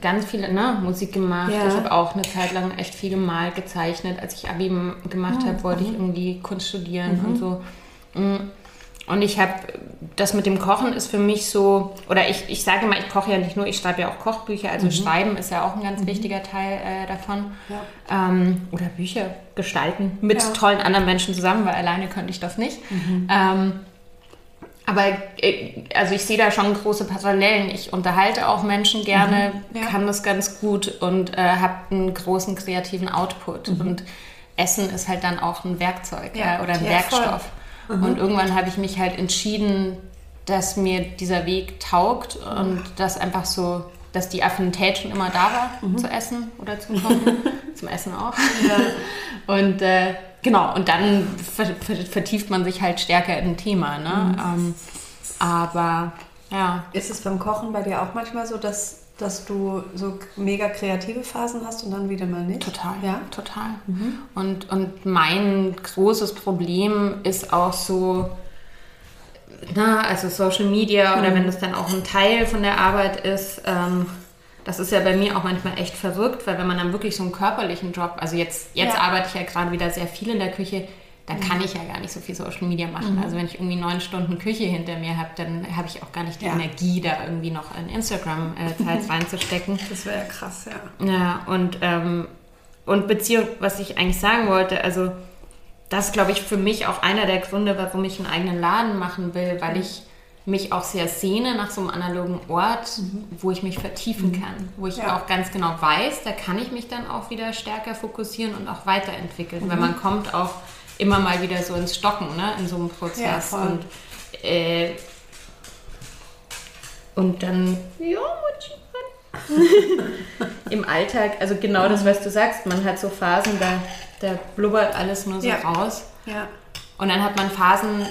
ganz 0.00 0.24
viele 0.24 0.52
ne, 0.52 0.78
Musik 0.82 1.12
gemacht. 1.12 1.52
Ja. 1.52 1.68
Ich 1.68 1.74
habe 1.74 1.92
auch 1.92 2.14
eine 2.14 2.22
Zeit 2.22 2.52
lang 2.52 2.72
echt 2.78 2.94
viel 2.94 3.10
gemalt, 3.10 3.54
gezeichnet. 3.54 4.18
Als 4.20 4.34
ich 4.34 4.48
Abi 4.48 4.68
gemacht 5.10 5.44
habe, 5.46 5.62
wollte 5.62 5.84
ich 5.84 5.92
irgendwie 5.92 6.40
Kunst 6.40 6.68
studieren 6.68 7.20
und 7.26 7.36
so. 7.36 7.60
Und 9.06 9.20
ich 9.20 9.38
habe, 9.38 9.52
das 10.16 10.32
mit 10.32 10.46
dem 10.46 10.58
Kochen 10.58 10.94
ist 10.94 11.08
für 11.08 11.18
mich 11.18 11.50
so, 11.50 11.94
oder 12.08 12.26
ich, 12.30 12.44
ich 12.48 12.64
sage 12.64 12.86
mal, 12.86 12.98
ich 12.98 13.10
koche 13.10 13.32
ja 13.32 13.38
nicht 13.38 13.54
nur, 13.54 13.66
ich 13.66 13.76
schreibe 13.76 14.00
ja 14.00 14.08
auch 14.08 14.18
Kochbücher, 14.18 14.70
also 14.70 14.90
Schreiben 14.90 15.36
ist 15.36 15.50
ja 15.50 15.66
auch 15.66 15.76
ein 15.76 15.82
ganz 15.82 16.06
wichtiger 16.06 16.42
Teil 16.42 16.78
äh, 16.82 17.06
davon. 17.06 17.52
Ja. 17.68 18.28
Ähm, 18.30 18.62
oder 18.72 18.86
Bücher 18.86 19.26
gestalten 19.56 20.16
mit 20.22 20.42
Ja. 20.42 20.48
tollen 20.50 20.80
anderen 20.80 21.04
Menschen 21.04 21.34
zusammen, 21.34 21.66
weil 21.66 21.74
alleine 21.74 22.06
könnte 22.08 22.30
ich 22.30 22.40
das 22.40 22.56
nicht. 22.56 22.78
Ähm, 23.28 23.80
aber 24.86 25.04
äh, 25.40 25.84
also 25.94 26.14
ich 26.14 26.24
sehe 26.24 26.36
da 26.38 26.50
schon 26.50 26.74
große 26.74 27.04
Parallelen. 27.06 27.70
Ich 27.70 27.92
unterhalte 27.92 28.48
auch 28.48 28.62
Menschen 28.62 29.04
gerne, 29.04 29.52
Mhm. 29.72 29.80
Ja. 29.82 29.86
kann 29.86 30.06
das 30.06 30.22
ganz 30.22 30.60
gut 30.60 30.88
und 31.00 31.36
äh, 31.36 31.40
habe 31.40 31.74
einen 31.90 32.12
großen 32.14 32.54
kreativen 32.56 33.08
Output. 33.08 33.68
Und 33.68 34.02
Essen 34.56 34.88
ist 34.90 35.08
halt 35.08 35.24
dann 35.24 35.38
auch 35.38 35.64
ein 35.64 35.80
Werkzeug 35.80 36.34
Mhm. 36.34 36.40
Ja. 36.40 36.46
ja, 36.54 36.62
oder 36.62 36.74
ein 36.74 36.84
Werkstoff. 36.84 37.44
Mhm. 37.88 38.02
Und 38.04 38.18
irgendwann 38.18 38.54
habe 38.54 38.68
ich 38.68 38.76
mich 38.76 38.98
halt 38.98 39.18
entschieden, 39.18 39.96
dass 40.46 40.76
mir 40.76 41.00
dieser 41.00 41.46
Weg 41.46 41.80
taugt 41.80 42.36
und 42.36 42.82
dass 42.96 43.16
einfach 43.18 43.46
so, 43.46 43.84
dass 44.12 44.28
die 44.28 44.42
Affinität 44.44 44.98
schon 44.98 45.10
immer 45.10 45.30
da 45.30 45.44
war, 45.44 45.70
Mhm. 45.80 45.98
zu 45.98 46.06
essen 46.08 46.50
oder 46.58 46.78
zu 46.78 46.92
kochen. 46.92 47.38
Zum 47.74 47.88
Essen 47.88 48.14
auch. 48.14 48.34
Und 49.46 49.82
äh, 49.82 50.14
genau, 50.44 50.72
und 50.76 50.88
dann 50.88 51.26
vertieft 52.12 52.50
man 52.50 52.62
sich 52.62 52.80
halt 52.80 53.00
stärker 53.00 53.36
in 53.36 53.48
ein 53.48 53.56
Thema. 53.56 53.98
Ne? 53.98 54.36
Mhm. 54.36 54.38
Ähm, 54.38 54.74
aber 55.40 56.12
ja. 56.50 56.84
Ist 56.92 57.10
es 57.10 57.22
beim 57.22 57.40
Kochen 57.40 57.72
bei 57.72 57.82
dir 57.82 58.00
auch 58.00 58.14
manchmal 58.14 58.46
so, 58.46 58.56
dass, 58.56 59.00
dass 59.18 59.44
du 59.44 59.82
so 59.94 60.18
mega 60.36 60.68
kreative 60.68 61.24
Phasen 61.24 61.62
hast 61.66 61.82
und 61.82 61.90
dann 61.90 62.08
wieder 62.08 62.26
mal 62.26 62.42
nicht? 62.42 62.62
Total, 62.62 62.94
ja, 63.02 63.20
total. 63.32 63.70
Mhm. 63.86 64.18
Und, 64.34 64.70
und 64.70 65.04
mein 65.04 65.74
großes 65.74 66.34
Problem 66.34 67.16
ist 67.24 67.52
auch 67.52 67.72
so, 67.72 68.30
na, 69.74 70.02
also 70.02 70.28
Social 70.28 70.66
Media 70.66 71.16
mhm. 71.16 71.22
oder 71.22 71.34
wenn 71.34 71.46
das 71.46 71.58
dann 71.58 71.74
auch 71.74 71.92
ein 71.92 72.04
Teil 72.04 72.46
von 72.46 72.62
der 72.62 72.78
Arbeit 72.78 73.24
ist, 73.24 73.62
ähm, 73.66 74.06
das 74.64 74.78
ist 74.78 74.90
ja 74.90 75.00
bei 75.00 75.16
mir 75.16 75.36
auch 75.36 75.44
manchmal 75.44 75.78
echt 75.78 75.94
verrückt, 75.94 76.46
weil 76.46 76.58
wenn 76.58 76.66
man 76.66 76.78
dann 76.78 76.92
wirklich 76.92 77.16
so 77.16 77.22
einen 77.22 77.32
körperlichen 77.32 77.92
Job, 77.92 78.16
also 78.18 78.36
jetzt, 78.36 78.70
jetzt 78.74 78.94
ja. 78.94 79.00
arbeite 79.00 79.28
ich 79.28 79.34
ja 79.34 79.42
gerade 79.42 79.70
wieder 79.72 79.90
sehr 79.90 80.06
viel 80.06 80.30
in 80.30 80.38
der 80.38 80.52
Küche, 80.52 80.88
dann 81.26 81.40
kann 81.40 81.58
mhm. 81.58 81.64
ich 81.64 81.74
ja 81.74 81.84
gar 81.84 82.00
nicht 82.00 82.12
so 82.12 82.20
viel 82.20 82.34
Social 82.34 82.68
Media 82.68 82.86
machen. 82.86 83.16
Mhm. 83.16 83.22
Also 83.22 83.36
wenn 83.36 83.46
ich 83.46 83.54
irgendwie 83.54 83.76
neun 83.76 84.00
Stunden 84.00 84.38
Küche 84.38 84.64
hinter 84.64 84.98
mir 84.98 85.16
habe, 85.16 85.30
dann 85.36 85.66
habe 85.74 85.88
ich 85.88 86.02
auch 86.02 86.12
gar 86.12 86.24
nicht 86.24 86.40
die 86.40 86.46
ja. 86.46 86.52
Energie, 86.52 87.00
da 87.00 87.24
irgendwie 87.24 87.50
noch 87.50 87.76
in 87.78 87.88
Instagram 87.88 88.54
äh, 88.56 88.82
teils 88.82 89.08
reinzustecken. 89.10 89.78
Das 89.88 90.04
wäre 90.04 90.18
ja 90.18 90.24
krass, 90.24 90.66
ja. 90.66 91.06
Ja, 91.06 91.42
und, 91.46 91.78
ähm, 91.80 92.28
und 92.84 93.08
Beziehung, 93.08 93.46
was 93.60 93.80
ich 93.80 93.96
eigentlich 93.96 94.20
sagen 94.20 94.48
wollte, 94.48 94.84
also 94.84 95.12
das 95.88 96.06
ist, 96.06 96.12
glaube 96.12 96.32
ich, 96.32 96.42
für 96.42 96.56
mich 96.56 96.86
auch 96.86 97.02
einer 97.02 97.26
der 97.26 97.38
Gründe, 97.38 97.76
warum 97.78 98.04
ich 98.04 98.18
einen 98.18 98.28
eigenen 98.28 98.60
Laden 98.60 98.98
machen 98.98 99.34
will, 99.34 99.58
weil 99.60 99.78
ich 99.78 100.02
mich 100.46 100.72
auch 100.72 100.82
sehr 100.82 101.08
sehne 101.08 101.54
nach 101.54 101.70
so 101.70 101.80
einem 101.80 101.90
analogen 101.90 102.40
Ort, 102.48 102.98
mhm. 102.98 103.24
wo 103.40 103.50
ich 103.50 103.62
mich 103.62 103.78
vertiefen 103.78 104.28
mhm. 104.30 104.42
kann, 104.42 104.68
wo 104.76 104.86
ich 104.86 104.98
ja. 104.98 105.16
auch 105.16 105.26
ganz 105.26 105.50
genau 105.50 105.74
weiß, 105.80 106.22
da 106.24 106.32
kann 106.32 106.58
ich 106.58 106.70
mich 106.70 106.88
dann 106.88 107.08
auch 107.08 107.30
wieder 107.30 107.52
stärker 107.52 107.94
fokussieren 107.94 108.54
und 108.54 108.68
auch 108.68 108.84
weiterentwickeln, 108.84 109.64
mhm. 109.64 109.70
weil 109.70 109.78
man 109.78 109.96
kommt 109.96 110.34
auch 110.34 110.50
immer 110.98 111.18
mal 111.18 111.40
wieder 111.40 111.62
so 111.62 111.74
ins 111.74 111.96
Stocken, 111.96 112.36
ne, 112.36 112.52
in 112.58 112.68
so 112.68 112.76
einem 112.76 112.90
Prozess 112.90 113.52
ja, 113.52 113.58
und 113.62 113.84
äh, 114.42 114.90
und 117.14 117.42
dann 117.42 117.78
ja, 117.98 118.18
im 120.70 120.86
Alltag, 120.86 121.32
also 121.40 121.56
genau 121.56 121.88
das, 121.88 122.04
was 122.04 122.22
du 122.22 122.30
sagst, 122.30 122.66
man 122.66 122.84
hat 122.84 122.98
so 122.98 123.08
Phasen, 123.08 123.58
da, 123.58 123.80
da 124.20 124.38
blubbert 124.56 124.94
alles 124.94 125.26
nur 125.26 125.40
so 125.40 125.48
ja. 125.48 125.56
raus. 125.56 126.04
Ja. 126.26 126.48
Und 126.98 127.08
dann 127.08 127.22
hat 127.22 127.36
man 127.36 127.50
Phasen, 127.50 128.06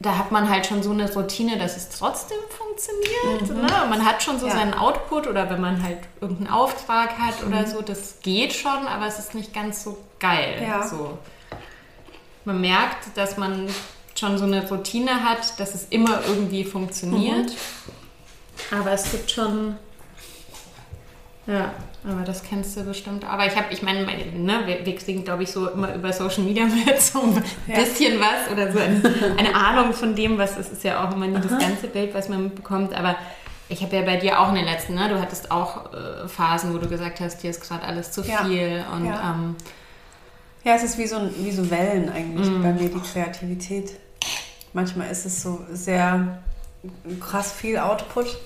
da 0.00 0.16
hat 0.16 0.30
man 0.30 0.48
halt 0.48 0.66
schon 0.66 0.82
so 0.82 0.92
eine 0.92 1.12
Routine, 1.12 1.58
dass 1.58 1.76
es 1.76 1.88
trotzdem 1.88 2.38
funktioniert. 2.50 3.50
Mhm. 3.50 3.62
Ne? 3.62 3.86
Man 3.88 4.04
hat 4.04 4.22
schon 4.22 4.38
so 4.38 4.46
ja. 4.46 4.52
seinen 4.52 4.74
Output 4.74 5.26
oder 5.26 5.50
wenn 5.50 5.60
man 5.60 5.82
halt 5.82 5.98
irgendeinen 6.20 6.50
Auftrag 6.50 7.18
hat 7.18 7.42
mhm. 7.42 7.48
oder 7.48 7.66
so, 7.66 7.82
das 7.82 8.20
geht 8.22 8.52
schon, 8.52 8.86
aber 8.86 9.06
es 9.06 9.18
ist 9.18 9.34
nicht 9.34 9.52
ganz 9.52 9.82
so 9.82 9.98
geil. 10.20 10.62
Ja. 10.62 10.86
So. 10.86 11.18
Man 12.44 12.60
merkt, 12.60 13.16
dass 13.16 13.36
man 13.36 13.68
schon 14.14 14.38
so 14.38 14.44
eine 14.44 14.68
Routine 14.68 15.24
hat, 15.24 15.58
dass 15.58 15.74
es 15.74 15.86
immer 15.90 16.20
irgendwie 16.26 16.64
funktioniert. 16.64 17.50
Mhm. 17.50 18.78
Aber 18.78 18.92
es 18.92 19.10
gibt 19.10 19.30
schon 19.30 19.76
ja, 21.48 21.72
aber 22.04 22.22
das 22.22 22.42
kennst 22.42 22.76
du 22.76 22.84
bestimmt. 22.84 23.24
Aber 23.24 23.46
ich 23.46 23.56
habe, 23.56 23.66
ich 23.70 23.82
meine, 23.82 24.06
ne, 24.06 24.60
wir, 24.66 24.86
wir, 24.86 24.96
kriegen, 24.96 25.24
glaube 25.24 25.42
ich, 25.42 25.50
so 25.50 25.68
immer 25.68 25.94
über 25.94 26.12
Social 26.12 26.44
Media 26.44 26.64
mit 26.86 27.00
so 27.00 27.20
ein 27.20 27.42
ja. 27.66 27.74
bisschen 27.74 28.20
was 28.20 28.52
oder 28.52 28.72
so 28.72 28.78
eine, 28.78 29.02
eine, 29.36 29.54
Ahnung 29.54 29.92
von 29.92 30.14
dem, 30.14 30.38
was 30.38 30.56
es 30.56 30.70
ist 30.70 30.84
ja 30.84 31.04
auch 31.04 31.14
immer 31.14 31.26
nie 31.26 31.40
das 31.40 31.58
ganze 31.58 31.88
Bild, 31.88 32.14
was 32.14 32.28
man 32.28 32.44
mitbekommt. 32.44 32.94
Aber 32.94 33.16
ich 33.68 33.82
habe 33.82 33.96
ja 33.96 34.02
bei 34.02 34.16
dir 34.16 34.40
auch 34.40 34.48
in 34.50 34.54
den 34.54 34.64
letzten, 34.64 34.94
ne, 34.94 35.08
du 35.08 35.20
hattest 35.20 35.50
auch 35.50 35.92
äh, 35.92 36.28
Phasen, 36.28 36.72
wo 36.72 36.78
du 36.78 36.88
gesagt 36.88 37.20
hast, 37.20 37.42
dir 37.42 37.50
ist 37.50 37.60
gerade 37.60 37.82
alles 37.82 38.12
zu 38.12 38.22
viel. 38.22 38.78
Ja. 38.78 38.92
Und, 38.92 39.04
ja. 39.04 39.34
Ähm, 39.34 39.56
ja, 40.64 40.74
es 40.74 40.84
ist 40.84 40.98
wie 40.98 41.06
so, 41.06 41.16
wie 41.38 41.50
so 41.50 41.70
Wellen 41.70 42.10
eigentlich 42.10 42.48
mm. 42.48 42.62
bei 42.62 42.72
mir, 42.72 42.88
die 42.88 43.00
Kreativität. 43.00 43.92
Manchmal 44.72 45.10
ist 45.10 45.24
es 45.24 45.42
so 45.42 45.64
sehr 45.72 46.38
krass 47.20 47.52
viel 47.52 47.78
Output 47.78 48.38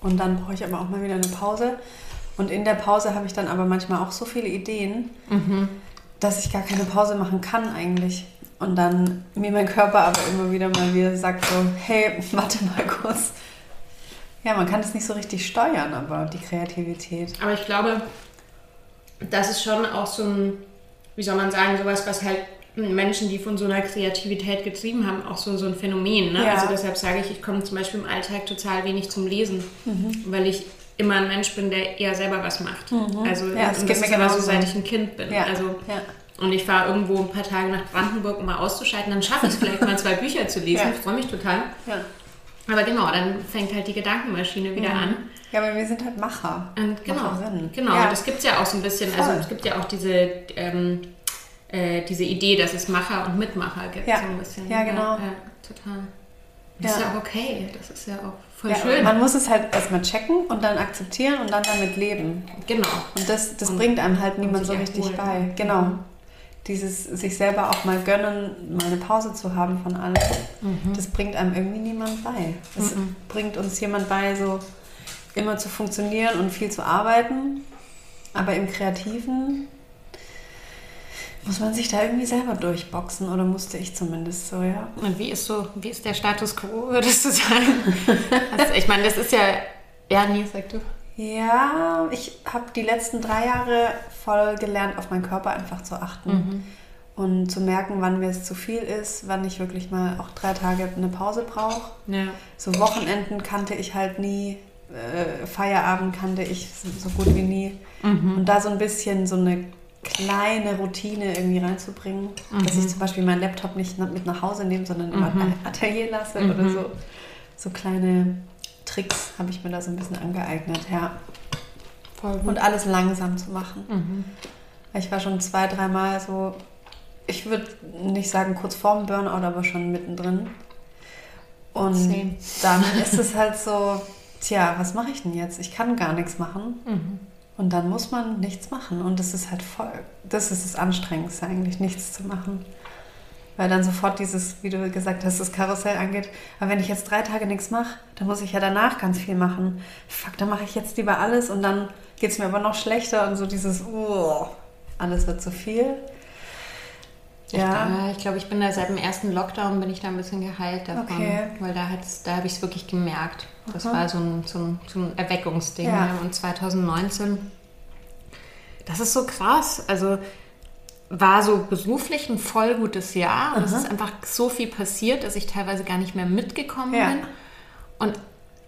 und 0.00 0.18
dann 0.18 0.36
brauche 0.40 0.54
ich 0.54 0.64
aber 0.64 0.80
auch 0.80 0.88
mal 0.88 1.02
wieder 1.02 1.14
eine 1.14 1.26
Pause. 1.28 1.78
Und 2.36 2.50
in 2.50 2.64
der 2.64 2.74
Pause 2.74 3.14
habe 3.14 3.26
ich 3.26 3.32
dann 3.32 3.48
aber 3.48 3.64
manchmal 3.64 4.02
auch 4.02 4.12
so 4.12 4.24
viele 4.24 4.48
Ideen, 4.48 5.10
mhm. 5.30 5.68
dass 6.20 6.44
ich 6.44 6.52
gar 6.52 6.62
keine 6.62 6.84
Pause 6.84 7.14
machen 7.14 7.40
kann 7.40 7.74
eigentlich. 7.74 8.26
Und 8.58 8.76
dann 8.76 9.24
mir 9.34 9.50
mein 9.50 9.66
Körper 9.66 10.00
aber 10.00 10.20
immer 10.30 10.50
wieder 10.50 10.68
mal 10.68 10.94
wieder 10.94 11.16
sagt 11.16 11.44
so, 11.44 11.54
hey, 11.84 12.22
warte 12.32 12.64
mal 12.64 12.86
kurz. 12.86 13.32
Ja, 14.44 14.54
man 14.54 14.66
kann 14.66 14.80
das 14.80 14.94
nicht 14.94 15.04
so 15.04 15.12
richtig 15.14 15.46
steuern, 15.46 15.92
aber 15.92 16.26
die 16.26 16.38
Kreativität. 16.38 17.32
Aber 17.42 17.52
ich 17.52 17.64
glaube, 17.66 18.00
das 19.30 19.50
ist 19.50 19.62
schon 19.62 19.84
auch 19.84 20.06
so 20.06 20.22
ein, 20.22 20.52
wie 21.16 21.22
soll 21.22 21.36
man 21.36 21.50
sagen, 21.50 21.76
sowas, 21.78 22.06
was 22.06 22.22
halt 22.22 22.38
Menschen, 22.76 23.30
die 23.30 23.38
von 23.38 23.56
so 23.56 23.64
einer 23.64 23.80
Kreativität 23.80 24.62
getrieben 24.62 25.06
haben, 25.06 25.26
auch 25.26 25.38
so, 25.38 25.56
so 25.56 25.66
ein 25.66 25.74
Phänomen. 25.74 26.32
Ne? 26.32 26.44
Ja. 26.44 26.54
Also 26.54 26.66
deshalb 26.70 26.96
sage 26.96 27.20
ich, 27.20 27.30
ich 27.30 27.42
komme 27.42 27.64
zum 27.64 27.76
Beispiel 27.76 28.00
im 28.00 28.06
Alltag 28.06 28.46
total 28.46 28.84
wenig 28.84 29.10
zum 29.10 29.26
Lesen, 29.26 29.64
mhm. 29.84 30.24
weil 30.26 30.46
ich 30.46 30.66
immer 30.96 31.16
ein 31.16 31.28
Mensch 31.28 31.54
bin, 31.54 31.70
der 31.70 32.00
eher 32.00 32.14
selber 32.14 32.42
was 32.42 32.60
macht. 32.60 32.90
Mhm. 32.90 33.24
Also 33.26 33.48
ja, 33.48 33.68
das, 33.68 33.84
das 33.84 34.00
ist 34.00 34.12
aber 34.12 34.28
so, 34.28 34.40
seit 34.40 34.64
ich 34.64 34.74
ein 34.74 34.84
Kind 34.84 35.16
bin. 35.16 35.32
Ja. 35.32 35.44
Also, 35.44 35.76
ja. 35.88 36.00
Und 36.38 36.52
ich 36.52 36.64
fahre 36.64 36.88
irgendwo 36.88 37.18
ein 37.18 37.30
paar 37.30 37.42
Tage 37.42 37.68
nach 37.68 37.84
Brandenburg, 37.90 38.38
um 38.38 38.46
mal 38.46 38.56
auszuschalten, 38.56 39.10
dann 39.10 39.22
schaffe 39.22 39.46
ich 39.46 39.54
es 39.54 39.58
vielleicht 39.58 39.80
mal 39.80 39.98
zwei 39.98 40.14
Bücher 40.14 40.46
zu 40.48 40.60
lesen. 40.60 40.92
Ich 40.94 41.00
freue 41.00 41.14
mich 41.14 41.26
total. 41.26 41.62
Aber 42.68 42.82
genau, 42.82 43.10
dann 43.10 43.40
fängt 43.40 43.74
halt 43.74 43.86
die 43.86 43.92
Gedankenmaschine 43.92 44.74
wieder 44.74 44.90
mhm. 44.90 44.96
an. 44.96 45.16
Ja, 45.52 45.62
aber 45.62 45.74
wir 45.74 45.86
sind 45.86 46.04
halt 46.04 46.18
Macher. 46.18 46.72
Und 46.76 47.04
genau, 47.04 47.38
genau. 47.72 48.02
Und 48.02 48.10
das 48.10 48.24
gibt 48.24 48.38
es 48.38 48.44
ja 48.44 48.60
auch 48.60 48.66
so 48.66 48.76
ein 48.76 48.82
bisschen. 48.82 49.10
Also 49.10 49.22
Voll. 49.22 49.30
Also 49.30 49.42
es 49.42 49.48
gibt 49.48 49.64
ja 49.64 49.78
auch 49.78 49.84
diese 49.84 50.12
ähm, 50.56 51.00
äh, 51.68 52.02
diese 52.02 52.24
Idee, 52.24 52.56
dass 52.56 52.74
es 52.74 52.88
Macher 52.88 53.26
und 53.26 53.38
Mitmacher 53.38 53.88
gibt. 53.88 54.06
Ja, 54.06 54.18
so 54.18 54.24
ein 54.24 54.38
bisschen. 54.38 54.68
ja 54.68 54.82
genau. 54.82 55.14
Ja, 55.14 55.32
total. 55.66 56.02
Das 56.78 56.92
ja. 56.92 56.96
ist 56.96 57.02
ja 57.04 57.12
auch 57.12 57.16
okay. 57.16 57.68
Das 57.76 57.90
ist 57.90 58.06
ja 58.06 58.14
auch 58.16 58.32
voll 58.56 58.70
ja, 58.70 58.76
schön. 58.76 59.04
Man 59.04 59.18
muss 59.18 59.34
es 59.34 59.48
halt 59.48 59.74
erstmal 59.74 60.02
checken 60.02 60.46
und 60.46 60.62
dann 60.62 60.76
akzeptieren 60.76 61.40
und 61.40 61.50
dann 61.50 61.62
damit 61.62 61.96
leben. 61.96 62.44
Genau. 62.66 62.88
Und 63.16 63.28
das, 63.28 63.56
das 63.56 63.70
und, 63.70 63.78
bringt 63.78 63.98
einem 63.98 64.20
halt 64.20 64.38
niemand 64.38 64.66
so 64.66 64.74
richtig 64.74 65.12
erholen. 65.12 65.16
bei. 65.16 65.62
Genau. 65.62 65.98
Dieses 66.66 67.04
sich 67.04 67.36
selber 67.36 67.70
auch 67.70 67.84
mal 67.84 67.98
gönnen, 68.00 68.76
mal 68.76 68.86
eine 68.86 68.96
Pause 68.96 69.32
zu 69.32 69.54
haben 69.54 69.80
von 69.82 69.94
allem, 69.94 70.16
mhm. 70.60 70.92
das 70.94 71.06
bringt 71.06 71.36
einem 71.36 71.54
irgendwie 71.54 71.78
niemand 71.78 72.24
bei. 72.24 72.54
Das 72.74 72.96
mhm. 72.96 73.14
bringt 73.28 73.56
uns 73.56 73.78
jemand 73.78 74.08
bei, 74.08 74.34
so 74.34 74.58
immer 75.36 75.58
zu 75.58 75.68
funktionieren 75.68 76.40
und 76.40 76.50
viel 76.50 76.70
zu 76.70 76.82
arbeiten. 76.82 77.62
Aber 78.34 78.54
im 78.54 78.68
Kreativen 78.68 79.68
muss 81.46 81.60
man 81.60 81.72
sich 81.72 81.88
da 81.88 82.02
irgendwie 82.02 82.26
selber 82.26 82.54
durchboxen 82.54 83.32
oder 83.32 83.44
musste 83.44 83.78
ich 83.78 83.94
zumindest 83.94 84.48
so, 84.48 84.62
ja. 84.62 84.88
Und 84.96 85.18
wie 85.18 85.30
ist 85.30 85.46
so, 85.46 85.68
wie 85.76 85.90
ist 85.90 86.04
der 86.04 86.14
Status 86.14 86.56
quo, 86.56 86.88
würdest 86.88 87.24
du 87.24 87.30
sagen? 87.30 87.94
also, 88.56 88.74
ich 88.74 88.88
meine, 88.88 89.04
das 89.04 89.16
ist 89.16 89.32
ja, 89.32 89.40
ja, 90.10 90.26
nee, 90.26 90.44
sag 90.52 90.68
du. 90.68 90.80
Ja, 91.16 92.08
ich 92.10 92.38
habe 92.44 92.66
die 92.74 92.82
letzten 92.82 93.22
drei 93.22 93.46
Jahre 93.46 93.88
voll 94.24 94.56
gelernt, 94.56 94.98
auf 94.98 95.10
meinen 95.10 95.22
Körper 95.22 95.50
einfach 95.50 95.82
zu 95.82 95.94
achten. 95.94 96.30
Mhm. 96.30 96.64
Und 97.14 97.50
zu 97.50 97.60
merken, 97.60 98.02
wann 98.02 98.20
mir 98.20 98.28
es 98.28 98.44
zu 98.44 98.54
viel 98.54 98.82
ist, 98.82 99.26
wann 99.26 99.42
ich 99.46 99.58
wirklich 99.58 99.90
mal 99.90 100.20
auch 100.20 100.28
drei 100.32 100.52
Tage 100.52 100.86
eine 100.94 101.08
Pause 101.08 101.46
brauche. 101.48 101.92
Ja. 102.08 102.26
So 102.58 102.78
Wochenenden 102.78 103.42
kannte 103.42 103.74
ich 103.74 103.94
halt 103.94 104.18
nie, 104.18 104.58
äh, 104.92 105.46
Feierabend 105.46 106.14
kannte 106.14 106.42
ich 106.42 106.68
so 106.74 107.08
gut 107.08 107.34
wie 107.34 107.42
nie. 107.42 107.78
Mhm. 108.02 108.36
Und 108.36 108.44
da 108.44 108.60
so 108.60 108.68
ein 108.68 108.76
bisschen 108.76 109.26
so 109.26 109.36
eine 109.36 109.64
kleine 110.06 110.76
Routine 110.76 111.36
irgendwie 111.36 111.58
reinzubringen. 111.58 112.30
Mhm. 112.50 112.64
Dass 112.64 112.76
ich 112.76 112.88
zum 112.88 112.98
Beispiel 112.98 113.24
meinen 113.24 113.40
Laptop 113.40 113.76
nicht 113.76 113.98
mit 113.98 114.26
nach 114.26 114.42
Hause 114.42 114.64
nehme, 114.64 114.86
sondern 114.86 115.12
im 115.12 115.20
mhm. 115.20 115.54
Atelier 115.64 116.10
lasse 116.10 116.40
mhm. 116.40 116.50
oder 116.50 116.70
so. 116.70 116.90
So 117.56 117.70
kleine 117.70 118.38
Tricks 118.84 119.32
habe 119.38 119.50
ich 119.50 119.62
mir 119.64 119.70
da 119.70 119.80
so 119.80 119.90
ein 119.90 119.96
bisschen 119.96 120.18
angeeignet, 120.18 120.80
ja. 120.90 121.12
Und 122.22 122.58
alles 122.58 122.86
langsam 122.86 123.36
zu 123.36 123.50
machen. 123.50 123.84
Mhm. 123.88 124.24
Ich 124.94 125.10
war 125.12 125.20
schon 125.20 125.40
zwei, 125.40 125.66
dreimal 125.66 126.18
so, 126.20 126.54
ich 127.26 127.46
würde 127.46 127.66
nicht 128.02 128.30
sagen 128.30 128.54
kurz 128.54 128.74
vorm 128.74 129.06
Burnout, 129.06 129.44
aber 129.46 129.62
schon 129.64 129.92
mittendrin. 129.92 130.48
Und 131.72 131.94
Same. 131.94 132.36
dann 132.62 132.82
ist 133.02 133.18
es 133.18 133.34
halt 133.34 133.56
so, 133.56 134.00
tja, 134.40 134.74
was 134.78 134.94
mache 134.94 135.10
ich 135.10 135.22
denn 135.22 135.34
jetzt? 135.34 135.60
Ich 135.60 135.74
kann 135.74 135.96
gar 135.96 136.14
nichts 136.14 136.38
machen. 136.38 136.80
Und 137.56 137.72
dann 137.72 137.88
muss 137.88 138.10
man 138.10 138.40
nichts 138.40 138.70
machen. 138.70 139.02
Und 139.02 139.18
das 139.18 139.32
ist 139.32 139.50
halt 139.50 139.62
voll, 139.62 139.90
das 140.24 140.52
ist 140.52 140.64
das 140.64 140.76
Anstrengendste 140.76 141.46
eigentlich, 141.46 141.80
nichts 141.80 142.12
zu 142.12 142.24
machen. 142.24 142.64
Weil 143.56 143.70
dann 143.70 143.82
sofort 143.82 144.18
dieses, 144.18 144.56
wie 144.62 144.68
du 144.68 144.90
gesagt 144.90 145.24
hast, 145.24 145.40
das 145.40 145.52
Karussell 145.52 145.96
angeht. 145.96 146.28
Aber 146.60 146.70
wenn 146.70 146.80
ich 146.80 146.88
jetzt 146.88 147.10
drei 147.10 147.22
Tage 147.22 147.46
nichts 147.46 147.70
mache, 147.70 147.98
dann 148.16 148.28
muss 148.28 148.42
ich 148.42 148.52
ja 148.52 148.60
danach 148.60 148.98
ganz 148.98 149.18
viel 149.18 149.34
machen. 149.34 149.82
Fuck, 150.08 150.36
dann 150.36 150.50
mache 150.50 150.64
ich 150.64 150.74
jetzt 150.74 150.98
lieber 150.98 151.18
alles 151.18 151.48
und 151.48 151.62
dann 151.62 151.88
geht 152.20 152.32
es 152.32 152.38
mir 152.38 152.44
aber 152.44 152.58
noch 152.58 152.74
schlechter 152.74 153.26
und 153.28 153.36
so 153.36 153.46
dieses, 153.46 153.82
oh, 153.86 154.48
alles 154.98 155.26
wird 155.26 155.40
zu 155.40 155.50
viel. 155.50 155.94
Ja. 157.52 158.10
Ich, 158.10 158.18
glaube, 158.18 158.36
ich 158.36 158.48
bin 158.48 158.60
da 158.60 158.72
seit 158.72 158.88
dem 158.88 158.96
ersten 158.96 159.32
Lockdown 159.32 159.80
bin 159.80 159.88
ich 159.88 160.00
da 160.00 160.08
ein 160.08 160.16
bisschen 160.16 160.40
geheilt 160.40 160.88
davon. 160.88 161.04
Okay. 161.04 161.48
Weil 161.60 161.72
da, 161.72 161.88
da 162.24 162.36
habe 162.36 162.46
ich 162.46 162.54
es 162.54 162.62
wirklich 162.62 162.86
gemerkt. 162.86 163.46
Das 163.72 163.84
mhm. 163.84 163.92
war 163.92 164.08
so 164.08 164.18
ein, 164.18 164.44
so 164.46 164.58
ein, 164.58 164.80
so 164.86 165.00
ein 165.00 165.18
Erweckungsding. 165.18 165.86
Ja. 165.86 166.10
Und 166.22 166.34
2019, 166.34 167.38
das 168.86 169.00
ist 169.00 169.12
so 169.12 169.26
krass. 169.26 169.82
Also 169.88 170.18
war 171.08 171.42
so 171.42 171.66
beruflich 171.70 172.28
ein 172.28 172.38
voll 172.38 172.74
gutes 172.74 173.14
Jahr 173.14 173.56
und 173.56 173.62
es 173.62 173.72
ist 173.72 173.88
einfach 173.88 174.10
so 174.24 174.48
viel 174.48 174.66
passiert, 174.66 175.22
dass 175.22 175.36
ich 175.36 175.46
teilweise 175.46 175.84
gar 175.84 175.98
nicht 175.98 176.14
mehr 176.16 176.26
mitgekommen 176.26 176.94
Ja. 176.94 177.10
bin. 177.10 177.18
Und 177.98 178.18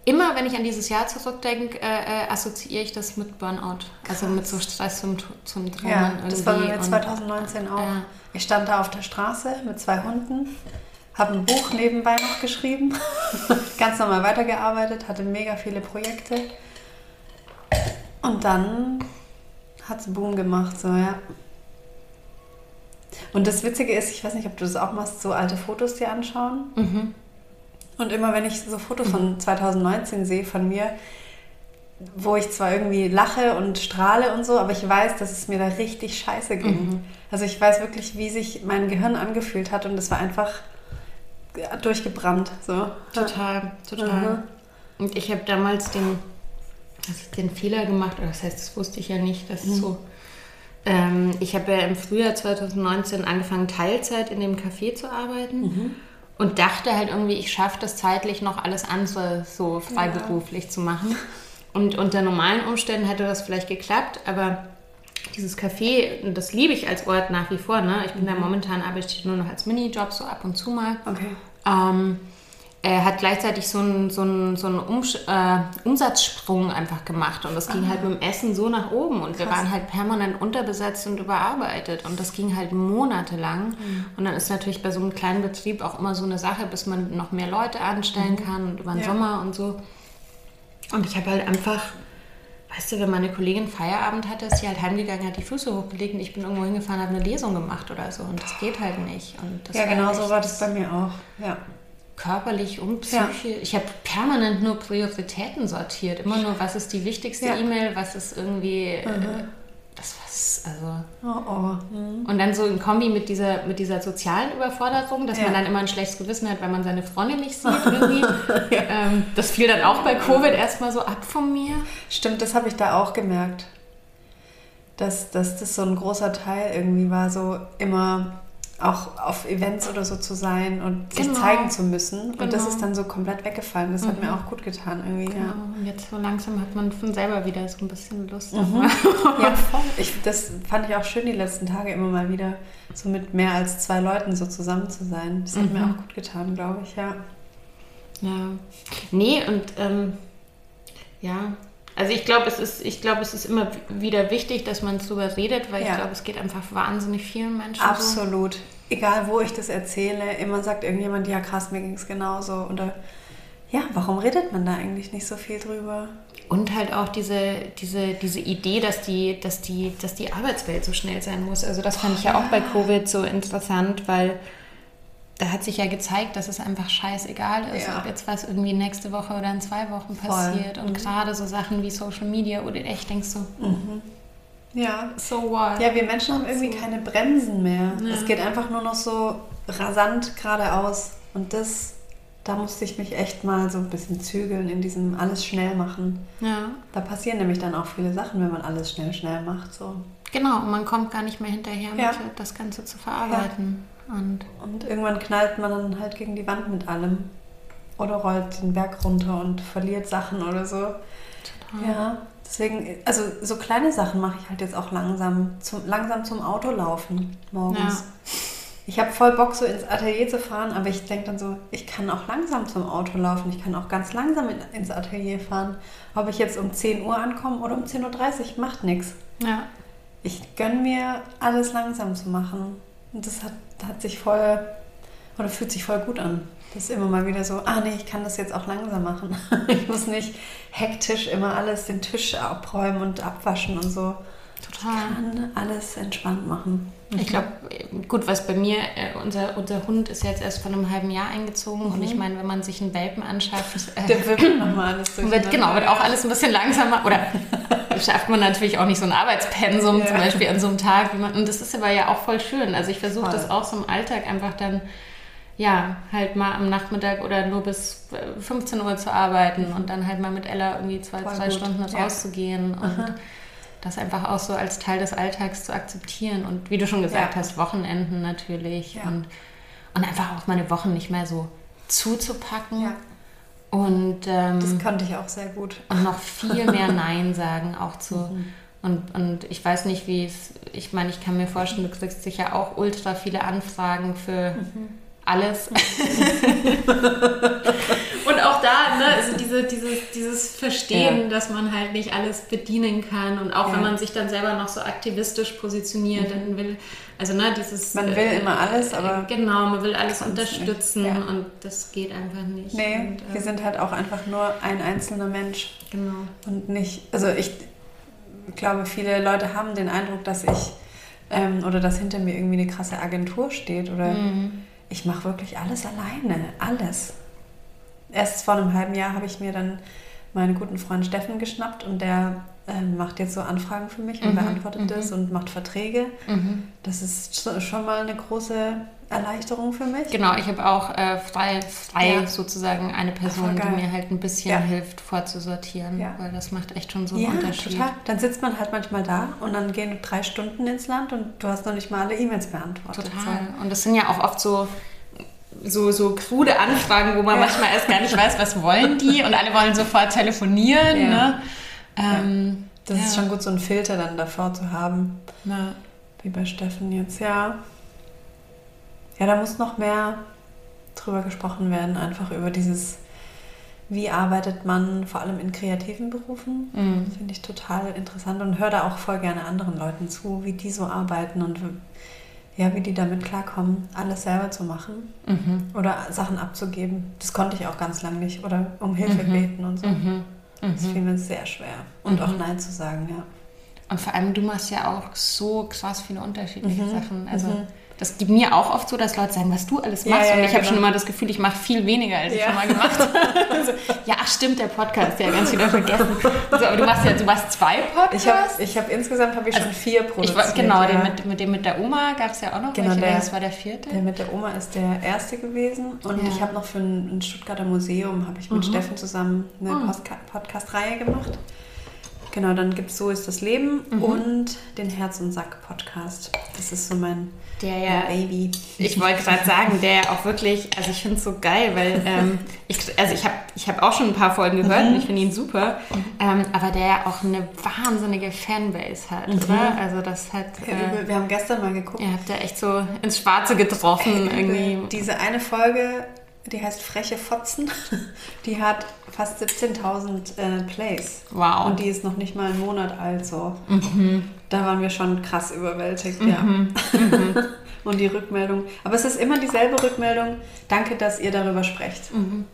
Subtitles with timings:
[0.05, 3.79] immer, wenn ich an dieses Jahr zurückdenke, äh, äh, assoziiere ich das mit Burnout.
[4.07, 5.71] Also mit so Stresssymptomen.
[5.83, 7.79] Ja, das war mir und- 2019 auch.
[7.79, 8.03] Ja.
[8.33, 10.55] Ich stand da auf der Straße mit zwei Hunden,
[11.15, 12.93] habe ein Buch nebenbei noch geschrieben,
[13.77, 16.35] ganz normal weitergearbeitet, hatte mega viele Projekte.
[18.21, 19.03] Und dann
[19.87, 21.15] hat es Boom gemacht, so ja.
[23.33, 25.95] Und das Witzige ist, ich weiß nicht, ob du das auch machst, so alte Fotos
[25.95, 26.65] dir anschauen.
[26.75, 27.15] Mhm.
[27.97, 30.93] Und immer wenn ich so Fotos von 2019 sehe von mir,
[32.15, 35.59] wo ich zwar irgendwie lache und strahle und so, aber ich weiß, dass es mir
[35.59, 37.03] da richtig scheiße ging.
[37.29, 40.61] Also ich weiß wirklich, wie sich mein Gehirn angefühlt hat und es war einfach
[41.81, 42.51] durchgebrannt.
[42.65, 42.89] So.
[43.13, 44.43] Total, total.
[44.97, 45.05] Mhm.
[45.05, 46.19] Und ich habe damals den,
[47.07, 49.73] also den Fehler gemacht, oder das heißt, das wusste ich ja nicht, dass Mhm.
[49.73, 49.97] so.
[50.85, 55.95] Ähm, ich habe ja im Frühjahr 2019 angefangen, Teilzeit in dem Café zu arbeiten Mhm.
[56.37, 61.15] und dachte halt irgendwie, ich schaffe das zeitlich noch alles andere so freiberuflich zu machen.
[61.73, 64.65] Und unter normalen Umständen hätte das vielleicht geklappt, aber
[65.35, 67.81] dieses Café, das liebe ich als Ort nach wie vor.
[67.81, 68.03] Ne?
[68.05, 68.39] Ich bin da Mhm.
[68.39, 70.95] momentan arbeite ich nur noch als Minijob, so ab und zu mal.
[71.05, 71.35] Okay.
[71.65, 72.19] Ähm,
[72.81, 77.53] er hat gleichzeitig so einen, so einen, so einen Umsch äh, Umsatzsprung einfach gemacht und
[77.53, 79.57] das ging halt mit dem Essen so nach oben und wir Krass.
[79.57, 83.75] waren halt permanent unterbesetzt und überarbeitet und das ging halt monatelang
[84.15, 86.85] und dann ist natürlich bei so einem kleinen Betrieb auch immer so eine Sache, bis
[86.85, 89.07] man noch mehr Leute anstellen kann und über den Ja.
[89.07, 89.75] Sommer und so.
[90.93, 91.81] Und ich habe halt einfach,
[92.75, 96.13] weißt du, wenn meine Kollegin Feierabend hatte, ist sie halt heimgegangen, hat die Füße hochgelegt
[96.13, 98.99] und ich bin irgendwo hingefahren, habe eine Lesung gemacht oder so und das geht halt
[99.07, 99.35] nicht.
[99.41, 101.43] Und das Ja, genau so war das bei mir auch.
[101.43, 101.57] Ja.
[102.15, 103.23] körperlich und Ja.
[103.27, 103.57] psychisch.
[103.61, 106.19] Ich habe permanent nur Prioritäten sortiert.
[106.19, 107.55] Immer nur, was ist die wichtigste Ja.
[107.55, 107.61] Mhm.
[107.61, 109.05] E-Mail, was ist irgendwie äh,
[109.95, 110.93] das was, also.
[111.23, 111.95] Oh, oh.
[111.95, 112.25] Mhm.
[112.25, 115.45] Und dann so in Kombi mit dieser, mit dieser sozialen Überforderung, dass Ja.
[115.45, 118.25] man dann immer ein schlechtes Gewissen hat, weil man seine Freundin nicht sieht irgendwie.
[118.71, 121.75] ähm, das fiel dann auch bei Covid erstmal so ab von mir.
[122.09, 123.65] Stimmt, das habe ich da auch gemerkt.
[124.97, 128.41] Dass, dass das so ein großer Teil irgendwie war, so immer
[128.81, 131.39] auch auf Events oder so zu sein und sich Genau.
[131.39, 132.31] zeigen zu müssen.
[132.31, 132.67] Und das Genau.
[132.69, 133.91] ist dann so komplett weggefallen.
[133.91, 135.33] Das hat mir auch gut getan irgendwie.
[135.37, 135.45] Ja.
[135.45, 138.53] Ja, Und jetzt so langsam hat man von selber wieder so ein bisschen Lust.
[138.53, 138.81] Mhm.
[139.41, 139.81] ja voll.
[139.97, 142.53] Ich, das fand ich auch schön die letzten Tage immer mal wieder,
[142.93, 145.41] so mit mehr als zwei Leuten so zusammen zu sein.
[145.43, 147.15] Das hat mir auch gut getan, glaube ich, ja.
[148.21, 148.51] Ja.
[149.11, 150.13] Nee, und ähm,
[151.21, 151.53] ja,
[151.99, 155.35] also ich glaube, es ist, ich glaube, es ist immer wieder wichtig, dass man drüber
[155.37, 155.89] redet, weil Ja.
[155.89, 157.87] ich glaube, es geht einfach wahnsinnig vielen Menschen so.
[157.89, 158.57] Absolut.
[158.89, 162.67] Egal, wo ich das erzähle, immer sagt irgendjemand, ja krass, mir ging es genauso.
[162.71, 162.95] Oder
[163.69, 166.07] ja, warum redet man da eigentlich nicht so viel drüber?
[166.47, 170.93] Und halt auch diese, diese, diese Idee, dass die, dass, die, dass die Arbeitswelt so
[170.93, 171.63] schnell sein muss.
[171.63, 174.39] Also das fand ich ja auch bei Covid so interessant, weil
[175.39, 177.97] da hat sich ja gezeigt, dass es einfach scheißegal ist, Ja.
[177.97, 180.77] ob jetzt was irgendwie nächste Woche oder in zwei Wochen passiert.
[180.77, 183.45] Und gerade so Sachen wie Social Media, wo du echt denkst so,
[184.73, 185.09] Ja.
[185.17, 185.79] so what?
[185.81, 187.93] Ja, wir Menschen haben irgendwie keine Bremsen mehr.
[188.13, 189.35] Es geht einfach nur noch so
[189.67, 191.11] rasant geradeaus.
[191.33, 191.93] Und das,
[192.43, 196.19] da musste ich mich echt mal so ein bisschen zügeln in diesem alles schnell machen.
[196.41, 196.69] ja.
[196.91, 199.73] Da passieren nämlich dann auch viele Sachen, wenn man alles schnell, schnell macht.
[199.73, 199.95] So.
[200.31, 202.11] Genau, und man kommt gar nicht mehr hinterher, Ja.
[202.11, 203.83] mit, das Ganze zu verarbeiten.
[204.09, 207.29] Und Und irgendwann knallt man dann halt gegen die Wand mit allem.
[207.97, 210.95] Oder rollt den Berg runter und verliert Sachen oder so.
[211.85, 216.41] Ja, deswegen, also so kleine Sachen mache ich halt jetzt auch langsam zum, langsam zum
[216.41, 217.99] Autolaufen morgens.
[217.99, 218.31] Ja.
[218.87, 221.85] Ich habe voll Bock, so ins Atelier zu fahren, aber ich denke dann so, ich
[221.85, 223.51] kann auch langsam zum Auto laufen.
[223.51, 225.75] Ich kann auch ganz langsam in, ins Atelier fahren.
[226.15, 229.13] Ob ich jetzt um 10 Uhr ankomme oder um 10.30 Uhr, macht nichts.
[229.43, 229.63] ja,
[230.23, 232.77] Ich gönne mir, alles langsam zu machen.
[233.13, 233.51] Und das hat,
[233.85, 234.59] hat sich voll,
[235.37, 236.47] oder fühlt sich voll gut an.
[236.73, 239.35] Das ist immer mal wieder so, ah nee, ich kann das jetzt auch langsam machen.
[239.67, 240.35] Ich muss nicht
[240.71, 244.15] hektisch immer alles, den Tisch abräumen und abwaschen und so.
[244.63, 244.99] total.
[245.15, 246.91] Kann alles entspannt machen.
[247.11, 247.47] Ich glaube,
[248.07, 251.27] gut, was bei mir, äh, unser, unser Hund ist jetzt erst vor einem halben Jahr
[251.29, 255.17] eingezogen und ich meine, wenn man sich einen Welpen anschafft, äh, Der wirbelt nochmal alles
[255.31, 257.03] wird, genau, wird auch alles ein bisschen langsamer.
[257.05, 257.19] Oder
[257.99, 260.05] schafft man natürlich auch nicht so ein Arbeitspensum Ja.
[260.05, 261.13] zum Beispiel an so einem Tag.
[261.13, 262.75] Wie man, und das ist aber ja auch voll schön.
[262.75, 264.81] Also ich versuche das auch so im Alltag einfach dann,
[265.57, 270.05] ja, halt mal am Nachmittag oder nur bis äh, 15 Uhr zu arbeiten und dann
[270.07, 271.53] halt mal mit Ella irgendwie zwei, Voll drei gut.
[271.55, 272.03] Stunden Ja.
[272.03, 273.15] rauszugehen und
[273.81, 276.45] das einfach auch so als Teil des Alltags zu akzeptieren.
[276.45, 277.39] Und wie du schon gesagt Ja.
[277.39, 279.03] hast, Wochenenden natürlich Ja.
[279.03, 279.25] und,
[279.93, 281.47] und einfach auch meine Wochen nicht mehr so
[281.87, 282.81] zuzupacken.
[282.83, 282.93] Ja.
[283.71, 285.77] Und ähm, Das konnte ich auch sehr gut.
[285.89, 288.35] und noch viel mehr Nein sagen, auch zu,
[288.81, 292.23] Und, und ich weiß nicht, wie es, ich meine, ich kann mir vorstellen, du kriegst
[292.23, 294.89] sicher auch ultra viele Anfragen für mhm.
[295.29, 295.67] Alles.
[298.25, 301.27] und auch da, ne, also diese, dieses, dieses Verstehen, ja.
[301.29, 303.73] dass man halt nicht alles bedienen kann und auch ja.
[303.75, 306.33] wenn man sich dann selber noch so aktivistisch positioniert, mhm.
[306.33, 306.77] dann will,
[307.17, 307.93] also ne, dieses...
[307.93, 309.25] Man will äh, immer alles, aber...
[309.27, 311.15] Genau, man will alles unterstützen ja.
[311.15, 312.73] und das geht einfach nicht.
[312.73, 315.71] Nee, und, äh, wir sind halt auch einfach nur ein einzelner Mensch.
[315.91, 316.27] Genau.
[316.45, 317.51] Und nicht, also ich
[318.49, 320.71] ich glaube, viele Leute haben den Eindruck, dass ich
[321.29, 324.63] ähm, oder dass hinter mir irgendwie eine krasse Agentur steht oder mhm.
[324.89, 327.13] Ich mache wirklich alles alleine, alles.
[328.11, 329.79] Erst vor einem halben Jahr habe ich mir dann
[330.33, 334.31] meinen guten Freund Steffen geschnappt und der ähm, macht jetzt so Anfragen für mich und
[334.31, 334.35] mhm.
[334.35, 334.87] beantwortet mhm.
[334.87, 336.05] das und macht Verträge.
[336.27, 336.63] Mhm.
[336.83, 338.75] Das ist schon mal eine große
[339.09, 340.09] Erleichterung für mich.
[340.11, 342.27] Genau, ich habe auch äh, frei, frei ja.
[342.27, 344.57] sozusagen eine Person, die mir halt ein bisschen ja.
[344.59, 346.13] hilft vorzusortieren, ja.
[346.19, 347.73] weil das macht echt schon so einen ja, Unterschied.
[347.73, 347.89] Total.
[348.05, 351.47] Dann sitzt man halt manchmal da und dann gehen drei Stunden ins Land und du
[351.47, 353.05] hast noch nicht mal alle E-Mails beantwortet.
[353.05, 353.39] Total.
[353.57, 353.63] So.
[353.63, 354.67] Und das sind ja auch oft so
[355.63, 357.41] so, so krude Anfragen, wo man ja.
[357.41, 361.01] manchmal erst gar nicht weiß, was wollen die und alle wollen sofort telefonieren.
[361.01, 361.07] Ja.
[361.07, 361.41] Ne?
[361.97, 363.03] Ähm, das ja.
[363.05, 365.19] ist schon gut, so einen Filter dann davor zu haben.
[366.21, 367.55] Wie bei Steffen jetzt, ja.
[369.19, 370.19] Ja, da muss noch mehr
[370.95, 372.97] drüber gesprochen werden, einfach über dieses,
[373.89, 376.69] wie arbeitet man vor allem in kreativen Berufen.
[376.73, 377.11] Mhm.
[377.11, 380.71] Finde ich total interessant und höre da auch voll gerne anderen Leuten zu, wie die
[380.71, 381.59] so arbeiten und
[382.57, 385.67] ja, wie die damit klarkommen, alles selber zu machen mhm.
[385.73, 387.13] oder Sachen abzugeben.
[387.17, 389.31] Das konnte ich auch ganz lange nicht oder um Hilfe mhm.
[389.31, 389.87] beten und so.
[389.87, 390.23] Mhm.
[390.61, 391.85] Das fiel mir sehr schwer.
[392.03, 392.37] Und auch mhm.
[392.37, 393.23] Nein zu sagen, ja.
[393.89, 396.91] Und vor allem, du machst ja auch so krass viele unterschiedliche mhm.
[396.91, 397.29] Sachen.
[397.31, 397.65] Also
[397.99, 400.29] das gibt mir auch oft so, dass Leute sagen, was du alles machst.
[400.29, 400.67] Ja, ja, und ich habe genau.
[400.69, 403.11] schon immer das Gefühl, ich mache viel weniger, als ich schon mal gemacht habe.
[403.51, 403.73] also,
[404.05, 406.07] ja, stimmt, der Podcast, ja, ganz wieder vergessen.
[406.49, 408.59] Also, aber du machst ja, du machst zwei Podcasts.
[408.59, 410.45] Ich habe hab, insgesamt habe ich also, schon vier produziert.
[410.47, 412.71] Ich, genau, den mit, mit dem mit der Oma gab es ja auch noch.
[412.71, 413.89] Genau, der, das war der vierte.
[413.89, 415.99] Der mit der Oma ist der erste gewesen.
[416.01, 418.69] Und ich habe noch für ein, ein Stuttgarter Museum, habe ich mit mhm.
[418.71, 419.91] Steffen zusammen eine mhm.
[420.31, 421.37] Podcast-Reihe gemacht.
[422.31, 424.03] Genau, dann gibt es So ist das Leben mhm.
[424.03, 426.31] und den Herz- und Sack-Podcast.
[426.55, 427.29] Das ist so mein
[427.61, 428.51] der ja, Baby.
[428.77, 432.01] Ich wollte gerade sagen, der ja auch wirklich, also ich finde es so geil, weil
[432.05, 434.91] ähm, ich, also ich habe ich hab auch schon ein paar Folgen gehört mhm.
[434.91, 435.79] und ich finde ihn super,
[436.19, 439.39] ähm, aber der ja auch eine wahnsinnige Fanbase hat, mhm.
[439.43, 439.77] oder?
[439.79, 440.45] Also das hat...
[440.65, 442.01] Äh, wir haben gestern mal geguckt.
[442.01, 444.87] Ihr habt ja echt so ins Schwarze getroffen irgendwie.
[444.91, 446.07] Diese eine Folge,
[446.51, 447.69] die heißt Freche Fotzen,
[448.45, 451.21] die hat fast 17.000 äh, Plays.
[451.31, 451.67] Wow.
[451.67, 453.55] Und die ist noch nicht mal einen Monat alt so.
[453.67, 454.29] Mhm.
[454.49, 456.29] Da waren wir schon krass überwältigt, mhm.
[456.29, 456.39] ja.
[456.39, 456.73] Mhm.
[457.85, 458.65] Und die Rückmeldung.
[458.83, 460.37] Aber es ist immer dieselbe Rückmeldung.
[460.67, 462.13] Danke, dass ihr darüber sprecht.
[462.13, 462.45] Mhm.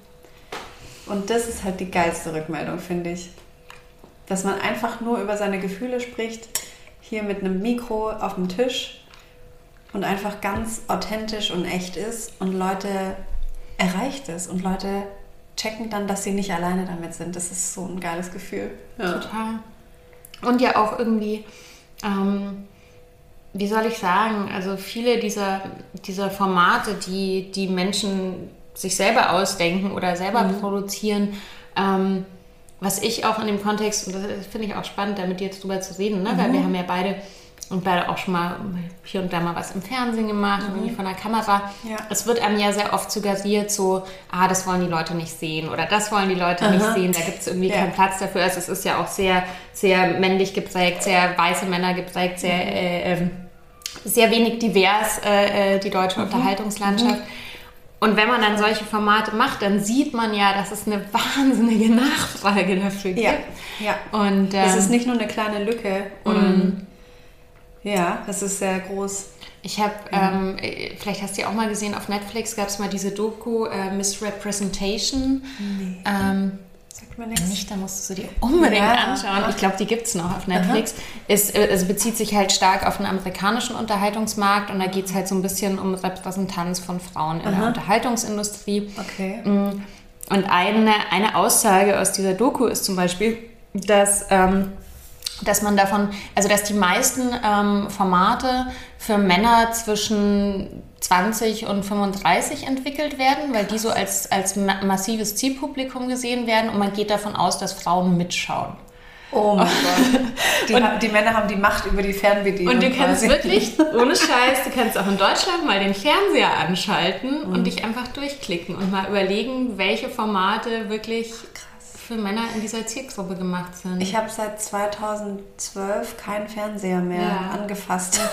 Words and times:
Und 1.08 1.30
das 1.30 1.48
ist 1.48 1.64
halt 1.64 1.80
die 1.80 1.90
geilste 1.90 2.34
Rückmeldung, 2.34 2.80
finde 2.80 3.12
ich. 3.12 3.32
Dass 4.28 4.44
man 4.44 4.60
einfach 4.60 5.02
nur 5.02 5.20
über 5.20 5.36
seine 5.36 5.60
Gefühle 5.60 6.00
spricht, 6.00 6.48
hier 7.02 7.24
mit 7.24 7.40
einem 7.40 7.62
Mikro 7.62 8.12
auf 8.12 8.36
dem 8.36 8.50
Tisch 8.50 9.02
und 9.94 10.04
einfach 10.04 10.42
ganz 10.42 10.82
authentisch 10.88 11.52
und 11.52 11.66
echt 11.66 11.96
ist 11.96 12.34
und 12.40 12.54
Leute 12.54 13.16
erreicht 13.78 14.30
es 14.30 14.48
und 14.48 14.64
Leute 14.64 15.04
checken 15.58 15.90
dann, 15.90 16.08
dass 16.08 16.24
sie 16.24 16.32
nicht 16.32 16.52
alleine 16.52 16.86
damit 16.86 17.14
sind. 17.14 17.36
Das 17.36 17.52
ist 17.52 17.74
so 17.74 17.86
ein 17.86 18.00
geiles 18.00 18.32
Gefühl. 18.32 18.72
Ja. 18.98 19.14
Total. 19.14 19.60
Und 20.42 20.62
ja 20.62 20.76
auch 20.76 21.00
irgendwie, 21.00 21.46
ähm, 22.04 22.66
wie 23.54 23.68
soll 23.68 23.86
ich 23.86 23.98
sagen, 23.98 24.52
also 24.54 24.76
viele 24.76 25.20
dieser, 25.20 25.62
dieser 26.06 26.30
Formate, 26.30 26.96
die 27.08 27.52
die 27.52 27.68
Menschen 27.68 28.50
sich 28.74 28.96
selber 28.96 29.32
ausdenken 29.32 29.92
oder 29.92 30.16
selber 30.18 30.44
mhm. 30.44 30.60
produzieren, 30.60 31.34
ähm, 31.78 32.26
was 32.82 33.02
ich 33.02 33.26
auch 33.26 33.40
in 33.40 33.48
dem 33.48 33.64
Kontext, 33.64 34.08
und 34.08 34.14
das 34.14 34.24
finde 34.52 34.68
ich 34.68 34.76
auch 34.76 34.84
spannend, 34.84 35.18
damit 35.18 35.40
jetzt 35.40 35.64
drüber 35.64 35.80
zu 35.80 35.98
reden, 35.98 36.24
ne? 36.24 36.34
Mhm. 36.34 36.38
weil 36.38 36.54
wir 36.54 36.64
haben 36.64 36.76
ja 36.76 36.84
beide 36.86 37.16
und 37.70 37.84
beide 37.84 38.10
auch 38.10 38.18
schon 38.18 38.34
mal 38.34 38.58
hier 39.04 39.22
und 39.22 39.34
da 39.34 39.40
mal 39.40 39.56
was 39.56 39.72
im 39.72 39.82
Fernsehen 39.82 40.28
gemacht, 40.28 40.70
mhm. 40.70 40.76
irgendwie 40.76 40.96
von 40.96 41.06
der 41.06 41.16
Kamera. 41.16 41.72
Ja. 41.84 41.98
Es 42.10 42.28
wird 42.28 42.40
einem 42.40 42.60
ja 42.60 42.72
sehr 42.72 42.94
oft 42.94 43.12
suggeriert, 43.12 43.72
so, 43.72 44.04
ah, 44.32 44.48
das 44.48 44.68
wollen 44.68 44.82
die 44.82 44.88
Leute 44.88 45.16
nicht 45.16 45.32
sehen 45.32 45.70
oder 45.70 45.86
das 45.86 46.12
wollen 46.12 46.30
die 46.30 46.36
Leute 46.36 46.66
Aha. 46.66 46.72
nicht 46.72 46.94
sehen, 46.94 47.12
da 47.12 47.22
gibt 47.22 47.40
es 47.40 47.48
irgendwie 47.48 47.70
ja. 47.70 47.76
keinen 47.76 47.94
Platz 47.94 48.20
dafür. 48.20 48.44
Also 48.44 48.60
es 48.60 48.70
ist 48.70 48.86
ja 48.86 49.00
auch 49.00 49.08
sehr, 49.08 49.44
sehr 49.74 50.20
männlich 50.20 50.54
geprägt, 50.54 51.04
sehr 51.04 51.36
weiße 51.38 51.66
Männer 51.66 51.94
geprägt, 51.96 52.40
sehr, 52.40 52.54
mhm. 52.54 52.62
äh, 52.62 53.14
äh, 53.14 53.30
sehr 54.04 54.30
wenig 54.30 54.60
divers, 54.60 55.22
äh, 55.26 55.76
äh, 55.76 55.80
die 55.80 55.90
deutsche 55.90 56.20
mhm. 56.20 56.26
Unterhaltungslandschaft. 56.26 57.18
Mhm. 57.18 57.46
Und 58.00 58.18
wenn 58.18 58.28
man 58.28 58.42
dann 58.42 58.60
solche 58.60 58.84
Formate 58.84 59.36
macht, 59.36 59.64
dann 59.64 59.80
sieht 59.80 60.14
man 60.14 60.36
ja, 60.36 60.54
dass 60.54 60.72
es 60.72 60.86
eine 60.86 61.02
wahnsinnige 61.12 61.92
Nachfrage 61.92 62.76
dafür 62.76 63.14
gibt. 63.14 63.26
Ja, 63.26 63.34
ja. 63.80 63.96
Und, 64.12 64.54
ähm, 64.54 64.64
es 64.68 64.76
ist 64.76 64.92
nicht 64.92 65.08
nur 65.08 65.16
eine 65.16 65.26
kleine 65.26 65.64
Lücke 65.64 66.04
oder. 66.24 66.42
Ja, 67.86 68.24
das 68.26 68.42
ist 68.42 68.60
sehr 68.60 68.80
groß. 68.80 69.28
Ich 69.62 69.80
habe, 69.80 69.94
mhm. 70.12 70.58
ähm, 70.60 70.96
vielleicht 71.00 71.22
hast 71.22 71.38
du 71.38 71.42
ja 71.42 71.50
auch 71.50 71.54
mal 71.54 71.70
gesehen, 71.70 71.94
auf 71.94 72.10
Netflix 72.10 72.56
gab 72.56 72.68
es 72.68 72.80
mal 72.80 72.90
diese 72.90 73.12
Doku 73.12 73.66
äh, 73.66 73.92
Misrepresentation. 73.92 75.44
Nee. 75.60 75.98
Ähm, 76.04 76.60
Sagt 76.92 77.20
mir 77.20 77.28
nichts. 77.28 77.48
Nicht, 77.50 77.70
da 77.70 77.76
musst 77.76 78.10
du 78.10 78.16
dir 78.16 78.30
unbedingt 78.40 78.82
ja. 78.82 78.94
anschauen. 78.94 79.44
Ich 79.50 79.58
glaube, 79.58 79.76
die 79.78 79.86
gibt 79.86 80.08
es 80.08 80.16
noch 80.16 80.36
auf 80.36 80.48
Netflix. 80.48 80.96
Es, 81.28 81.52
äh, 81.52 81.68
es 81.68 81.88
bezieht 81.88 82.18
sich 82.18 82.34
halt 82.34 82.52
stark 82.52 82.88
auf 82.88 82.98
den 82.98 83.06
amerikanischen 83.06 83.76
Unterhaltungsmarkt 83.76 84.72
und 84.72 84.80
da 84.80 84.88
geht 84.88 85.06
es 85.06 85.14
halt 85.14 85.28
so 85.28 85.36
ein 85.36 85.44
bisschen 85.44 85.78
um 85.78 85.94
Repräsentanz 85.94 86.80
von 86.80 87.00
Frauen 87.00 87.42
in 87.42 87.50
Aha. 87.50 87.60
der 87.60 87.68
Unterhaltungsindustrie. 87.68 88.90
Okay. 88.98 89.42
Mm, 89.44 89.84
und 90.30 90.50
eine, 90.50 90.94
eine 91.12 91.36
Aussage 91.36 92.00
aus 92.00 92.14
dieser 92.14 92.34
Doku 92.34 92.66
ist 92.66 92.84
zum 92.84 92.96
Beispiel, 92.96 93.38
dass 93.74 94.26
ähm, 94.32 94.72
dass 95.44 95.62
man 95.62 95.76
davon, 95.76 96.10
also 96.34 96.48
dass 96.48 96.64
die 96.64 96.74
meisten 96.74 97.30
ähm, 97.44 97.90
Formate 97.90 98.68
für 98.98 99.18
Männer 99.18 99.72
zwischen 99.74 100.84
20 101.02 101.68
und 101.68 101.84
35 101.84 102.66
entwickelt 102.66 103.20
werden, 103.20 103.54
weil 103.54 103.66
die 103.66 103.78
so 103.78 103.90
als, 103.90 104.32
als 104.32 104.56
massives 104.56 105.36
Zielpublikum 105.36 106.08
gesehen 106.08 106.48
werden 106.48 106.70
und 106.70 106.80
man 106.80 106.94
geht 106.94 107.10
davon 107.10 107.36
aus, 107.36 107.58
dass 107.58 107.74
Frauen 107.74 108.18
mitschauen. 108.18 108.76
Oh 109.32 109.56
mein 109.56 109.68
Gott. 109.68 110.22
Die, 110.70 110.74
und, 110.74 110.84
die, 111.02 111.10
Männer 111.10 111.34
haben 111.34 111.48
die 111.48 111.58
Macht 111.58 111.86
über 111.86 112.02
die 112.02 112.14
Fernbedienung. 112.14 112.74
Und 112.74 112.82
du 112.82 112.90
kannst 112.90 113.24
quasi. 113.24 113.30
wirklich, 113.30 113.74
ohne 113.80 114.16
Scheiß, 114.16 114.64
du 114.64 114.72
kannst 114.74 114.98
auch 114.98 115.08
in 115.08 115.18
Deutschland 115.18 115.66
mal 115.66 115.80
den 115.80 115.94
Fernseher 115.94 116.58
anschalten 116.58 117.46
mhm. 117.46 117.54
und 117.54 117.64
dich 117.66 117.84
einfach 117.84 118.08
durchklicken 118.10 118.76
und 118.76 118.92
mal 118.92 119.08
überlegen, 119.08 119.78
welche 119.78 120.10
Formate 120.10 120.90
wirklich 120.90 121.34
für 122.08 122.16
Männer 122.16 122.44
in 122.54 122.62
dieser 122.62 122.86
Zielgruppe 122.86 123.36
gemacht 123.36 123.76
sind. 123.82 124.00
Ich 124.02 124.16
habe 124.16 124.30
seit 124.30 124.62
2012 124.62 126.18
keinen 126.18 126.48
Fernseher 126.48 127.00
mehr 127.00 127.22
Ja. 127.22 127.50
angefasst. 127.60 128.20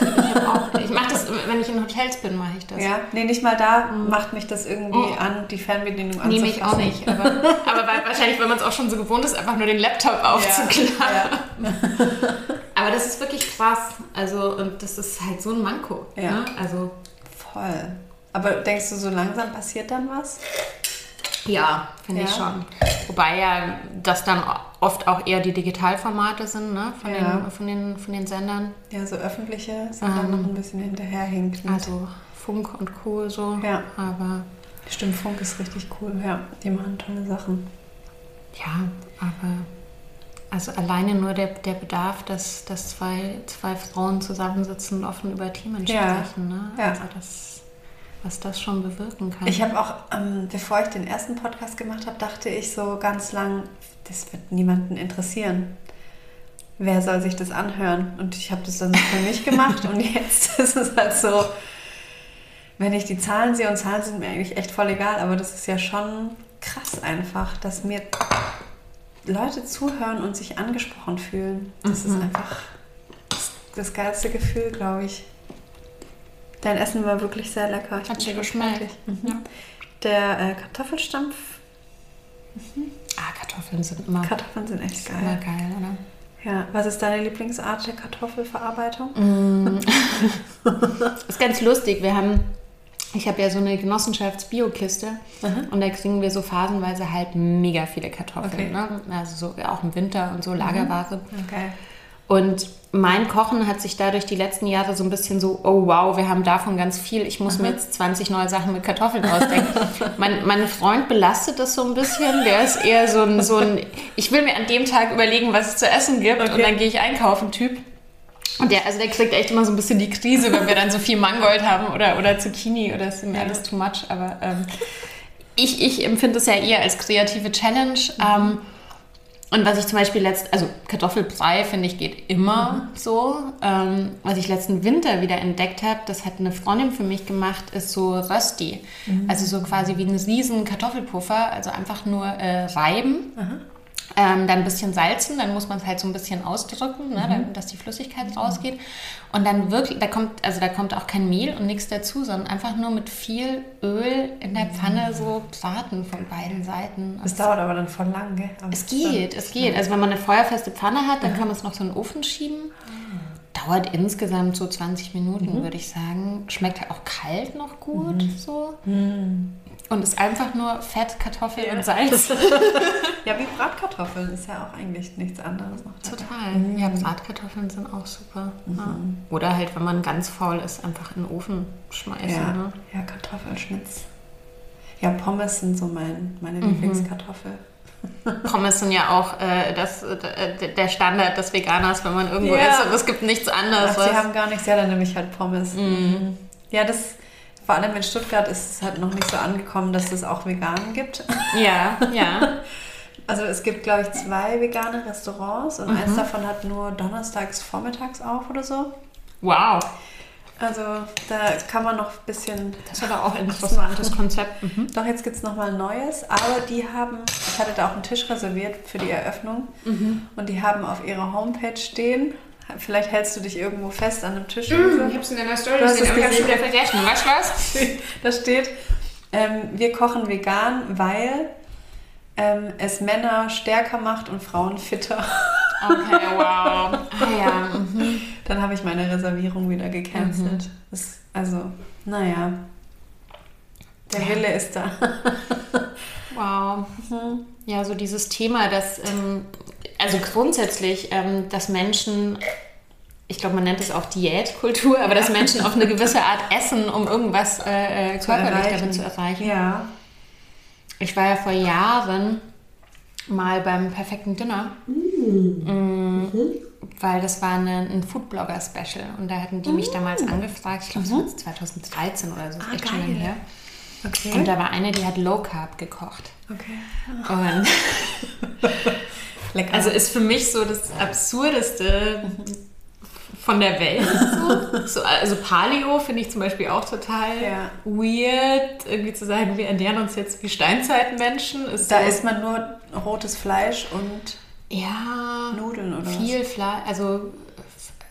Ich, 0.75 0.85
ich 0.85 0.91
mache 0.91 1.11
das, 1.11 1.27
wenn 1.47 1.61
ich 1.61 1.69
in 1.69 1.81
Hotels 1.83 2.17
bin, 2.19 2.37
mache 2.37 2.53
ich 2.59 2.67
das. 2.67 2.83
Ja, 2.83 3.01
nee, 3.13 3.25
nicht 3.25 3.43
mal 3.43 3.57
da 3.57 3.91
macht 3.93 4.33
mich 4.33 4.47
das 4.47 4.67
irgendwie 4.67 4.99
Oh. 4.99 5.15
an, 5.19 5.47
die 5.51 5.59
Fernbedienung 5.59 6.13
Nee, 6.29 6.41
anzufassen. 6.41 6.43
mich 6.43 6.65
auch 6.65 6.77
nicht. 6.77 7.09
Aber, 7.09 7.25
aber 7.67 7.87
weil, 7.87 8.05
wahrscheinlich, 8.07 8.39
weil 8.41 8.49
man 8.49 8.57
es 8.59 8.63
auch 8.63 8.73
schon 8.73 8.89
so 8.91 8.97
gewohnt 8.97 9.25
ist, 9.25 9.35
einfach 9.37 9.57
nur 9.57 9.67
den 9.67 9.79
Laptop 9.79 10.23
aufzuklappen. 10.25 10.87
Ja. 10.99 11.71
Aber 12.75 12.91
das 12.91 13.07
ist 13.07 13.21
wirklich 13.21 13.57
krass. 13.57 13.79
Also, 14.15 14.57
und 14.57 14.83
das 14.83 14.99
ist 14.99 15.21
halt 15.21 15.41
so 15.41 15.53
ein 15.53 15.63
Manko. 15.63 16.07
Ja. 16.17 16.31
Ne? 16.33 16.45
Also, 16.61 16.91
Voll. 17.53 17.93
Aber 18.33 18.51
denkst 18.53 18.89
du, 18.91 18.97
so 18.97 19.11
langsam 19.11 19.53
passiert 19.53 19.91
dann 19.91 20.09
was? 20.09 20.39
Ja, 21.47 21.89
finde 22.05 22.23
ich 22.23 22.31
Ja. 22.31 22.37
schon. 22.37 22.65
Wobei 23.09 23.39
ja 23.39 23.79
das 24.03 24.25
dann 24.25 24.43
oft 24.81 25.07
auch 25.09 25.27
eher 25.27 25.41
die 25.41 25.53
Digitalformate 25.53 26.47
sind, 26.47 26.73
ne? 26.75 26.93
Von, 27.01 27.11
Ja. 27.15 27.37
den, 27.37 27.51
von, 27.51 27.67
den, 27.67 27.97
von 27.99 28.13
den 28.15 28.27
Sendern. 28.27 28.73
Ja, 28.91 29.07
so 29.07 29.17
öffentliche 29.17 29.89
sind 29.91 30.09
dann 30.17 30.31
noch 30.31 30.39
ein 30.49 30.55
bisschen 30.55 30.81
hinterherhinken. 30.81 31.73
Also 31.73 32.07
Funk 32.35 32.71
und 32.81 32.91
Co. 33.03 33.29
so. 33.29 33.59
Ja. 33.63 33.83
Aber 33.97 34.43
Stimmt, 34.91 35.15
Funk 35.15 35.41
ist 35.41 35.59
richtig 35.61 35.87
cool. 36.01 36.13
Ja, 36.25 36.41
die 36.63 36.71
machen 36.71 36.99
tolle 36.99 37.25
Sachen. 37.25 37.67
ja, 38.59 38.81
aber 39.21 39.53
also 40.51 40.71
alleine 40.73 41.15
nur 41.15 41.33
der, 41.33 41.47
der 41.47 41.73
Bedarf, 41.75 42.25
dass, 42.25 42.65
dass 42.67 42.91
zwei, 42.91 43.37
zwei 43.47 43.75
Frauen 43.75 44.21
zusammensitzen 44.21 44.99
und 44.99 45.05
offen 45.09 45.33
über 45.33 45.51
Themen 45.53 45.87
Ja. 45.87 46.17
sprechen. 46.25 46.49
Ne? 46.49 46.61
Ja. 46.77 46.91
Also 46.91 47.03
das, 47.15 47.62
was 48.23 48.41
das 48.41 48.61
schon 48.61 48.83
bewirken 48.83 49.31
kann. 49.31 49.49
Ich 49.49 49.61
habe 49.63 49.79
auch, 49.79 49.95
ähm, 50.13 50.49
bevor 50.51 50.81
ich 50.81 50.89
den 50.89 51.07
ersten 51.07 51.35
Podcast 51.35 51.77
gemacht 51.77 52.07
habe, 52.07 52.19
dachte 52.19 52.49
ich 52.49 52.73
so 52.73 52.99
ganz 53.01 53.33
lang, 53.33 53.65
das 54.05 54.33
wird 54.33 54.53
niemanden 54.53 54.97
interessieren. 54.97 55.77
Wer 56.79 57.03
soll 57.03 57.21
sich 57.21 57.37
das 57.37 57.51
anhören? 57.51 58.15
Und 58.19 58.37
ich 58.37 58.51
habe 58.51 58.63
das 58.65 58.79
dann 58.79 58.95
so 58.95 59.01
für 59.01 59.23
mich 59.23 59.45
gemacht 59.47 59.85
und 59.85 60.01
jetzt 60.01 60.59
ist 60.59 60.77
es 60.77 60.97
halt 60.97 61.13
so, 61.13 61.45
wenn 62.79 62.93
ich 62.93 63.05
die 63.05 63.19
Zahlen 63.19 63.55
sehe, 63.55 63.69
und 63.69 63.77
Zahlen 63.77 64.03
sind 64.03 64.19
mir 64.21 64.29
eigentlich 64.29 64.57
echt 64.57 64.71
voll 64.71 64.89
egal, 64.89 65.21
aber 65.21 65.37
das 65.37 65.55
ist 65.55 65.67
ja 65.67 65.79
schon 65.79 66.31
krass 66.61 67.03
einfach, 67.03 67.57
dass 67.59 67.85
mir 67.85 68.03
Leute 69.25 69.65
zuhören 69.65 70.23
und 70.23 70.37
sich 70.37 70.59
angesprochen 70.59 71.19
fühlen. 71.19 71.73
Das 71.83 72.05
ist 72.05 72.21
einfach 72.21 72.61
das 73.77 73.93
geilste 73.93 74.31
Gefühl, 74.31 74.71
glaube 74.73 75.05
ich. 75.05 75.25
Dein 76.63 76.77
Essen 76.79 77.05
war 77.05 77.21
wirklich 77.21 77.51
sehr 77.51 77.71
lecker. 77.71 78.01
Ich 78.03 78.09
Hat 78.09 78.21
dir 78.21 78.31
schon 78.31 78.37
geschmeckt? 78.37 78.97
Mhm. 79.07 79.19
Ja. 79.27 79.35
Der 80.03 80.51
äh, 80.51 80.55
Kartoffelstampf, 80.55 81.35
ah, 83.17 83.33
Kartoffeln 83.39 83.83
sind 83.83 84.09
immer, 84.09 84.23
Kartoffeln 84.23 84.67
sind 84.67 84.81
echt 84.81 85.09
immer 85.11 85.21
geil. 85.21 85.41
geil, 85.45 85.73
oder? 85.79 85.97
Ja, 86.45 86.67
was 86.73 86.87
ist 86.87 86.99
deine 86.99 87.23
Lieblingsart 87.23 87.87
der 87.87 87.95
Kartoffelverarbeitung? 87.95 89.11
Mm. 89.15 89.79
ist 91.29 91.39
ganz 91.39 91.61
lustig. 91.61 92.03
Wir 92.03 92.17
haben, 92.17 92.41
ich 93.15 93.29
habe 93.29 93.41
ja 93.41 93.49
so 93.49 93.59
eine 93.59 93.77
Genossenschafts-Bio-Kiste 93.77 95.09
und 95.71 95.81
da 95.81 95.91
kriegen 95.91 96.21
wir 96.21 96.33
so 96.33 96.43
phasenweise 96.43 97.13
halt 97.13 97.37
mega 97.37 97.87
viele 97.87 98.11
Kartoffeln. 98.11 98.53
Okay. 98.53 98.71
Ne? 98.71 99.01
Also 99.11 99.55
so 99.55 99.63
auch 99.63 99.85
im 99.85 99.95
Winter 99.95 100.33
und 100.35 100.43
so 100.43 100.53
Lagerware. 100.53 101.21
Okay. 101.47 101.73
Und 102.33 102.67
mein 102.93 103.29
Kochen 103.29 103.67
hat 103.67 103.83
sich 103.83 103.99
dadurch 103.99 104.25
die 104.25 104.37
letzten 104.37 104.67
Jahre 104.67 104.97
so 104.97 105.05
ein 105.05 105.11
bisschen 105.11 105.39
so, 105.39 105.61
oh 105.65 105.87
wow, 105.87 106.17
wir 106.17 106.31
haben 106.31 106.45
davon 106.45 106.79
ganz 106.79 106.99
viel. 106.99 107.27
Ich 107.27 107.41
muss 107.41 107.59
mir 107.59 107.69
jetzt 107.69 107.93
20 107.93 108.31
neue 108.31 108.49
Sachen 108.49 108.73
mit 108.73 108.83
Kartoffeln 108.83 109.23
ausdenken. 109.27 109.69
mein, 110.17 110.47
mein 110.47 110.67
Freund 110.67 111.09
belastet 111.09 111.59
das 111.59 111.75
so 111.75 111.85
ein 111.85 111.93
bisschen. 111.93 112.43
Der 112.45 112.65
ist 112.65 112.83
eher 112.83 113.07
so 113.07 113.21
ein, 113.21 113.43
so 113.43 113.57
ein, 113.57 113.85
ich 114.17 114.33
will 114.33 114.41
mir 114.41 114.57
an 114.57 114.67
dem 114.67 114.87
Tag 114.87 115.13
überlegen, 115.13 115.53
was 115.53 115.69
es 115.69 115.77
zu 115.77 115.87
essen 115.87 116.21
gibt 116.23 116.41
und 116.41 116.53
Okay. 116.53 116.63
dann 116.63 116.79
gehe 116.79 116.89
ich 116.89 117.01
einkaufen, 117.01 117.53
Typ. 117.53 117.79
Und 118.59 118.73
der, 118.73 118.87
also 118.87 118.99
der 118.99 119.09
kriegt 119.09 119.35
echt 119.35 119.51
immer 119.51 119.67
so 119.67 119.73
ein 119.73 119.77
bisschen 119.77 119.99
die 119.99 120.09
Krise, 120.09 120.51
wenn 120.55 120.67
wir 120.67 120.75
dann 120.75 120.91
so 120.91 120.99
viel 120.99 121.19
Mangold 121.19 121.61
haben 121.61 121.93
oder, 121.93 122.19
oder 122.19 122.39
Zucchini 122.39 122.95
oder 122.95 123.09
ist 123.09 123.23
ihm 123.23 123.37
alles 123.37 123.63
too 123.63 123.77
much. 123.77 124.07
Aber 124.09 124.39
ähm, 124.41 124.67
ich, 125.55 125.83
ich 125.83 126.03
empfinde 126.03 126.39
es 126.39 126.47
ja 126.47 126.55
eher 126.55 126.81
als 126.81 126.97
kreative 126.97 127.53
Challenge. 127.53 128.01
Ähm, 128.19 128.59
und 129.53 129.67
was 129.67 129.79
ich 129.79 129.87
zum 129.87 129.99
Beispiel 129.99 130.23
letzt, 130.23 130.53
also 130.53 130.67
Kartoffelbrei 130.89 131.65
finde 131.65 131.87
ich 131.87 131.99
geht 131.99 132.31
immer 132.31 132.89
so. 132.95 133.37
Ähm, 133.61 134.13
was 134.23 134.39
ich 134.39 134.49
letzten 134.49 134.83
Winter 134.83 135.21
wieder 135.21 135.37
entdeckt 135.37 135.83
habe, 135.83 136.01
das 136.07 136.25
hat 136.25 136.35
eine 136.39 136.53
Freundin 136.53 136.91
für 136.91 137.03
mich 137.03 137.27
gemacht, 137.27 137.65
ist 137.75 137.93
so 137.93 138.15
Rösti. 138.15 138.81
Also 139.29 139.45
so 139.45 139.63
quasi 139.63 139.99
wie 139.99 140.05
ein 140.05 140.17
riesen 140.17 140.65
Kartoffelpuffer, 140.65 141.53
also 141.53 141.71
einfach 141.71 142.07
nur 142.07 142.25
äh, 142.25 142.65
reiben. 142.65 143.33
Ähm, 144.15 144.47
dann 144.47 144.59
ein 144.59 144.65
bisschen 144.65 144.93
salzen, 144.93 145.39
dann 145.39 145.55
muss 145.55 145.69
man 145.71 145.79
es 145.79 145.87
halt 145.87 145.99
so 145.99 146.07
ein 146.07 146.13
bisschen 146.13 146.45
ausdrücken, 146.45 147.11
ne, 147.11 147.25
dann, 147.31 147.53
dass 147.55 147.67
die 147.67 147.79
Flüssigkeit 147.79 148.37
rausgeht. 148.37 148.79
Und 149.33 149.47
dann 149.47 149.71
wirklich, 149.71 149.99
da 149.99 150.07
kommt, 150.07 150.45
also 150.45 150.61
da 150.61 150.69
kommt 150.69 150.95
auch 150.95 151.07
kein 151.07 151.31
Mehl 151.31 151.57
und 151.57 151.65
nichts 151.65 151.89
dazu, 151.89 152.23
sondern 152.23 152.47
einfach 152.47 152.77
nur 152.77 152.91
mit 152.91 153.09
viel 153.09 153.65
Öl 153.83 154.31
in 154.41 154.53
der 154.53 154.67
Pfanne 154.67 155.15
so 155.15 155.43
braten 155.59 156.05
von 156.05 156.27
beiden 156.29 156.63
Seiten. 156.63 157.19
Das 157.23 157.37
dauert 157.37 157.59
aber 157.59 157.73
dann 157.73 157.89
voll 157.89 158.09
lang, 158.09 158.37
gell? 158.37 158.51
Aber 158.61 158.71
Es 158.73 158.85
geht, 158.85 159.35
es 159.35 159.51
geht. 159.53 159.75
Also 159.75 159.91
wenn 159.91 160.01
man 160.01 160.11
eine 160.11 160.21
feuerfeste 160.21 160.71
Pfanne 160.71 161.07
hat, 161.07 161.23
dann 161.23 161.33
kann 161.33 161.49
man 161.49 161.57
es 161.57 161.63
noch 161.63 161.73
so 161.73 161.83
in 161.83 161.91
den 161.91 161.97
Ofen 161.97 162.23
schieben. 162.23 162.71
Dauert 163.55 163.95
insgesamt 163.95 164.57
so 164.57 164.67
20 164.67 165.15
Minuten, 165.15 165.63
würde 165.63 165.77
ich 165.77 165.89
sagen. 165.89 166.45
Schmeckt 166.49 166.81
halt 166.81 166.91
auch 166.91 167.05
kalt 167.05 167.55
noch 167.55 167.81
gut 167.81 168.23
so. 168.37 168.75
Und 169.93 170.03
ist 170.03 170.19
einfach 170.19 170.55
nur 170.55 170.81
Fett, 170.81 171.19
Kartoffel 171.21 171.65
und 171.75 171.85
Salz. 171.85 172.33
Ja, 173.25 173.39
wie 173.39 173.47
Bratkartoffeln 173.57 174.35
ist 174.35 174.49
ja 174.49 174.67
auch 174.69 174.77
eigentlich 174.77 175.17
nichts 175.17 175.39
anderes 175.39 175.85
noch. 175.85 175.93
dabei. 176.03 176.17
Total. 176.17 176.77
Ja, 176.81 176.89
Bratkartoffeln 176.89 177.71
sind 177.71 177.87
auch 177.95 178.05
super. 178.05 178.51
Ja. 178.67 178.97
Oder 179.31 179.57
halt, 179.57 179.77
wenn 179.77 179.85
man 179.85 180.03
ganz 180.03 180.29
faul 180.29 180.59
ist, 180.59 180.85
einfach 180.85 181.15
in 181.15 181.23
den 181.23 181.31
Ofen 181.37 181.67
schmeißen. 181.91 182.29
Ja, 182.31 182.53
Ne? 182.53 182.73
ja, 182.93 183.03
Kartoffelschnitz. 183.03 184.01
Ja, 185.01 185.11
Pommes 185.11 185.61
sind 185.61 185.79
so 185.79 185.87
mein, 185.87 186.37
meine 186.41 186.59
Lieblingskartoffel. 186.59 187.53
Pommes 188.51 188.81
sind 188.81 188.91
ja 188.91 189.11
auch 189.11 189.39
äh, 189.41 189.73
das, 189.75 190.03
äh, 190.03 190.75
der 190.75 190.89
Standard 190.89 191.37
des 191.39 191.53
Veganers, 191.53 192.05
wenn 192.05 192.15
man 192.15 192.29
irgendwo 192.29 192.57
Ja. 192.57 192.71
ist 192.81 192.87
und 192.87 192.93
es 192.93 193.07
gibt 193.07 193.23
nichts 193.23 193.47
anderes. 193.49 193.97
Ach, 193.97 194.09
sie 194.09 194.17
haben 194.17 194.33
gar 194.33 194.49
nichts, 194.49 194.67
ja, 194.67 194.75
dann 194.75 194.89
nehme 194.89 195.05
ich 195.05 195.15
halt 195.15 195.31
Pommes. 195.39 195.75
Mhm. 195.75 196.37
Ja, 196.73 196.83
das, 196.83 197.15
vor 197.67 197.75
allem 197.77 197.95
in 197.97 198.03
Stuttgart 198.03 198.49
ist 198.49 198.71
es 198.77 198.83
halt 198.83 198.99
noch 198.99 199.13
nicht 199.15 199.31
so 199.31 199.37
angekommen, 199.37 199.93
dass 199.93 200.11
es 200.13 200.25
auch 200.25 200.45
vegan 200.47 200.93
gibt. 200.95 201.25
ja, 201.59 201.97
ja. 202.13 202.59
Also 203.29 203.45
es 203.45 203.63
gibt, 203.63 203.85
glaube 203.85 204.03
ich, 204.03 204.11
zwei 204.13 204.61
vegane 204.61 205.05
Restaurants 205.07 205.79
und 205.79 205.89
Mhm. 205.91 205.97
eins 205.97 206.17
davon 206.17 206.45
hat 206.45 206.65
nur 206.65 206.91
donnerstags 206.91 207.63
vormittags 207.63 208.21
auf 208.21 208.51
oder 208.51 208.65
so. 208.65 208.93
Wow. 209.43 209.79
Also 210.59 210.81
da 211.29 211.39
kann 211.71 211.85
man 211.85 211.97
noch 211.97 212.09
ein 212.11 212.19
bisschen... 212.27 212.75
Das 212.89 212.99
ist 212.99 213.05
aber 213.11 213.25
auch 213.25 213.35
ein 213.37 213.45
interessantes 213.45 214.11
machen. 214.11 214.19
Konzept. 214.19 214.63
Mhm. 214.65 214.89
Doch, 214.93 215.05
jetzt 215.07 215.23
gibt 215.23 215.37
es 215.37 215.43
nochmal 215.45 215.73
neues, 215.73 216.29
aber 216.29 216.61
die 216.69 216.85
haben, 216.87 217.19
ich 217.29 217.59
hatte 217.61 217.71
da 217.77 217.89
auch 217.89 217.93
einen 217.93 218.03
Tisch 218.03 218.29
reserviert 218.29 218.89
für 218.89 218.99
die 218.99 219.11
Eröffnung 219.11 219.69
Mhm. 219.85 220.27
und 220.35 220.49
die 220.49 220.61
haben 220.61 220.85
auf 220.85 221.05
ihrer 221.07 221.33
Homepage 221.33 221.77
stehen, 221.77 222.35
vielleicht 222.79 223.11
hältst 223.11 223.37
du 223.37 223.41
dich 223.41 223.59
irgendwo 223.59 223.91
fest 223.91 224.25
an 224.25 224.37
einem 224.37 224.49
Tisch. 224.49 224.71
Ich 224.71 225.15
hab's 225.15 225.31
in 225.31 225.37
deiner 225.37 225.57
Story 225.57 225.81
gesehen, 225.81 226.05
es 226.05 226.11
aber 226.11 226.19
ich 226.19 226.25
hab's 226.25 226.37
schon 226.37 226.47
wieder 226.47 226.59
vergessen. 226.59 226.99
Du 227.01 227.07
was? 227.07 227.77
Da 228.23 228.33
steht, 228.33 228.71
ähm, 229.33 229.71
wir 229.73 229.93
kochen 229.93 230.29
vegan, 230.29 230.83
weil 230.99 231.51
ähm, 232.37 232.73
es 232.79 233.01
Männer 233.01 233.51
stärker 233.51 233.99
macht 233.99 234.29
und 234.29 234.43
Frauen 234.43 234.79
fitter. 234.79 235.25
Okay, 235.85 236.27
wow. 236.37 236.99
Ah 237.21 237.39
ja. 237.39 237.79
Mhm. 237.79 238.21
Dann 238.45 238.63
habe 238.63 238.75
ich 238.75 238.85
meine 238.85 239.11
Reservierung 239.11 239.69
wieder 239.69 239.89
gecancelt. 239.89 240.71
Das, 240.91 241.19
also, 241.33 241.73
naja. 242.05 242.53
Der. 244.13 244.29
Wille 244.29 244.53
ist 244.53 244.77
da. 244.77 244.91
Wow. 246.35 246.87
Ja, 247.67 247.85
so 247.85 247.95
dieses 247.95 248.31
Thema, 248.31 248.69
dass, 248.69 248.99
ähm, 249.01 249.45
also 250.03 250.19
grundsätzlich, 250.19 251.09
ähm, 251.13 251.49
dass 251.49 251.69
Menschen, 251.69 252.39
ich 253.29 253.39
glaube, 253.39 253.55
man 253.55 253.65
nennt 253.65 253.81
es 253.81 253.91
auch 253.91 254.07
Diätkultur, 254.07 254.99
aber 255.01 255.15
dass 255.15 255.29
Menschen 255.31 255.61
auf 255.65 255.75
eine 255.75 255.87
gewisse 255.87 256.23
Art 256.23 256.41
essen, 256.57 256.89
um 256.89 257.07
irgendwas 257.07 257.61
äh, 257.67 258.15
äh, 258.17 258.19
körperlich 258.19 258.67
damit 258.79 258.95
zu 258.95 259.03
erreichen. 259.03 259.47
Ja. 259.47 259.87
Ich 260.99 261.17
war 261.17 261.27
ja 261.29 261.37
vor 261.37 261.53
Jahren 261.53 262.41
mal 263.29 263.61
beim 263.61 263.91
perfekten 263.93 264.37
Dinner. 264.37 264.73
Mm, 264.87 266.27
Weil 267.01 267.21
das 267.21 267.41
war 267.43 267.55
eine, 267.55 267.89
ein 267.91 268.03
Foodblogger-Special 268.03 269.05
und 269.19 269.29
da 269.31 269.37
hatten 269.41 269.63
die 269.63 269.71
mich 269.71 269.91
damals 269.91 270.23
angefragt. 270.27 270.85
Ich 270.87 270.91
glaube, 270.91 271.07
das 271.09 271.17
war 271.17 271.23
jetzt 271.25 271.41
2013 271.41 272.33
oder 272.33 272.53
so, 272.53 272.59
ist 272.59 272.67
Ah, 272.69 272.75
echt 272.75 272.89
schon 272.89 272.99
lange 273.01 273.13
geil. 273.15 273.23
her. 273.23 273.37
Okay. 274.05 274.33
Und 274.33 274.47
da 274.47 274.59
war 274.59 274.71
eine, 274.71 274.91
die 274.93 275.05
hat 275.05 275.17
Low 275.17 275.39
Carb 275.43 275.79
gekocht. 275.79 276.31
okay. 276.51 276.79
Und 277.29 277.69
Lecker. 279.55 279.75
also 279.75 279.91
ist 279.91 280.11
für 280.13 280.21
mich 280.21 280.51
so 280.53 280.65
das 280.65 280.91
absurdeste 280.99 282.23
von 283.45 283.61
der 283.61 283.79
Welt. 283.81 284.07
So. 284.07 284.87
so 284.87 285.03
also 285.03 285.37
Paleo 285.37 285.99
finde 285.99 286.23
ich 286.23 286.31
zum 286.31 286.41
Beispiel 286.41 286.69
auch 286.69 286.85
total 286.85 287.43
Ja. 287.43 287.71
weird, 287.85 288.87
irgendwie 288.89 289.13
zu 289.13 289.27
sagen, 289.27 289.57
wir 289.57 289.67
ernähren 289.67 289.99
uns 289.99 290.15
jetzt 290.15 290.43
wie 290.43 290.49
Steinzeitmenschen. 290.49 291.67
Ist 291.67 291.91
Da 291.91 292.01
so, 292.03 292.09
isst 292.09 292.25
man 292.25 292.41
nur 292.41 292.81
rotes 293.05 293.37
Fleisch 293.37 293.87
und 293.93 294.37
ja 294.71 295.53
Nudeln 295.57 295.93
oder 295.93 296.09
viel 296.09 296.45
Fleisch. 296.45 296.83
Also 296.87 297.33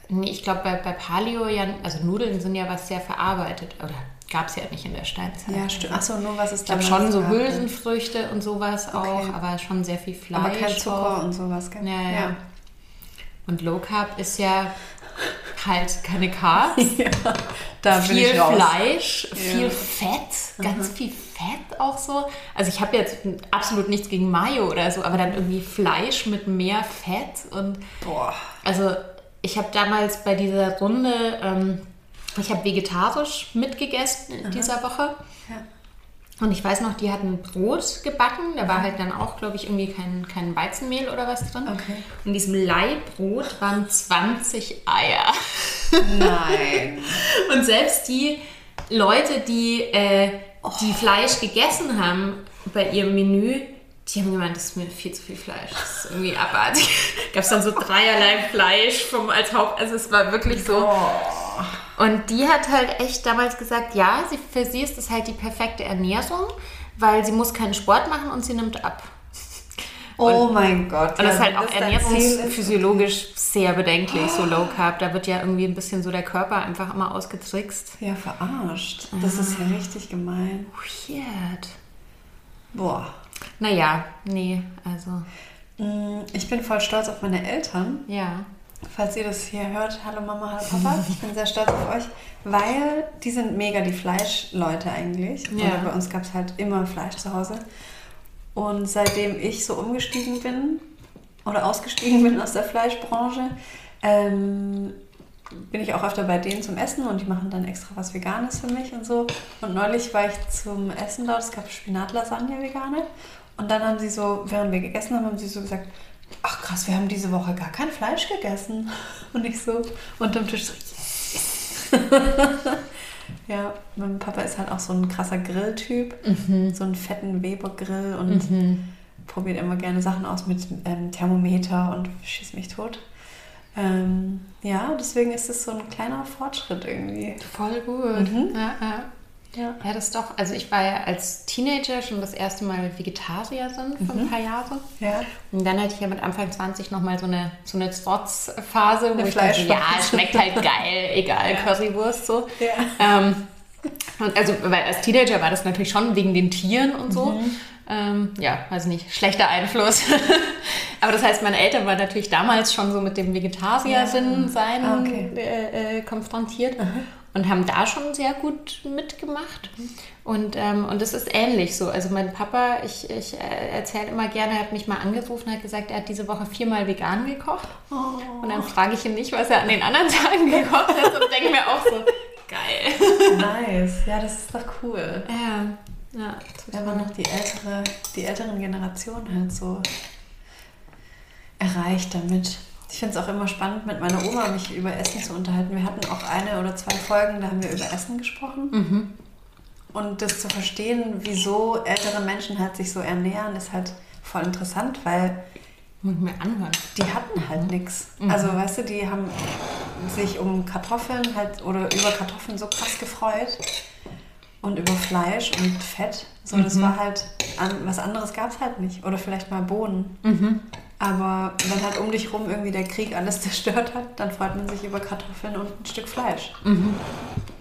nee, 0.10 0.30
ich 0.30 0.44
glaube 0.44 0.62
bei, 0.64 0.76
bei 0.76 0.92
Paleo 0.92 1.48
ja, 1.48 1.66
also 1.84 2.04
Nudeln 2.04 2.40
sind 2.42 2.56
ja 2.56 2.68
was 2.68 2.88
sehr 2.88 3.00
verarbeitet. 3.00 3.76
Oder 3.80 3.94
gab 4.32 4.48
es 4.48 4.56
ja 4.56 4.64
nicht 4.72 4.86
in 4.86 4.94
der 4.94 5.04
Steinzeit. 5.06 5.56
Ja, 5.56 5.70
stimmt. 5.70 5.94
Achso, 5.94 6.18
nur 6.18 6.38
was 6.38 6.52
ist 6.54 6.62
Ich 6.62 6.66
glaube 6.66 6.84
schon 6.84 7.12
so 7.12 7.28
Hülsenfrüchte 7.28 8.30
und 8.32 8.42
sowas 8.42 8.94
auch, 8.94 9.04
Okay. 9.24 9.32
aber 9.34 9.58
schon 9.60 9.84
sehr 9.84 9.98
viel 9.98 10.16
Fleisch. 10.16 10.40
Aber 10.42 10.50
kein 10.52 10.76
Zucker 10.78 11.18
auch. 11.20 11.24
und 11.24 11.34
sowas, 11.34 11.70
gell? 11.70 11.86
Ja, 11.86 12.02
ja. 12.12 12.36
Und 13.48 13.62
Low 13.62 13.80
Carb 13.80 14.18
ist 14.20 14.40
ja 14.40 14.74
halt 15.66 16.04
keine 16.04 16.32
Carbs, 16.32 16.84
ja. 16.98 17.10
Da 17.82 18.00
viel. 18.02 18.28
Fleisch, 18.30 19.28
Ja. 19.32 19.36
viel 19.36 19.70
Fett, 19.70 20.64
ganz 20.64 20.90
viel 20.90 21.10
Fett 21.12 21.80
auch 21.80 21.98
so. 21.98 22.26
Also 22.56 22.70
ich 22.70 22.80
habe 22.80 22.96
jetzt 22.98 23.18
absolut 23.52 23.90
nichts 23.90 24.08
gegen 24.10 24.30
Mayo 24.32 24.68
oder 24.70 24.90
so, 24.92 25.04
aber 25.04 25.18
dann 25.18 25.34
irgendwie 25.34 25.60
Fleisch 25.62 26.26
mit 26.28 26.48
mehr 26.48 26.84
Fett 26.84 27.52
und 27.52 27.80
Boah. 28.06 28.34
also 28.64 28.96
ich 29.42 29.58
habe 29.58 29.68
damals 29.74 30.24
bei 30.24 30.36
dieser 30.36 30.78
Runde, 30.80 31.14
ähm, 31.42 31.82
ich 32.38 32.50
habe 32.50 32.64
vegetarisch 32.64 33.50
mitgegessen 33.54 34.40
in 34.40 34.52
dieser 34.52 34.82
Woche. 34.84 35.16
Ja. 35.50 35.64
Und 36.42 36.52
ich 36.52 36.64
weiß 36.64 36.82
noch, 36.82 36.96
die 36.98 37.12
hatten 37.12 37.40
Brot 37.44 38.02
gebacken. 38.04 38.56
Da 38.56 38.68
war 38.68 38.82
halt 38.82 38.98
dann 38.98 39.12
auch, 39.12 39.38
glaube 39.38 39.58
ich, 39.58 39.66
irgendwie 39.66 39.94
kein, 39.94 40.28
kein 40.28 40.56
Weizenmehl 40.56 41.08
oder 41.08 41.28
was 41.28 41.52
drin. 41.52 41.68
Okay. 41.68 41.98
Und 42.24 42.28
in 42.28 42.34
diesem 42.34 42.56
Leihbrot 42.56 43.62
waren 43.62 43.88
20 43.88 44.82
Eier. 44.88 45.34
Nein. 46.18 46.98
Und 47.54 47.64
selbst 47.64 48.08
die 48.08 48.40
Leute, 48.90 49.42
die, 49.48 49.82
äh, 49.82 50.32
die 50.82 50.94
Fleisch 50.94 51.40
gegessen 51.40 52.04
haben 52.04 52.38
bei 52.74 52.90
ihrem 52.90 53.14
Menü, 53.14 53.62
die 54.08 54.20
haben 54.20 54.32
gemeint, 54.32 54.56
das 54.56 54.66
ist 54.66 54.78
mir 54.78 54.88
viel 54.88 55.14
zu 55.14 55.22
viel 55.22 55.36
Fleisch. 55.36 55.70
Das 55.70 56.06
ist 56.06 56.12
irgendwie 56.12 56.36
abartig. 56.36 56.90
Gab 57.34 57.44
es 57.44 57.50
dann 57.50 57.62
so 57.62 57.72
dreierlei 57.72 58.50
Fleisch 58.50 59.04
vom, 59.06 59.30
als 59.30 59.54
Haupt. 59.54 59.80
Also 59.80 59.96
es 59.96 60.12
war 60.12 60.32
wirklich 60.32 60.64
so. 60.64 60.90
Und 62.02 62.30
die 62.30 62.48
hat 62.48 62.70
halt 62.70 63.00
echt 63.00 63.26
damals 63.26 63.58
gesagt, 63.58 63.96
ja, 63.96 64.24
sie, 64.30 64.38
für 64.38 64.66
sie 64.66 64.82
ist 64.82 64.98
das 64.98 65.10
halt 65.10 65.28
die 65.28 65.34
perfekte 65.34 65.84
Ernährung, 65.84 66.48
weil 66.98 67.26
sie 67.26 67.32
muss 67.32 67.54
keinen 67.54 67.74
Sport 67.74 68.10
machen 68.10 68.32
und 68.32 68.44
sie 68.46 68.54
nimmt 68.54 68.84
ab. 68.84 69.04
Oh 70.18 70.50
mein 70.54 70.88
Gott. 70.88 71.18
Und 71.18 71.26
das 71.26 71.36
ist 71.36 71.42
halt 71.42 71.58
auch 71.58 71.72
ernährungsphysiologisch 71.72 73.34
sehr 73.36 73.74
bedenklich, 73.74 74.30
so 74.30 74.46
Low 74.46 74.68
Carb. 74.76 75.00
Da 75.00 75.14
wird 75.14 75.26
ja 75.26 75.40
irgendwie 75.40 75.66
ein 75.66 75.74
bisschen 75.74 76.04
so 76.04 76.12
der 76.12 76.22
Körper 76.24 76.58
einfach 76.58 76.94
immer 76.94 77.16
ausgetrickst. 77.16 77.94
Ja, 78.00 78.14
verarscht. 78.16 79.08
Das 79.22 79.36
ist 79.36 79.58
ja 79.60 79.66
richtig 79.76 80.10
gemein. 80.10 80.68
Weird. 81.08 81.68
Boah. 82.74 83.14
Naja, 83.60 84.06
nee, 84.26 84.62
also, 84.86 85.22
Mm, 85.78 86.26
Ich 86.34 86.48
bin 86.48 86.62
voll 86.64 86.80
stolz 86.80 87.10
auf 87.10 87.22
meine 87.24 87.44
Eltern. 87.50 88.02
ja. 88.08 88.46
Falls 88.90 89.16
ihr 89.16 89.24
das 89.24 89.44
hier 89.44 89.70
hört, 89.70 90.00
hallo 90.06 90.22
Mama, 90.22 90.52
hallo 90.52 90.66
Papa. 90.70 91.04
Ich 91.08 91.20
bin 91.20 91.34
sehr 91.34 91.46
stolz 91.46 91.70
auf 91.70 91.96
euch, 91.96 92.04
weil 92.44 93.06
die 93.24 93.32
sind 93.32 93.56
mega 93.56 93.82
die 93.82 93.94
Fleischleute 93.94 94.92
eigentlich. 94.92 95.50
Ja. 95.52 95.66
Oder 95.66 95.78
bei 95.86 95.92
uns 95.94 96.10
gab 96.10 96.24
es 96.24 96.34
halt 96.34 96.54
immer 96.58 96.86
Fleisch 96.86 97.16
zu 97.16 97.34
Hause. 97.34 97.60
Und 98.54 98.88
seitdem 98.88 99.40
ich 99.40 99.66
so 99.66 99.76
umgestiegen 99.76 100.42
bin 100.42 100.80
oder 101.46 101.66
ausgestiegen 101.66 102.24
bin 102.24 102.42
aus 102.42 102.54
der 102.54 102.64
Fleischbranche, 102.64 103.52
ähm, 104.02 104.94
bin 105.72 105.82
ich 105.82 105.94
auch 105.94 106.04
öfter 106.04 106.24
bei 106.24 106.38
denen 106.38 106.64
zum 106.64 106.78
Essen 106.78 107.06
und 107.08 107.22
die 107.22 107.26
machen 107.26 107.50
dann 107.50 107.66
extra 107.66 107.96
was 107.96 108.14
Veganes 108.14 108.60
für 108.60 108.68
mich 108.68 108.94
und 108.94 109.06
so. 109.06 109.28
Und 109.62 109.74
neulich 109.74 110.14
war 110.14 110.28
ich 110.28 110.50
zum 110.50 110.92
Essen 110.92 111.28
dort, 111.28 111.40
es 111.40 111.52
gab 111.52 111.70
Spinatlasagne 111.70 112.62
vegane. 112.62 113.04
Und 113.58 113.70
dann 113.70 113.84
haben 113.84 114.00
sie 114.00 114.10
so, 114.10 114.44
während 114.46 114.72
wir 114.72 114.80
gegessen 114.80 115.16
haben, 115.16 115.26
haben 115.26 115.38
sie 115.38 115.48
so 115.48 115.62
gesagt, 115.62 115.88
ach 116.42 116.62
krass, 116.62 116.88
wir 116.88 116.96
haben 116.96 117.08
diese 117.08 117.32
Woche 117.32 117.54
gar 117.56 117.72
kein 117.72 117.90
Fleisch 117.90 118.28
gegessen. 118.28 118.90
Und 119.34 119.46
ich 119.46 119.62
so 119.62 119.82
unterm 120.20 120.48
Tisch 120.48 120.66
so, 120.66 120.74
yes, 120.74 121.90
ja, 123.48 123.74
mein 123.96 124.20
Papa 124.20 124.42
ist 124.42 124.58
halt 124.58 124.72
auch 124.72 124.80
so 124.80 124.94
ein 124.94 125.08
krasser 125.08 125.38
Grilltyp. 125.38 126.16
So 126.74 126.84
einen 126.84 126.96
fetten 126.96 127.42
Weber-Grill 127.42 128.16
und 128.20 128.42
probiert 129.28 129.60
immer 129.60 129.76
gerne 129.76 130.02
Sachen 130.02 130.26
aus 130.26 130.48
mit 130.48 130.68
ähm, 130.86 131.12
Thermometer 131.12 131.96
und 131.96 132.10
schießt 132.24 132.54
mich 132.56 132.68
tot. 132.68 133.00
Ähm, 133.78 134.42
ja, 134.62 134.96
deswegen 135.00 135.32
ist 135.32 135.50
es 135.50 135.64
so 135.64 135.72
ein 135.72 135.90
kleiner 135.90 136.26
Fortschritt 136.26 136.84
irgendwie. 136.86 137.36
Voll 137.54 137.80
gut. 137.82 138.32
Mhm. 138.32 138.50
Ja, 138.54 138.76
ja. 138.82 139.04
Ja. 139.56 139.76
ja, 139.84 139.94
das 139.94 140.12
doch. 140.12 140.38
Also 140.38 140.54
ich 140.54 140.72
war 140.72 140.82
ja 140.82 141.04
als 141.04 141.46
Teenager 141.46 142.02
schon 142.02 142.22
das 142.22 142.34
erste 142.34 142.64
Mal 142.64 142.92
Vegetarierin 142.98 143.98
für 144.06 144.14
ein 144.14 144.30
paar 144.30 144.40
Jahre. 144.40 144.80
Ja. 145.00 145.22
Und 145.52 145.66
dann 145.66 145.80
hatte 145.80 145.94
ich 145.94 146.00
ja 146.00 146.08
mit 146.08 146.24
Anfang 146.24 146.50
20 146.50 146.92
nochmal 146.92 147.20
so 147.20 147.26
eine, 147.26 147.52
so 147.66 147.78
eine 147.78 147.92
Trotzphase, 147.92 149.10
wo 149.10 149.20
Eine 149.20 149.28
ich 149.28 149.36
dachte, 149.36 149.62
ja, 149.64 149.82
schmeckt 150.10 150.38
halt 150.38 150.56
geil, 150.62 151.12
egal, 151.14 151.56
Currywurst 151.66 152.28
so. 152.28 152.48
Ja. 152.60 153.18
Ähm, 153.18 153.36
und 154.20 154.38
also, 154.38 154.54
weil 154.64 154.84
als 154.84 155.02
Teenager 155.02 155.42
war 155.42 155.50
das 155.50 155.66
natürlich 155.66 155.90
schon 155.90 156.16
wegen 156.16 156.34
den 156.34 156.50
Tieren 156.50 156.96
und 156.96 157.12
so. 157.12 157.32
Mhm. 157.32 157.56
Ähm, 157.90 158.34
ja, 158.40 158.60
weiß 158.70 158.86
nicht, 158.86 159.14
schlechter 159.14 159.50
Einfluss. 159.50 160.04
Aber 161.02 161.12
das 161.12 161.24
heißt, 161.24 161.44
meine 161.44 161.60
Eltern 161.60 161.86
waren 161.86 161.98
natürlich 161.98 162.30
damals 162.30 162.74
schon 162.74 162.94
so 162.94 163.02
mit 163.02 163.18
dem 163.18 163.34
Vegetarier-Sinn 163.34 164.48
sein 164.48 164.86
Ah, 164.86 165.00
okay. 165.02 165.30
äh, 165.36 165.98
äh, 165.98 166.02
konfrontiert 166.04 166.78
und 167.34 167.48
haben 167.48 167.66
da 167.66 167.88
schon 167.88 168.14
sehr 168.14 168.34
gut 168.34 168.82
mitgemacht. 168.84 169.70
Und, 170.24 170.56
ähm, 170.58 170.86
und 170.86 171.02
das 171.02 171.14
ist 171.14 171.34
ähnlich 171.34 171.78
so. 171.78 171.90
Also 171.90 172.10
mein 172.10 172.34
Papa, 172.34 172.78
ich, 172.84 173.10
ich 173.10 173.34
äh, 173.40 173.70
erzähle 173.78 174.08
immer 174.08 174.28
gerne, 174.28 174.54
er 174.54 174.60
hat 174.60 174.74
mich 174.74 174.88
mal 174.88 174.98
angerufen 174.98 175.48
und 175.48 175.54
hat 175.54 175.62
gesagt, 175.62 175.92
er 175.92 175.98
hat 175.98 176.10
diese 176.10 176.28
Woche 176.28 176.46
viermal 176.46 176.88
vegan 176.88 177.26
gekocht. 177.26 177.68
Und 178.42 178.50
dann 178.50 178.62
frage 178.62 178.94
ich 178.94 179.06
ihn 179.06 179.14
nicht, 179.14 179.32
was 179.32 179.50
er 179.50 179.62
an 179.62 179.70
den 179.70 179.82
anderen 179.82 180.08
Tagen 180.10 180.52
gekocht 180.52 180.90
hat 180.90 181.14
und 181.14 181.32
denke 181.32 181.50
mir 181.50 181.66
auch 181.68 181.84
so, 181.84 182.04
geil. 182.48 183.38
Nice. 183.38 184.06
Ja, 184.06 184.20
das 184.20 184.34
ist 184.34 184.54
doch 184.54 184.66
cool. 184.84 185.24
Ja, 185.30 186.20
ja, 186.20 186.38
Wenn 186.68 186.86
man 186.86 186.98
noch 186.98 187.12
die 187.12 187.26
ältere, 187.26 187.84
die 188.16 188.26
älteren 188.26 188.60
Generationen 188.60 189.34
halt 189.34 189.54
so 189.54 189.82
erreicht 191.58 192.14
damit. 192.14 192.58
Ich 192.92 193.00
finde 193.00 193.18
es 193.18 193.24
auch 193.24 193.28
immer 193.30 193.48
spannend, 193.48 193.86
mit 193.86 194.00
meiner 194.02 194.24
Oma 194.26 194.50
mich 194.50 194.76
über 194.76 194.94
Essen 194.96 195.24
zu 195.24 195.34
unterhalten. 195.34 195.74
Wir 195.76 195.84
hatten 195.84 196.06
auch 196.12 196.24
eine 196.30 196.60
oder 196.60 196.76
zwei 196.76 196.96
Folgen, 196.96 197.40
da 197.42 197.48
haben 197.48 197.64
wir 197.64 197.72
über 197.72 197.86
Essen 197.86 198.18
gesprochen. 198.18 199.14
Und 199.94 200.22
das 200.22 200.42
zu 200.42 200.50
verstehen, 200.50 201.16
wieso 201.20 201.84
ältere 201.84 202.22
Menschen 202.22 202.60
halt 202.60 202.76
sich 202.76 202.92
so 202.92 203.00
ernähren, 203.00 203.56
ist 203.56 203.72
halt 203.74 203.94
voll 204.24 204.44
interessant, 204.44 205.00
weil 205.04 205.44
Muss 206.02 206.16
mir 206.16 206.34
anhören. 206.40 206.72
die 206.98 207.04
hatten 207.04 207.48
halt 207.50 207.72
nichts. 207.72 208.10
Also, 208.28 208.48
weißt 208.54 208.80
du, 208.80 208.84
die 208.84 209.10
haben 209.10 209.26
sich 210.16 210.40
um 210.40 210.66
Kartoffeln 210.66 211.36
halt 211.36 211.64
oder 211.64 211.86
über 211.94 212.12
Kartoffeln 212.12 212.58
so 212.58 212.68
krass 212.68 213.00
gefreut 213.00 213.58
und 214.62 214.78
über 214.80 214.94
Fleisch 214.94 215.52
und 215.60 215.82
Fett. 215.82 216.26
So, 216.44 216.58
das 216.58 216.80
war 216.82 216.98
halt, 216.98 217.26
an, 217.58 217.72
was 217.86 218.00
anderes 218.00 218.34
gab 218.34 218.50
es 218.52 218.60
halt 218.60 218.80
nicht. 218.80 219.06
Oder 219.06 219.18
vielleicht 219.18 219.50
mal 219.52 219.62
Bohnen. 219.62 220.18
Aber 221.02 221.54
wenn 221.68 221.84
halt 221.84 221.98
um 221.98 222.12
dich 222.12 222.32
rum 222.32 222.48
irgendwie 222.48 222.70
der 222.70 222.84
Krieg 222.84 223.16
alles 223.16 223.42
zerstört 223.42 223.96
hat, 223.96 224.20
dann 224.20 224.32
freut 224.32 224.56
man 224.56 224.70
sich 224.70 224.84
über 224.84 225.00
Kartoffeln 225.00 225.56
und 225.56 225.68
ein 225.82 225.86
Stück 225.86 226.08
Fleisch. 226.08 226.54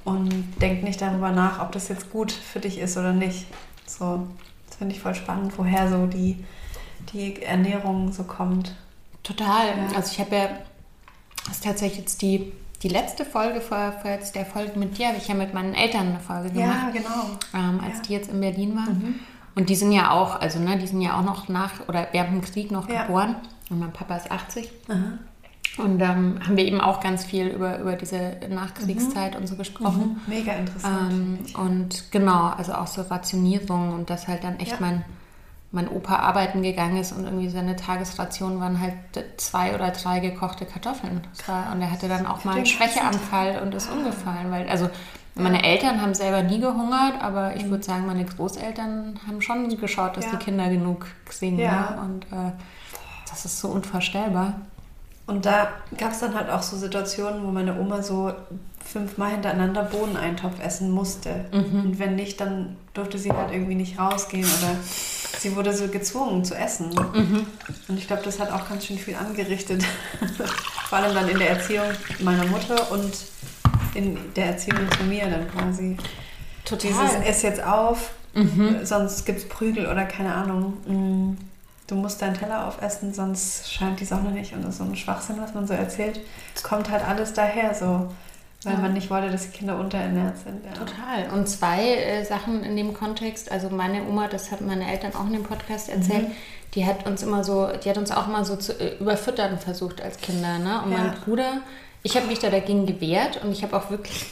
Und 0.05 0.61
denkt 0.61 0.84
nicht 0.84 1.01
darüber 1.01 1.30
nach, 1.30 1.61
ob 1.62 1.72
das 1.72 1.88
jetzt 1.88 2.11
gut 2.11 2.32
für 2.32 2.61
dich 2.61 2.78
ist 2.78 2.99
oder 2.99 3.14
nicht. 3.14 3.47
So, 3.86 4.26
das 4.66 4.76
finde 4.76 4.95
ich 4.95 5.01
voll 5.01 5.14
spannend, 5.14 5.55
woher 5.57 5.88
so 5.88 6.07
die, 6.07 6.45
die 7.14 7.43
Ernährung 7.43 8.12
so 8.12 8.24
kommt. 8.24 8.76
Total. 9.22 9.68
Ja. 9.68 9.97
Also 9.97 10.12
ich 10.12 10.20
habe 10.20 10.36
ja, 10.36 10.49
das 11.47 11.57
ist 11.57 11.64
tatsächlich 11.64 12.01
jetzt 12.01 12.20
die, 12.20 12.53
die 12.82 12.88
letzte 12.88 13.24
Folge 13.24 13.62
vor, 13.62 13.93
vor 14.03 14.11
jetzt 14.11 14.34
der 14.34 14.45
Folge 14.45 14.78
mit 14.78 14.99
dir, 14.99 15.09
habe 15.09 15.16
ich 15.16 15.28
ja 15.28 15.34
mit 15.34 15.55
meinen 15.55 15.72
Eltern 15.74 16.09
eine 16.09 16.20
Folge 16.20 16.51
gemacht, 16.51 16.93
genau. 16.93 17.30
ähm, 17.55 17.80
als 17.82 17.95
Ja. 17.95 17.99
Mhm. 17.99 18.03
die 18.07 18.12
jetzt 18.12 18.30
in 18.30 18.41
Berlin 18.41 18.76
waren. 18.76 19.20
Und 19.61 19.68
die 19.68 19.74
sind 19.74 19.92
ja 19.92 20.11
auch, 20.11 20.40
also 20.40 20.58
ne, 20.58 20.78
die 20.78 20.86
sind 20.86 21.02
ja 21.02 21.18
auch 21.18 21.22
noch 21.22 21.48
nach 21.48 21.86
oder 21.86 22.08
während 22.12 22.32
dem 22.32 22.40
Krieg 22.40 22.70
noch 22.70 22.88
Ja. 22.88 23.02
geboren. 23.02 23.36
Und 23.68 23.78
mein 23.78 23.92
Papa 23.92 24.16
ist 24.16 24.30
80. 24.30 24.70
Und 25.76 26.00
ähm, 26.00 26.40
haben 26.44 26.56
wir 26.56 26.64
eben 26.64 26.80
auch 26.80 27.00
ganz 27.00 27.24
viel 27.24 27.46
über, 27.48 27.78
über 27.78 27.94
diese 27.94 28.36
Nachkriegszeit 28.48 29.36
und 29.36 29.46
so 29.46 29.56
gesprochen. 29.56 30.20
Mega 30.26 30.52
interessant. 30.52 31.12
Ähm, 31.12 31.38
und 31.62 32.11
genau, 32.11 32.48
also 32.56 32.72
auch 32.72 32.86
so 32.86 33.02
Rationierung 33.02 33.92
und 33.92 34.08
dass 34.08 34.26
halt 34.28 34.44
dann 34.44 34.58
echt 34.61 34.72
Ja. 34.72 34.76
mein, 34.80 35.04
mein 35.72 35.88
Opa 35.88 36.16
arbeiten 36.16 36.62
gegangen 36.62 36.96
ist 36.96 37.12
und 37.12 37.24
irgendwie 37.24 37.50
seine 37.50 37.76
Tagesration 37.76 38.61
waren 38.61 38.80
halt 38.80 38.94
zwei 39.36 39.74
oder 39.74 39.90
drei 39.90 40.20
gekochte 40.20 40.64
Kartoffeln. 40.64 41.20
War, 41.46 41.70
und 41.72 41.82
er 41.82 41.90
hatte 41.90 42.08
dann 42.08 42.26
auch 42.26 42.44
mal 42.44 42.56
einen 42.56 42.66
Schwächeanfall 42.66 43.61
und 43.62 43.74
ist 43.74 43.90
umgefallen, 43.92 44.50
weil 44.50 44.68
also 44.70 44.88
meine 45.35 45.62
Eltern 45.64 46.01
haben 46.03 46.14
selber 46.14 46.43
nie 46.43 46.61
gehungert, 46.61 47.20
aber 47.22 47.57
ich 47.57 47.68
würde 47.70 47.83
sagen, 47.85 48.07
meine 48.07 48.24
Großeltern 48.24 49.18
haben 49.26 49.41
schon 49.43 49.68
geschaut, 49.76 50.16
dass 50.16 50.26
Mhm. 50.26 50.33
Ja. 50.33 50.39
die 50.39 50.45
Kinder 50.45 50.68
genug 50.68 51.07
kriegen. 51.24 51.59
Ja. 51.59 51.91
Ne? 51.97 52.01
Und 52.03 52.24
äh, 52.26 52.53
das 53.28 53.45
ist 53.45 53.59
so 53.61 53.68
unvorstellbar. 53.68 54.55
Und 55.26 55.47
da 55.47 55.68
gab 55.97 56.11
es 56.11 56.18
dann 56.20 56.35
halt 56.35 56.51
auch 56.51 56.62
so 56.62 56.76
Situationen, 56.76 57.45
wo 57.47 57.53
meine 57.53 57.78
Oma 57.78 58.03
so 58.03 58.33
fünfmal 58.85 59.31
hintereinander 59.31 59.85
Bohneneintopf 59.85 60.59
essen 60.61 60.91
musste. 60.91 61.45
Mhm. 61.53 61.81
Und 61.85 61.99
wenn 62.01 62.16
nicht, 62.16 62.41
dann 62.41 62.76
durfte 62.95 63.16
sie 63.18 63.31
halt 63.31 63.53
irgendwie 63.53 63.76
nicht 63.76 63.97
rausgehen 64.01 64.45
oder 64.45 64.74
sie 65.39 65.55
wurde 65.55 65.72
so 65.72 65.87
gezwungen 65.87 66.45
zu 66.45 66.57
essen. 66.57 66.89
Mhm. 67.14 67.47
Und 67.87 67.97
ich 67.99 68.09
glaube, 68.09 68.22
das 68.24 68.41
hat 68.41 68.51
auch 68.51 68.68
ganz 68.68 68.87
schön 68.87 68.99
viel 68.99 69.14
angerichtet. 69.14 69.85
Vor 70.89 70.99
allem 70.99 71.14
dann 71.14 71.28
in 71.28 71.39
der 71.39 71.51
Erziehung 71.51 71.87
meiner 72.18 72.47
Mutter 72.47 72.91
und 72.91 73.12
in 73.95 74.16
der 74.36 74.47
Erziehung 74.47 74.86
von 74.97 75.09
mir 75.09 75.26
dann 75.28 75.49
quasi. 75.51 75.97
Total. 76.64 76.91
Dieses 76.91 77.14
Ess 77.26 77.43
jetzt 77.43 77.62
auf, 77.62 78.12
Mhm. 78.34 78.78
sonst 78.84 79.26
gibt 79.26 79.38
es 79.41 79.49
Prügel 79.49 79.86
oder 79.86 80.05
keine 80.05 80.34
Ahnung. 80.34 80.74
Mm, 80.86 81.36
Du 81.88 81.97
musst 81.97 82.22
deinen 82.22 82.34
Teller 82.34 82.68
aufessen, 82.68 83.12
sonst 83.12 83.72
scheint 83.72 83.99
die 83.99 84.05
Sonne 84.05 84.30
nicht. 84.30 84.53
Und 84.53 84.62
das 84.62 84.74
ist 84.74 84.78
so 84.78 84.84
ein 84.84 84.95
Schwachsinn, 84.95 85.34
was 85.41 85.55
man 85.55 85.66
so 85.66 85.74
erzählt. 85.74 86.20
Kommt 86.62 86.88
halt 86.88 87.05
alles 87.05 87.32
daher 87.32 87.74
so, 87.74 88.07
weil 88.62 88.74
Ja. 88.74 88.78
man 88.78 88.93
nicht 88.93 89.11
wollte, 89.11 89.28
dass 89.28 89.51
die 89.51 89.59
Kinder 89.59 89.76
unterernährt 89.76 90.38
sind. 90.38 90.61
Ja. 90.64 90.70
Total. 90.72 91.36
Und 91.36 91.49
zwei 91.49 91.97
äh, 91.97 92.24
Sachen 92.24 92.62
in 92.62 92.76
dem 92.76 92.95
Kontext. 92.95 93.51
Also 93.51 93.70
meine 93.70 94.05
Oma, 94.07 94.28
das 94.28 94.53
haben 94.53 94.66
meine 94.68 94.88
Eltern 94.88 95.12
auch 95.16 95.26
in 95.26 95.32
dem 95.32 95.43
Podcast 95.43 95.88
erzählt, 95.88 96.28
Mhm. 96.28 96.32
die 96.76 96.86
hat 96.86 97.09
uns 97.09 97.24
immer 97.24 97.43
so, 97.43 97.66
die 97.84 97.91
hat 97.91 97.99
uns 97.99 98.12
auch 98.12 98.28
immer 98.28 98.45
so 98.45 98.55
zu 98.55 98.72
äh, 98.78 98.97
überfüttern 99.01 99.59
versucht 99.59 100.01
als 100.01 100.16
Kinder. 100.18 100.59
Ne? 100.61 100.82
Und 100.84 100.93
Ja. 100.93 100.99
mein 100.99 101.14
Bruder, 101.24 101.55
ich 102.03 102.16
habe 102.16 102.26
mich 102.26 102.38
da 102.38 102.48
dagegen 102.51 102.86
gewehrt 102.86 103.40
und 103.44 103.53
ich 103.53 103.62
habe 103.62 103.76
auch 103.76 103.90
wirklich, 103.90 104.24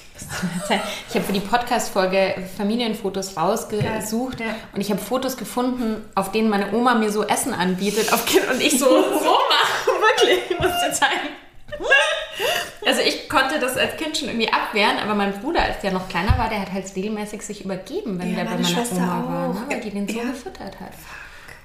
ich 1.09 1.15
habe 1.15 1.25
für 1.25 1.33
die 1.33 1.41
Podcast-Folge 1.41 2.35
Familienfotos 2.57 3.37
rausgesucht 3.37 4.41
Ja. 4.41 4.47
und 4.75 4.81
ich 4.81 4.91
habe 4.91 5.01
Fotos 5.01 5.37
gefunden, 5.37 6.03
auf 6.15 6.33
denen 6.33 6.49
meine 6.49 6.73
Oma 6.73 6.95
mir 6.95 7.11
so 7.13 7.25
Essen 7.25 7.53
anbietet 7.53 8.13
auf 8.13 8.25
Kind 8.27 8.49
und 8.51 8.61
ich 8.61 8.79
so, 8.79 8.87
so 8.87 8.91
mache, 8.95 9.87
wirklich, 10.01 10.39
ich 10.51 10.59
muss 10.59 10.71
dir 10.81 10.93
zeigen. 10.93 11.29
Also 12.87 13.03
ich 13.03 13.29
konnte 13.29 13.59
das 13.59 13.77
als 13.77 13.97
Kind 13.97 14.17
schon 14.17 14.29
irgendwie 14.29 14.51
abwehren, 14.51 14.99
aber 15.03 15.15
mein 15.15 15.33
Bruder, 15.41 15.63
als 15.63 15.81
der 15.83 15.93
noch 15.93 16.09
kleiner 16.09 16.39
war, 16.39 16.49
der 16.49 16.61
hat 16.63 16.73
halt 16.73 16.87
regelmäßig 16.97 17.43
sich 17.43 17.65
übergeben, 17.65 18.19
wenn 18.19 18.31
Ja, 18.31 18.37
der 18.37 18.45
bei 18.45 18.51
meine 18.53 18.63
meiner 18.63 18.75
Schwester 18.77 18.97
Oma 18.97 19.25
war, 19.29 19.51
auch. 19.51 19.55
ne? 19.55 19.61
weil 19.69 19.81
die 19.81 19.91
den 19.91 20.09
so 20.09 20.17
Ja. 20.19 20.25
gefüttert 20.25 20.81
hat. 20.81 20.93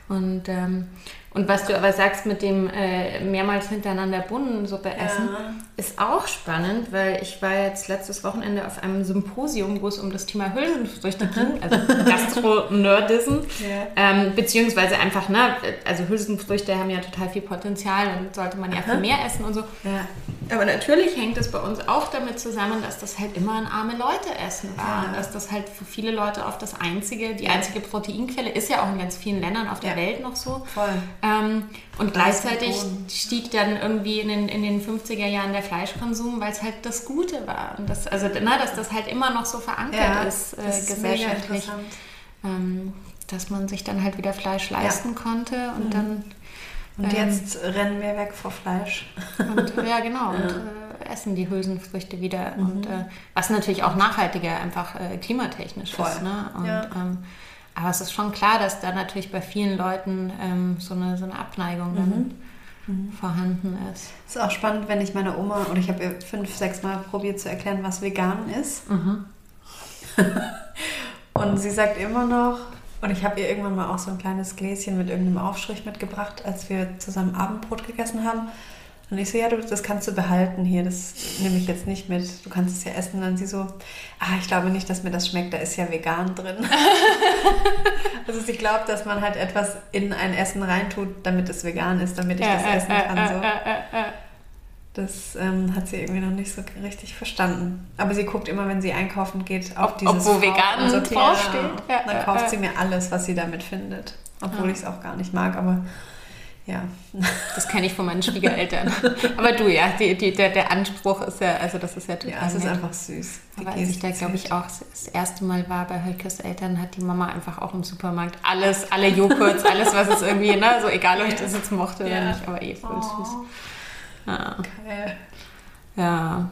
Und, 0.10 0.50
ähm, 0.50 0.90
und 1.34 1.48
was 1.48 1.66
du 1.66 1.76
aber 1.76 1.92
sagst 1.94 2.26
mit 2.26 2.42
dem 2.42 2.70
äh, 2.70 3.20
mehrmals 3.22 3.70
hintereinander 3.70 4.20
Bohnensuppe 4.20 4.90
essen, 4.96 5.30
ist 5.78 6.00
auch 6.00 6.28
spannend, 6.28 6.92
weil 6.92 7.20
ich 7.24 7.42
war 7.42 7.54
jetzt 7.56 7.88
letztes 7.88 8.24
Wochenende 8.24 8.66
auf 8.68 8.84
einem 8.84 9.04
Symposium, 9.04 9.82
wo 9.82 9.88
es 9.88 9.98
um 9.98 10.12
das 10.12 10.26
Thema 10.28 10.54
Hülsenfrüchte 10.54 11.26
ging, 11.28 11.62
also 11.64 11.78
Gastro-Nerdism, 12.06 13.34
Ja. 13.60 13.88
ähm, 13.96 14.36
beziehungsweise 14.36 14.98
einfach, 15.00 15.30
ne, 15.30 15.56
also 15.86 16.04
Hülsenfrüchte 16.08 16.78
haben 16.78 16.90
ja 16.90 17.00
total 17.00 17.30
viel 17.30 17.42
Potenzial 17.42 18.08
und 18.20 18.36
sollte 18.36 18.58
man 18.58 18.72
ja 18.72 18.82
viel 18.82 18.98
mehr 19.00 19.18
essen 19.26 19.46
und 19.46 19.54
so. 19.54 19.62
Ja. 19.84 20.08
Aber 20.54 20.66
natürlich 20.66 21.16
hängt 21.16 21.38
es 21.38 21.50
bei 21.52 21.60
uns 21.60 21.88
auch 21.88 22.10
damit 22.12 22.38
zusammen, 22.40 22.82
dass 22.86 23.00
das 23.00 23.18
halt 23.18 23.36
immer 23.38 23.54
ein 23.58 23.66
arme 23.66 23.94
Leute 23.94 24.38
essen 24.46 24.70
war. 24.78 25.04
Ja. 25.04 25.08
Und 25.10 25.16
dass 25.18 25.32
das 25.32 25.52
halt 25.52 25.70
für 25.70 25.86
viele 25.86 26.12
Leute 26.12 26.46
oft 26.46 26.62
das 26.62 26.80
einzige, 26.80 27.34
die 27.36 27.48
einzige 27.48 27.80
Proteinquelle 27.80 28.50
ist 28.52 28.70
ja 28.70 28.84
auch 28.84 28.92
in 28.92 29.00
ganz 29.00 29.16
vielen 29.18 29.40
Ländern 29.42 29.70
auf 29.70 29.80
der 29.80 29.92
Ja. 29.92 29.96
Welt 29.98 30.22
noch 30.22 30.36
so. 30.36 30.66
Voll. 30.74 30.90
Ähm, 31.24 31.64
und 31.98 32.16
Reis 32.18 32.42
gleichzeitig 32.42 32.76
stieg 33.10 33.50
dann 33.52 33.78
irgendwie 33.78 34.20
in 34.20 34.28
den, 34.28 34.50
in 34.50 34.62
den 34.62 34.82
50er 34.86 35.26
Jahren 35.26 35.54
der 35.54 35.64
Fleischkonsum, 35.64 36.42
weil 36.42 36.52
es 36.52 36.62
halt 36.62 36.76
das 36.84 37.06
Gute 37.06 37.48
war. 37.48 37.76
Und 37.78 37.90
das, 37.90 38.08
also, 38.08 38.28
na, 38.42 38.58
dass 38.58 38.76
das 38.76 38.92
halt 38.92 39.08
immer 39.08 39.30
noch 39.34 39.46
so 39.46 39.60
verankert 39.60 40.02
Ja, 40.02 40.24
ist, 40.24 40.54
äh, 40.54 40.64
das 40.66 40.80
ist 40.82 40.88
gesellschaftlich. 40.90 41.64
interessant. 41.64 41.84
Ähm, 42.44 42.94
dass 43.28 43.50
man 43.50 43.70
sich 43.70 43.86
dann 43.86 44.04
halt 44.04 44.18
wieder 44.18 44.34
Fleisch 44.34 44.70
leisten 44.70 45.16
konnte 45.16 45.72
und 45.78 45.94
dann 45.94 46.26
Und 46.98 47.06
Ähm. 47.14 47.30
jetzt 47.30 47.58
rennen 47.64 48.02
wir 48.02 48.16
weg 48.18 48.34
vor 48.34 48.52
Fleisch. 48.52 49.08
Und, 49.40 49.74
ja, 49.88 50.02
genau. 50.02 50.32
Und 50.32 50.44
äh, 50.52 51.10
essen 51.12 51.36
die 51.36 51.50
Hülsenfrüchte 51.50 52.20
wieder. 52.22 52.56
Mhm. 52.58 52.66
Und 52.70 52.86
äh, 52.86 53.06
was 53.34 53.50
natürlich 53.50 53.84
auch 53.84 53.96
nachhaltiger 53.96 54.58
einfach 54.60 55.00
äh, 55.00 55.18
klimatechnisch 55.18 55.94
Voll. 55.96 56.06
ist. 56.08 56.22
Ne? 56.22 56.52
Und, 56.56 56.66
Ja. 56.66 56.82
Aber 57.76 57.90
es 57.90 58.02
ist 58.02 58.14
schon 58.14 58.32
klar, 58.32 58.60
dass 58.60 58.80
da 58.82 58.94
natürlich 58.94 59.32
bei 59.32 59.42
vielen 59.42 59.78
Leuten 59.78 60.32
ähm, 60.42 60.76
so, 60.80 60.94
eine, 60.94 61.18
so 61.18 61.24
eine 61.26 61.38
Abneigung 61.38 61.96
dann 61.96 62.36
Mhm. 62.86 63.12
vorhanden 63.14 63.78
ist. 63.94 64.10
ist 64.28 64.38
auch 64.38 64.52
spannend, 64.52 64.90
wenn 64.90 65.00
ich 65.00 65.14
meiner 65.14 65.38
Oma, 65.38 65.64
und 65.70 65.78
ich 65.78 65.88
habe 65.88 66.04
ihr 66.04 66.22
fünf, 66.22 66.54
sechs 66.54 66.84
Mal 66.84 66.98
probiert 66.98 67.40
zu 67.40 67.50
erklären, 67.50 67.80
was 67.82 68.02
vegan 68.02 68.50
ist. 68.50 68.90
Mhm. 68.90 69.26
und 71.34 71.58
sie 71.58 71.70
sagt 71.70 71.98
immer 71.98 72.26
noch, 72.26 72.60
und 73.02 73.10
ich 73.10 73.24
habe 73.24 73.40
ihr 73.40 73.50
irgendwann 73.50 73.76
mal 73.76 73.90
auch 73.90 74.00
so 74.00 74.12
ein 74.12 74.18
kleines 74.18 74.56
Gläschen 74.56 74.98
mit 74.98 75.10
irgendeinem 75.10 75.38
Aufstrich 75.38 75.86
mitgebracht, 75.86 76.44
als 76.46 76.70
wir 76.70 77.00
zusammen 77.00 77.36
Abendbrot 77.36 77.86
gegessen 77.88 78.26
haben. 78.26 78.50
Und 79.10 79.18
ich 79.18 79.30
so, 79.30 79.38
ja, 79.38 79.50
du, 79.50 79.58
das 79.58 79.84
kannst 79.84 80.08
du 80.08 80.14
behalten 80.14 80.66
hier, 80.66 80.84
das 80.84 81.14
nehme 81.40 81.58
ich 81.58 81.68
jetzt 81.68 81.86
nicht 81.86 82.10
mit, 82.10 82.46
du 82.46 82.50
kannst 82.50 82.78
es 82.78 82.84
ja 82.84 82.94
essen. 82.94 83.18
Und 83.18 83.22
dann 83.22 83.38
sie 83.38 83.46
so, 83.46 83.60
ah, 84.20 84.38
ich 84.40 84.48
glaube 84.48 84.70
nicht, 84.70 84.90
dass 84.90 85.04
mir 85.04 85.12
das 85.12 85.28
schmeckt, 85.28 85.54
da 85.54 85.58
ist 85.58 85.76
ja 85.76 85.90
vegan 85.90 86.34
drin. 86.36 86.56
also 88.28 88.40
sie 88.40 88.54
glaubt, 88.54 88.90
dass 88.90 89.06
man 89.06 89.22
halt 89.22 89.36
etwas 89.36 89.78
in 89.92 90.14
ein 90.14 90.34
Essen 90.34 90.64
reintut, 90.64 91.26
damit 91.26 91.50
es 91.50 91.64
vegan 91.64 92.00
ist, 92.00 92.18
damit 92.18 92.40
ich 92.40 92.46
das 92.46 92.64
essen 92.64 92.90
kann. 92.90 93.28
So. 93.28 93.42
Das 94.94 95.36
ähm, 95.36 95.76
hat 95.76 95.88
sie 95.88 96.02
irgendwie 96.02 96.20
noch 96.22 96.30
nicht 96.32 96.54
so 96.54 96.62
richtig 96.84 97.16
verstanden. 97.16 97.88
Aber 97.98 98.14
sie 98.14 98.26
guckt 98.26 98.48
immer, 98.48 98.68
wenn 98.68 98.80
sie 98.82 98.94
einkaufen 98.94 99.44
geht, 99.44 99.76
auf 99.76 99.94
Ob- 99.94 99.98
dieses 99.98 100.28
ob 100.28 100.36
wo 100.36 100.42
vegan 100.42 100.56
Frauensortier. 100.78 101.18
draufsteht. 101.18 101.62
Ja, 101.90 102.02
dann 102.06 102.18
ja, 102.18 102.24
kauft 102.24 102.42
ja. 102.42 102.50
sie 102.50 102.58
mir 102.58 102.70
alles, 102.78 103.12
was 103.12 103.26
sie 103.26 103.34
damit 103.34 103.64
findet. 103.64 104.14
Obwohl 104.42 104.68
Ja. 104.68 104.72
ich 104.72 104.78
es 104.80 104.86
auch 104.86 105.02
gar 105.02 105.16
nicht 105.16 105.34
mag, 105.34 105.56
aber 105.56 105.84
ja. 106.66 106.84
Das 107.56 107.68
kenne 107.68 107.86
ich 107.88 107.94
von 107.94 108.06
meinen 108.06 108.24
Schwiegereltern. 108.24 108.92
Aber 109.38 109.52
du, 109.52 109.68
ja, 109.68 109.90
die, 110.00 110.18
die, 110.18 110.32
der, 110.34 110.50
der 110.50 110.72
Anspruch 110.72 111.22
ist 111.22 111.42
ja, 111.42 111.58
also 111.58 111.78
das 111.78 111.98
ist 111.98 112.08
ja 112.08 112.16
total 112.16 112.32
Ja, 112.42 112.48
es 112.48 112.54
ist 112.56 112.64
nett. 112.64 112.74
einfach 112.74 112.94
süß. 112.94 113.40
Die 113.60 113.66
Aber 113.68 113.76
als 113.76 113.90
ich 113.90 114.00
da, 114.00 114.10
glaube 114.12 114.36
ich, 114.36 114.42
zählt. 114.44 114.54
auch 114.54 114.64
das 114.64 115.08
erste 115.08 115.44
Mal 115.44 115.68
war 115.70 115.86
bei 115.86 116.04
Hölkes 116.04 116.40
Eltern, 116.40 116.82
hat 116.82 116.96
die 116.96 117.02
Mama 117.02 117.28
einfach 117.28 117.58
auch 117.60 117.74
im 117.74 117.84
Supermarkt 117.84 118.38
alles, 118.44 118.92
alle 118.92 119.08
Joghurts, 119.10 119.66
alles, 119.66 119.94
was 119.94 120.08
es 120.08 120.22
irgendwie, 120.22 120.56
ne, 120.56 120.80
so 120.82 120.88
egal, 120.88 121.22
ob 121.22 121.28
ich 121.28 121.36
das 121.36 121.54
jetzt 121.54 121.72
mochte 121.72 122.04
oder 122.06 122.16
Ja. 122.16 122.30
nicht, 122.30 122.48
aber 122.48 122.62
eh 122.62 122.76
voll 122.76 123.02
süß. 123.02 123.12
Oh, 123.12 124.32
Ja. 124.32 124.56
geil. 124.88 125.18
ja. 125.98 126.50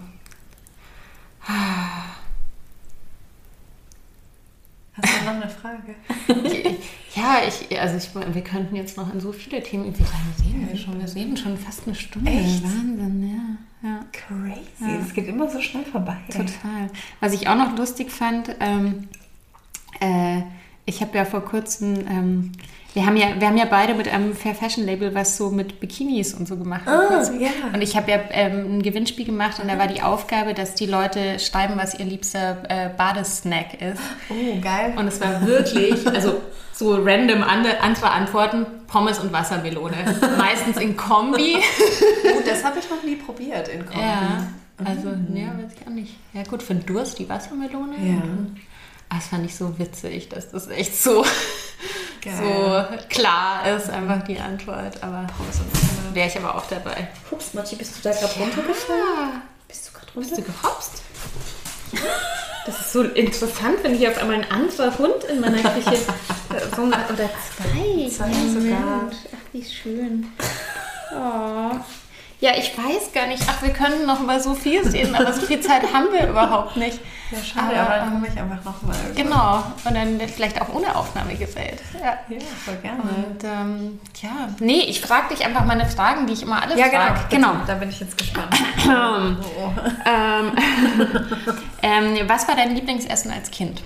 Hast 4.94 5.22
du 5.22 5.26
noch 5.26 5.34
eine 5.34 5.50
Frage? 5.50 5.96
Ich, 6.28 7.16
ja, 7.16 7.42
ich, 7.48 7.80
also 7.80 7.96
ich, 7.98 8.34
wir 8.34 8.44
könnten 8.44 8.76
jetzt 8.76 8.98
noch 8.98 9.10
an 9.12 9.22
so 9.22 9.32
viele 9.32 9.64
Themen, 9.64 9.86
wie 9.98 10.04
lange 10.04 10.34
sehen 10.38 10.68
wir 10.70 10.78
schon? 10.78 11.00
Wir 11.00 11.08
sehen 11.08 11.38
schon 11.38 11.58
fast 11.58 11.88
eine 11.88 11.96
Stunde. 11.96 12.30
Echt? 12.30 12.64
Wahnsinn, 12.64 13.58
ja. 13.84 13.90
ja. 13.90 14.06
Crazy. 14.12 15.02
Es 15.02 15.14
geht 15.14 15.28
immer 15.28 15.50
so 15.50 15.62
schnell 15.62 15.86
vorbei. 15.86 16.18
Total. 16.28 16.90
Was 17.22 17.34
ich 17.34 17.48
auch 17.48 17.56
noch 17.56 17.78
lustig 17.78 18.12
fand, 18.12 18.54
ähm, 18.60 19.08
äh, 20.02 20.42
ich 20.86 21.02
habe 21.02 21.18
ja 21.18 21.24
vor 21.24 21.46
kurzem, 21.46 22.06
ähm, 22.10 22.52
wir, 22.94 23.06
haben 23.06 23.16
ja, 23.16 23.28
wir 23.40 23.48
haben 23.48 23.58
ja 23.58 23.66
beide 23.66 23.94
mit 23.94 24.08
einem 24.08 24.34
Fair 24.36 24.54
Fashion 24.54 24.86
Label 24.86 25.16
was 25.16 25.38
so 25.38 25.50
mit 25.50 25.80
Bikinis 25.80 26.34
und 26.34 26.48
so 26.48 26.58
gemacht. 26.58 26.86
kurzem. 26.86 27.40
ja. 27.40 27.50
Und 27.74 27.82
ich 27.82 27.96
habe 27.96 28.12
ja 28.12 28.20
ähm, 28.32 28.78
ein 28.78 28.82
Gewinnspiel 28.82 29.26
gemacht 29.26 29.60
und 29.62 29.70
da 29.70 29.78
war 29.78 29.88
die 29.88 30.02
Aufgabe, 30.02 30.54
dass 30.54 30.76
die 30.76 30.88
Leute 30.88 31.40
schreiben, 31.40 31.76
was 31.78 31.98
ihr 31.98 32.06
liebster 32.06 32.58
äh, 32.70 32.90
Badesnack 32.90 33.82
ist. 33.82 34.02
Oh, 34.30 34.60
geil. 34.62 34.94
Und 34.98 35.08
es 35.08 35.22
war 35.22 35.46
wirklich, 35.46 36.06
also 36.08 36.42
so 36.74 36.96
random 36.96 37.44
andere, 37.44 37.80
Antworten, 37.80 38.66
Pommes 38.88 39.20
und 39.20 39.32
Wassermelone. 39.32 39.96
Meistens 40.38 40.78
in 40.78 40.98
Kombi. 40.98 41.58
Oh, 42.26 42.42
das 42.46 42.64
habe 42.64 42.80
ich 42.80 42.90
noch 42.90 43.04
nie 43.04 43.16
probiert 43.16 43.68
in 43.68 43.86
Kombi. 43.86 44.02
Ja, 44.02 44.48
also, 44.84 45.10
ja, 45.34 45.48
weiß 45.48 45.74
ich 45.80 45.88
auch 45.88 45.92
nicht. 45.92 46.16
Ja, 46.34 46.44
gut, 46.44 46.64
für 46.64 46.74
den 46.74 46.86
Durst 46.86 47.20
die 47.20 47.30
Wassermelone. 47.30 47.96
Ja. 48.02 48.22
Ah, 49.12 49.16
das 49.16 49.28
fand 49.28 49.46
ich 49.46 49.54
so 49.58 49.78
witzig, 49.78 50.30
dass 50.30 50.52
das 50.52 50.70
echt 50.70 50.96
so, 50.96 51.26
so 52.24 52.86
klar 53.10 53.76
ist, 53.76 53.90
einfach 53.90 54.24
die 54.24 54.40
Antwort. 54.40 55.04
Aber 55.04 55.28
wäre 56.14 56.30
ich 56.30 56.38
aber 56.38 56.56
auch 56.56 56.66
dabei. 56.68 57.10
Ups, 57.30 57.54
Machi, 57.54 57.76
bist 57.76 57.98
du 57.98 58.02
da 58.04 58.12
gerade 58.12 58.34
Ja, 58.40 59.42
Bist 59.68 59.90
du 59.90 60.00
gerade 60.00 60.12
bist 60.16 60.38
du 60.38 60.42
gehopst? 60.42 61.02
Das 62.64 62.80
ist 62.80 62.94
so 62.94 63.02
interessant, 63.02 63.78
wenn 63.82 63.96
hier 63.96 64.12
auf 64.12 64.20
einmal 64.20 64.36
ein 64.36 64.52
anderer 64.52 64.96
Hund 65.00 65.24
in 65.24 65.40
meiner 65.40 65.58
Küche 65.58 65.96
äh, 65.96 66.76
so 66.76 66.84
eine, 66.84 66.96
oder 67.12 67.28
zwei. 67.58 68.08
Zwei 68.08 68.28
Ja, 68.28 68.54
sogar. 68.54 69.02
Mensch, 69.02 69.16
Ach, 69.34 69.52
wie 69.52 69.66
schön. 69.66 70.32
Oh. 71.12 71.72
Ja, 72.42 72.52
ich 72.58 72.76
weiß 72.76 73.14
gar 73.14 73.28
nicht. 73.28 73.44
Ach, 73.48 73.62
wir 73.62 73.70
könnten 73.72 74.06
noch 74.08 74.20
über 74.20 74.40
so 74.40 74.56
viel 74.56 74.82
reden, 74.82 75.14
aber 75.16 75.32
so 75.32 75.42
viel 75.46 75.62
Zeit 75.62 75.84
haben 75.94 76.08
wir 76.12 76.28
überhaupt 76.28 76.76
nicht. 76.76 77.00
Ja, 77.30 77.38
schade, 77.44 77.80
Aber, 77.80 77.82
aber, 77.82 77.96
dann 77.98 78.08
ähm, 78.08 78.14
komme 78.16 78.28
ich 78.28 78.40
einfach 78.42 78.66
nochmal. 78.66 78.98
Genau. 79.16 79.64
Und 79.86 79.96
dann 79.96 80.20
vielleicht 80.28 80.60
auch 80.60 80.74
ohne 80.74 80.94
Aufnahmegerät. 80.96 81.80
Ja. 81.94 82.18
Ja, 82.30 82.40
voll 82.66 82.76
gerne. 82.82 83.00
Und 83.04 83.44
ähm, 83.44 84.00
ja, 84.22 84.50
nee, 84.60 84.82
ich 84.88 85.00
frage 85.02 85.30
dich 85.36 85.46
einfach 85.46 85.64
meine 85.66 85.86
Fragen, 85.86 86.26
die 86.26 86.34
ich 86.34 86.42
immer 86.42 86.62
alle 86.62 86.78
Ja, 86.78 86.88
frage. 86.88 87.20
genau. 87.30 87.54
Da 87.68 87.76
bin 87.76 87.90
ich 87.90 88.00
jetzt 88.00 88.18
gespannt. 88.18 88.54
Ähm, 88.90 89.38
Oh. 89.60 89.72
ähm, 90.06 90.52
ähm, 92.18 92.28
was 92.28 92.48
war 92.48 92.56
dein 92.56 92.74
Lieblingsessen 92.76 93.32
als 93.32 93.52
Kind? 93.52 93.82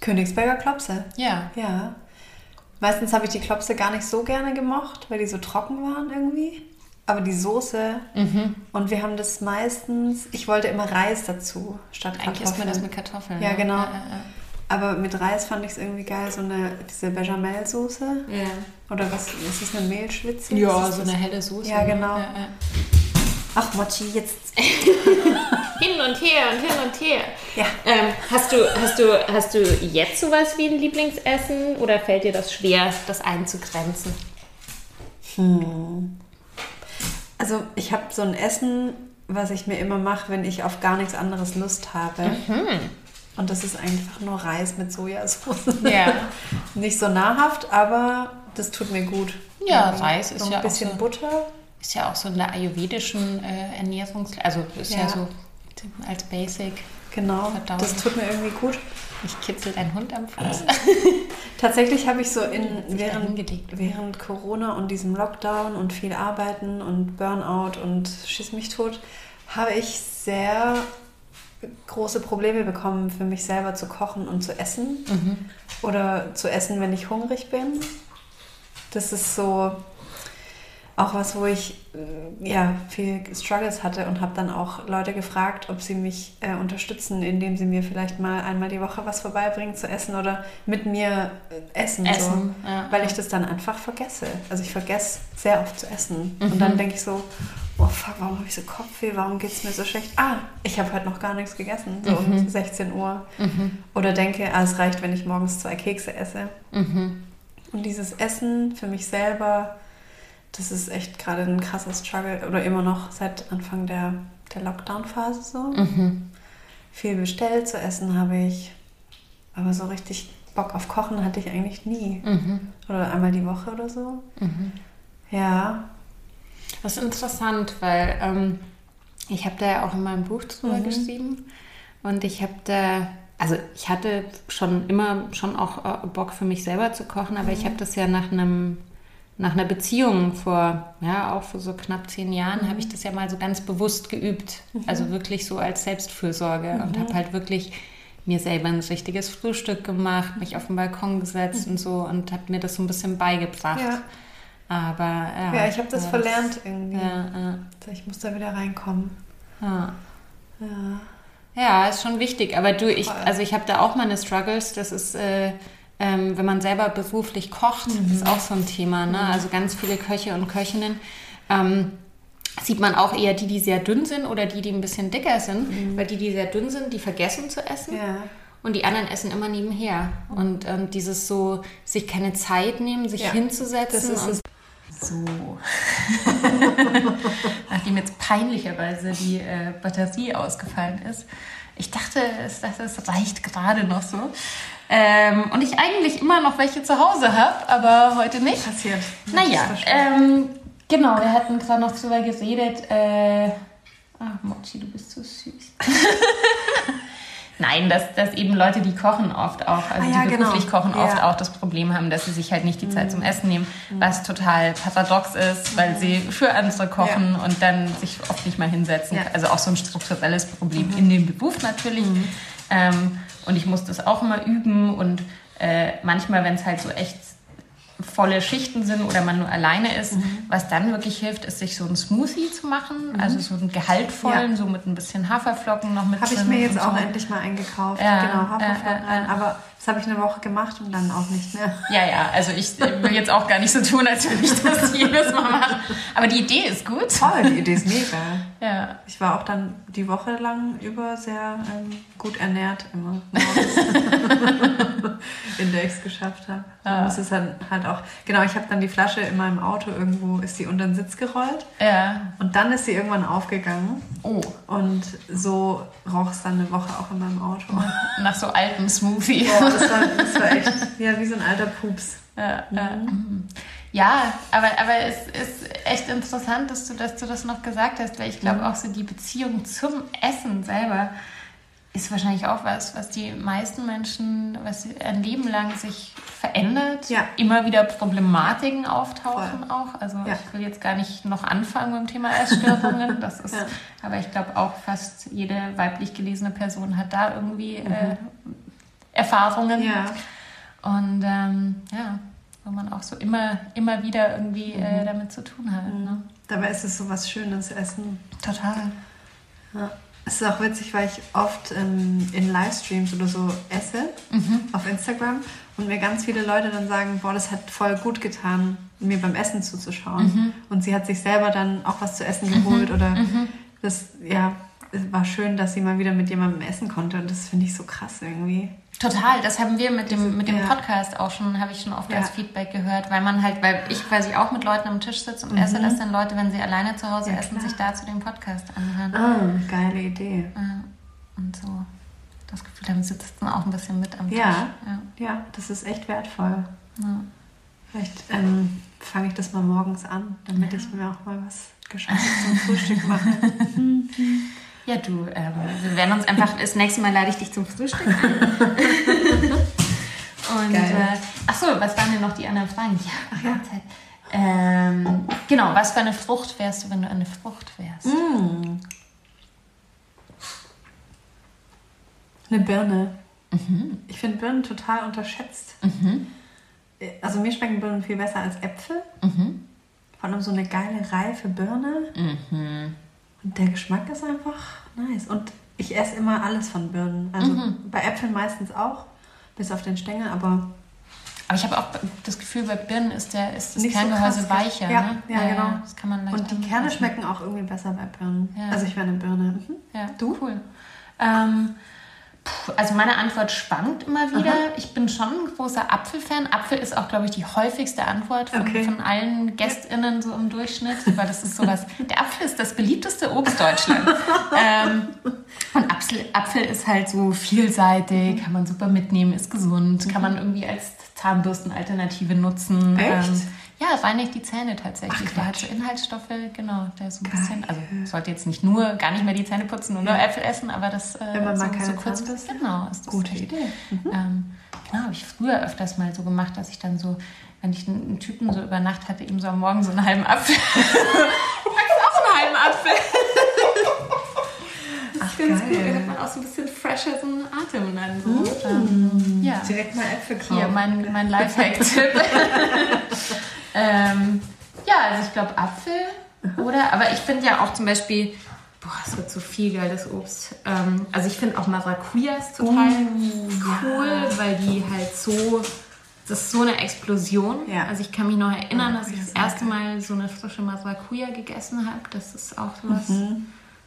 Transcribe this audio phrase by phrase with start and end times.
[0.00, 1.04] Königsberger Klopse.
[1.16, 1.50] Ja.
[1.54, 1.94] Ja.
[2.80, 6.10] Meistens habe ich die Klopse gar nicht so gerne gemocht, weil die so trocken waren
[6.10, 6.62] irgendwie.
[7.06, 7.96] aber die Soße.
[8.72, 12.28] Und wir haben das meistens, ich wollte immer Reis dazu statt Kartoffeln.
[12.36, 13.42] Eigentlich isst man das mit Kartoffeln.
[13.42, 13.56] Ja, ne?
[13.56, 13.76] genau.
[13.78, 14.20] Ja, ja,
[14.68, 18.24] Aber mit Reis fand ich es irgendwie geil, so eine, diese Bechamel-Soße.
[18.30, 18.44] ja.
[18.90, 20.54] Oder was, ist das eine Mehlschwitze?
[20.54, 21.68] Ja, Ist so eine helle Soße.
[21.70, 22.16] Ja, genau.
[22.16, 22.48] Ja.
[23.54, 24.34] Ach, Mochi, jetzt.
[24.56, 27.20] Hin und her und hin und her.
[27.54, 27.64] Ja.
[27.84, 32.32] Ähm, hast, du, hast, du, hast du jetzt sowas wie ein Lieblingsessen oder fällt dir
[32.32, 34.12] das schwer, das einzugrenzen?
[37.38, 38.92] Also, ich habe so ein Essen,
[39.28, 42.22] was ich mir immer mache, wenn ich auf gar nichts anderes Lust habe.
[42.48, 42.66] Mhm.
[43.36, 45.74] Und das ist einfach nur Reis mit Sojasauce.
[45.84, 46.12] Ja.
[46.74, 49.32] Nicht so nahrhaft, aber das tut mir gut.
[49.64, 51.46] Ja, Ähm, Reis ist so ein ja auch bisschen so- Butter.
[51.80, 54.32] Ist ja auch so in der ayurvedischen äh, Ernährungs...
[54.42, 55.00] Also ist ja.
[55.00, 55.08] Ja.
[55.08, 55.28] so
[56.06, 56.72] als Basic.
[57.14, 57.80] Genau, Verdauung.
[57.80, 58.78] das tut mir irgendwie gut.
[59.24, 60.62] Ich kitzel deinen Hund am Fuß.
[61.58, 67.16] Tatsächlich habe ich so in, während, während Corona und diesem Lockdown und viel Arbeiten und
[67.16, 69.00] Burnout und Schiss mich tot,
[69.48, 70.76] habe ich sehr
[71.88, 75.04] große Probleme bekommen, für mich selber zu kochen und zu essen.
[75.82, 77.80] Oder zu essen, wenn ich hungrig bin.
[78.92, 79.72] Das ist so
[80.98, 85.70] auch was, wo ich äh, ja, viel Struggles hatte und habe dann auch Leute gefragt,
[85.70, 89.76] ob sie mich äh, unterstützen, indem sie mir vielleicht mal einmal die Woche was vorbeibringen
[89.76, 92.04] zu essen oder mit mir äh, essen.
[92.04, 94.26] Essen, so, ja, weil ich das dann einfach vergesse.
[94.50, 96.36] Also ich vergesse sehr oft zu essen.
[96.40, 96.52] Mhm.
[96.52, 97.22] Und dann denke ich so,
[97.78, 99.12] oh fuck, warum habe ich so Kopfweh?
[99.14, 100.10] Warum geht es mir so schlecht?
[100.16, 102.38] Ah, ich habe heute noch gar nichts gegessen, so Mhm.
[102.38, 103.24] um 16 Uhr.
[103.94, 106.48] Oder denke, ah, es reicht, wenn ich morgens zwei Kekse esse.
[106.72, 107.22] Mhm.
[107.70, 109.76] Und dieses Essen für mich selber,
[110.52, 114.14] das ist echt gerade ein krasser Struggle oder immer noch seit Anfang der,
[114.54, 115.58] der Lockdown-Phase so.
[115.72, 116.30] Mhm.
[116.92, 118.72] Viel bestellt zu essen habe ich,
[119.54, 122.20] aber so richtig Bock auf Kochen hatte ich eigentlich nie.
[122.24, 122.60] Mhm.
[122.88, 124.22] Oder einmal die Woche oder so.
[124.40, 124.72] Mhm.
[125.30, 125.84] Ja,
[126.82, 128.58] Das ist interessant, weil ähm,
[129.28, 130.84] ich habe da ja auch in meinem Buch drüber Mhm.
[130.84, 131.44] geschrieben
[132.02, 136.64] und ich habe da, also ich hatte schon immer schon auch äh, Bock für mich
[136.64, 137.52] selber zu kochen, aber Mhm.
[137.54, 138.78] ich habe das ja nach einem
[139.40, 142.70] nach einer Beziehung vor, ja, auch vor so knapp zehn Jahren, Mhm.
[142.70, 144.60] habe ich das ja mal so ganz bewusst geübt.
[144.86, 147.00] Also wirklich so als Selbstfürsorge und Mhm.
[147.02, 147.72] habe halt wirklich
[148.26, 152.42] mir selber ein richtiges Frühstück gemacht, mich auf den Balkon gesetzt und so und habe
[152.48, 153.80] mir das so ein bisschen beigebracht.
[153.80, 153.86] Mhm.
[153.90, 154.00] Ja.
[154.70, 155.54] Aber ja.
[155.54, 156.98] ja ich habe das ja, verlernt irgendwie.
[156.98, 157.58] Ja,
[157.90, 159.10] Ich muss da wieder reinkommen.
[159.62, 159.92] ja.
[161.54, 161.88] Ja.
[161.88, 162.56] Ist schon wichtig.
[162.56, 164.72] Aber du, ich, also ich habe da auch meine Struggles.
[164.74, 165.52] Das ist, äh,
[166.00, 168.12] ähm, wenn man selber beruflich kocht, Mhm.
[168.14, 169.06] ist auch so ein Thema.
[169.06, 169.18] Ne?
[169.20, 171.00] Also ganz viele Köche und Köchinnen.
[171.50, 171.92] Ähm,
[172.62, 175.38] sieht man auch eher die, die sehr dünn sind oder die, die ein bisschen dicker
[175.40, 175.96] sind.
[175.96, 177.94] Weil die, die sehr dünn sind, die vergessen zu essen.
[177.94, 178.00] Mhm.
[178.00, 178.16] Ja.
[178.62, 180.10] Und die anderen essen immer nebenher.
[180.28, 184.10] Und ähm, dieses so, sich keine Zeit nehmen, sich Ja, hinzusetzen.
[184.10, 184.40] das ist und es.
[185.00, 185.24] So.
[187.70, 191.26] Nachdem jetzt peinlicherweise die äh, Batterie ausgefallen ist.
[191.76, 194.16] Ich dachte, es, dachte, es reicht gerade noch so.
[194.90, 198.64] Ähm, und ich eigentlich immer noch welche zu Hause habe, aber heute nicht.
[198.64, 199.00] Passiert.
[199.26, 200.48] Naja, ähm,
[200.88, 202.90] genau, wir hatten gerade noch drüber geredet.
[202.90, 203.50] Äh,
[204.18, 205.52] ach, Mochi, du bist so süß.
[207.60, 210.78] Nein, dass, dass eben Leute, die kochen oft auch, also Ah ja, die beruflich genau.
[210.78, 210.98] kochen, Ja.
[210.98, 211.04] Mhm.
[211.12, 213.66] oft auch das Problem haben, dass sie sich halt nicht die Zeit zum Essen nehmen,
[213.98, 218.68] was total paradox ist, weil sie für andere kochen und dann sich oft nicht mal
[218.70, 219.16] hinsetzen.
[219.18, 219.24] Ja.
[219.32, 222.04] Also auch so ein strukturelles Problem in dem Beruf natürlich.
[222.70, 223.18] Ähm,
[223.48, 225.22] und ich muss das auch immer üben und
[225.58, 227.16] äh, manchmal, wenn es halt so echt
[228.00, 230.22] volle Schichten sind oder man nur alleine ist, Mhm.
[230.48, 234.52] was dann wirklich hilft, ist sich so ein Smoothie zu machen, also so einen gehaltvollen,
[234.52, 234.56] Ja.
[234.56, 237.02] so mit ein bisschen Haferflocken noch mit Habe ich mir jetzt und auch so.
[237.02, 238.00] endlich mal eingekauft.
[238.00, 239.26] Ja, genau, Haferflocken äh, äh, rein.
[239.28, 241.74] Aber das habe ich eine Woche gemacht und dann auch nicht mehr.
[241.90, 244.94] Ja, ja, also ich will jetzt auch gar nicht so tun, als würde ich das
[244.96, 245.80] jedes Mal machen.
[246.14, 247.08] Aber die Idee ist gut.
[247.18, 248.16] Toll, die Idee ist mega.
[248.60, 248.96] Ja.
[249.06, 253.20] Ich war auch dann die Woche lang über sehr ähm, gut ernährt immer.
[253.32, 253.76] morgens.
[255.58, 256.64] in der ich es geschafft habe.
[256.84, 258.00] Man muss es dann halt auch.
[258.24, 261.16] Genau, ich habe dann die Flasche in meinem Auto irgendwo, ist sie unter den Sitz
[261.16, 262.20] gerollt Ja.
[262.38, 264.02] und dann ist sie irgendwann aufgegangen.
[264.22, 265.02] Oh, Und
[265.32, 267.72] so roch es dann eine Woche auch in meinem Auto.
[268.22, 269.44] nach so altem Smoothie.
[269.44, 272.16] Boah, das war, das war echt ja, wie so ein alter Pups.
[272.36, 272.90] Ja, ja.
[273.92, 278.18] Ja aber, aber es ist echt interessant, dass du, dass du das noch gesagt hast,
[278.18, 281.10] weil ich glaube auch so die Beziehung zum Essen selber
[281.94, 287.08] ist wahrscheinlich auch was, was die meisten Menschen, was sie ein Leben lang sich verändert,
[287.08, 287.20] Ja.
[287.36, 289.70] immer wieder Problematiken auftauchen Voll.
[289.70, 290.00] auch.
[290.00, 290.34] Also Ja.
[290.34, 293.18] ich will jetzt gar nicht noch anfangen beim Thema Essstörungen.
[293.20, 293.62] Das ist, Ja.
[294.02, 298.16] aber ich glaube auch fast jede weiblich gelesene Person hat da irgendwie äh,
[299.12, 299.82] Erfahrungen.
[299.82, 300.04] Ja.
[300.82, 302.18] Und ähm, ja,
[302.68, 305.86] wo man auch so immer, immer wieder irgendwie äh, damit zu tun hat.
[305.86, 306.22] Ne?
[306.48, 308.20] Dabei ist es so was Schönes, Essen.
[308.42, 308.92] Total.
[309.72, 309.90] Ja.
[310.26, 314.10] Es ist auch witzig, weil ich oft ähm, in Livestreams oder so esse
[314.72, 315.36] auf Instagram
[315.78, 319.34] und mir ganz viele Leute dann sagen, boah, das hat voll gut getan, mir beim
[319.34, 320.52] Essen zuzuschauen.
[320.68, 323.16] Und sie hat sich selber dann auch was zu essen geholt oder
[323.80, 324.54] das, ja,
[324.92, 327.74] es war schön, dass sie mal wieder mit jemandem essen konnte und das finde ich
[327.74, 328.68] so krass irgendwie.
[328.98, 330.66] Total, das haben wir mit dem, mit dem Ja.
[330.66, 332.18] Podcast auch schon, habe ich schon oft Ja.
[332.18, 335.46] als Feedback gehört, weil man halt, weil ich quasi auch mit Leuten am Tisch sitze
[335.46, 337.36] und esse, dass dann Leute, wenn sie alleine zu Hause Mhm.
[337.36, 337.68] Ja, essen, klar.
[337.68, 339.14] sich dazu den Podcast anhören.
[339.14, 340.50] Ah, geile Idee.
[341.36, 341.68] Und so
[342.48, 344.38] das Gefühl haben, sie sitzen auch ein bisschen mit am Tisch.
[344.38, 344.68] Ja.
[345.18, 345.42] Ja.
[345.52, 346.64] Das ist echt wertvoll.
[347.92, 352.24] Vielleicht ähm, fange ich das mal morgens an, damit ich mir auch mal was Gescheites
[352.44, 353.28] zum Frühstück mache.
[354.88, 358.06] Ja, du, ähm, wir werden uns einfach, das nächste Mal lade ich dich zum Frühstück
[358.06, 358.14] ein.
[360.56, 360.96] Und, Geil.
[361.12, 362.98] äh, ach so, was waren denn noch die anderen Fragen?
[363.04, 363.60] Ja, ach ja.
[363.70, 363.82] Zeit.
[364.32, 368.06] Ähm, genau, was für eine Frucht wärst du, wenn du eine Frucht wärst?
[368.06, 368.80] Mm.
[372.50, 373.10] Eine Birne.
[374.06, 375.74] Ich finde Birnen total unterschätzt.
[377.20, 379.02] Also mir schmecken Birnen viel besser als Äpfel.
[380.18, 382.94] Vor allem so eine geile, reife Birne.
[383.44, 384.54] Und der Geschmack ist einfach
[384.96, 385.26] nice.
[385.28, 387.30] Und ich esse immer alles von Birnen.
[387.32, 387.54] Also
[387.90, 389.06] bei Äpfeln meistens auch,
[389.56, 390.70] bis auf den Stängel, aber
[391.46, 391.86] Aber ich habe auch
[392.24, 394.90] das Gefühl, bei Birnen ist, der, ist das so Kerngehäuse krass, weicher.
[394.90, 395.22] ja, ne?
[395.28, 395.78] ja, genau.
[395.80, 396.60] Das kann man und die.
[396.60, 398.54] Kerne schmecken auch irgendwie besser bei Birnen.
[398.58, 398.70] Ja.
[398.70, 399.52] Also ich wäre eine Birne.
[399.66, 399.76] Mhm.
[399.94, 400.36] Ja, du?
[400.40, 400.60] Cool.
[401.20, 401.74] Ähm,
[402.76, 404.54] also meine Antwort schwankt immer wieder.
[404.76, 406.46] Ich bin schon ein großer Apfelfan.
[406.46, 408.84] Apfel ist auch, glaube ich, die häufigste Antwort von, Okay.
[408.84, 411.86] von allen GästInnen so im Durchschnitt, weil das ist sowas.
[411.98, 414.12] Der Apfel ist das beliebteste Obst Deutschlands.
[414.56, 415.08] ähm,
[415.74, 420.36] und Apfel, Apfel ist halt so vielseitig, kann man super mitnehmen, ist gesund, kann man
[420.36, 422.98] irgendwie als Zahnbürstenalternative nutzen.
[422.98, 423.28] Echt?
[423.28, 423.42] Ähm,
[423.80, 425.28] ja, reinigt die Zähne tatsächlich.
[425.30, 427.40] Ach, der hat so Inhaltsstoffe, genau, der so ein Geil.
[427.40, 430.42] bisschen, also sollte jetzt nicht nur, gar nicht mehr die Zähne putzen und nur Äpfel
[430.42, 432.58] essen, aber das äh, Wenn man so, mal keine so kurz, hat?
[432.58, 433.72] genau, ist das Gute echt, Idee.
[434.12, 434.50] Ähm,
[434.90, 437.18] genau, habe ich früher öfters mal so gemacht, dass ich dann so,
[437.62, 440.26] wenn ich einen, Typen so über Nacht hatte, ihm so am Morgen so einen halben
[440.26, 440.56] Apfel.
[441.64, 442.92] Auch einen halben Apfel?
[445.20, 445.94] Ach, Ganz gut, da geil.
[445.94, 448.68] hat man auch so ein bisschen fresher so einen Atem dann so.
[448.68, 449.60] Ähm, ja.
[449.68, 450.56] Direkt mal Äpfel kaufen.
[450.56, 452.12] Hier, mein, mein Lifehack-Tipp.
[453.78, 454.42] ähm,
[454.86, 455.92] ja, also ich glaube Apfel,
[456.56, 456.92] oder?
[456.92, 458.34] Aber ich finde ja auch zum Beispiel,
[458.80, 460.54] boah, es wird so viel geiles Obst.
[460.64, 462.92] Ähm, also ich finde auch Maracujas total
[463.84, 465.62] cool, weil die halt so,
[466.28, 467.68] das ist so eine Explosion.
[467.70, 467.86] Ja.
[467.86, 471.30] Also ich kann mich noch erinnern, dass ich das erste Mal so eine frische Maracuja
[471.30, 472.00] gegessen habe.
[472.10, 473.08] Das ist auch sowas,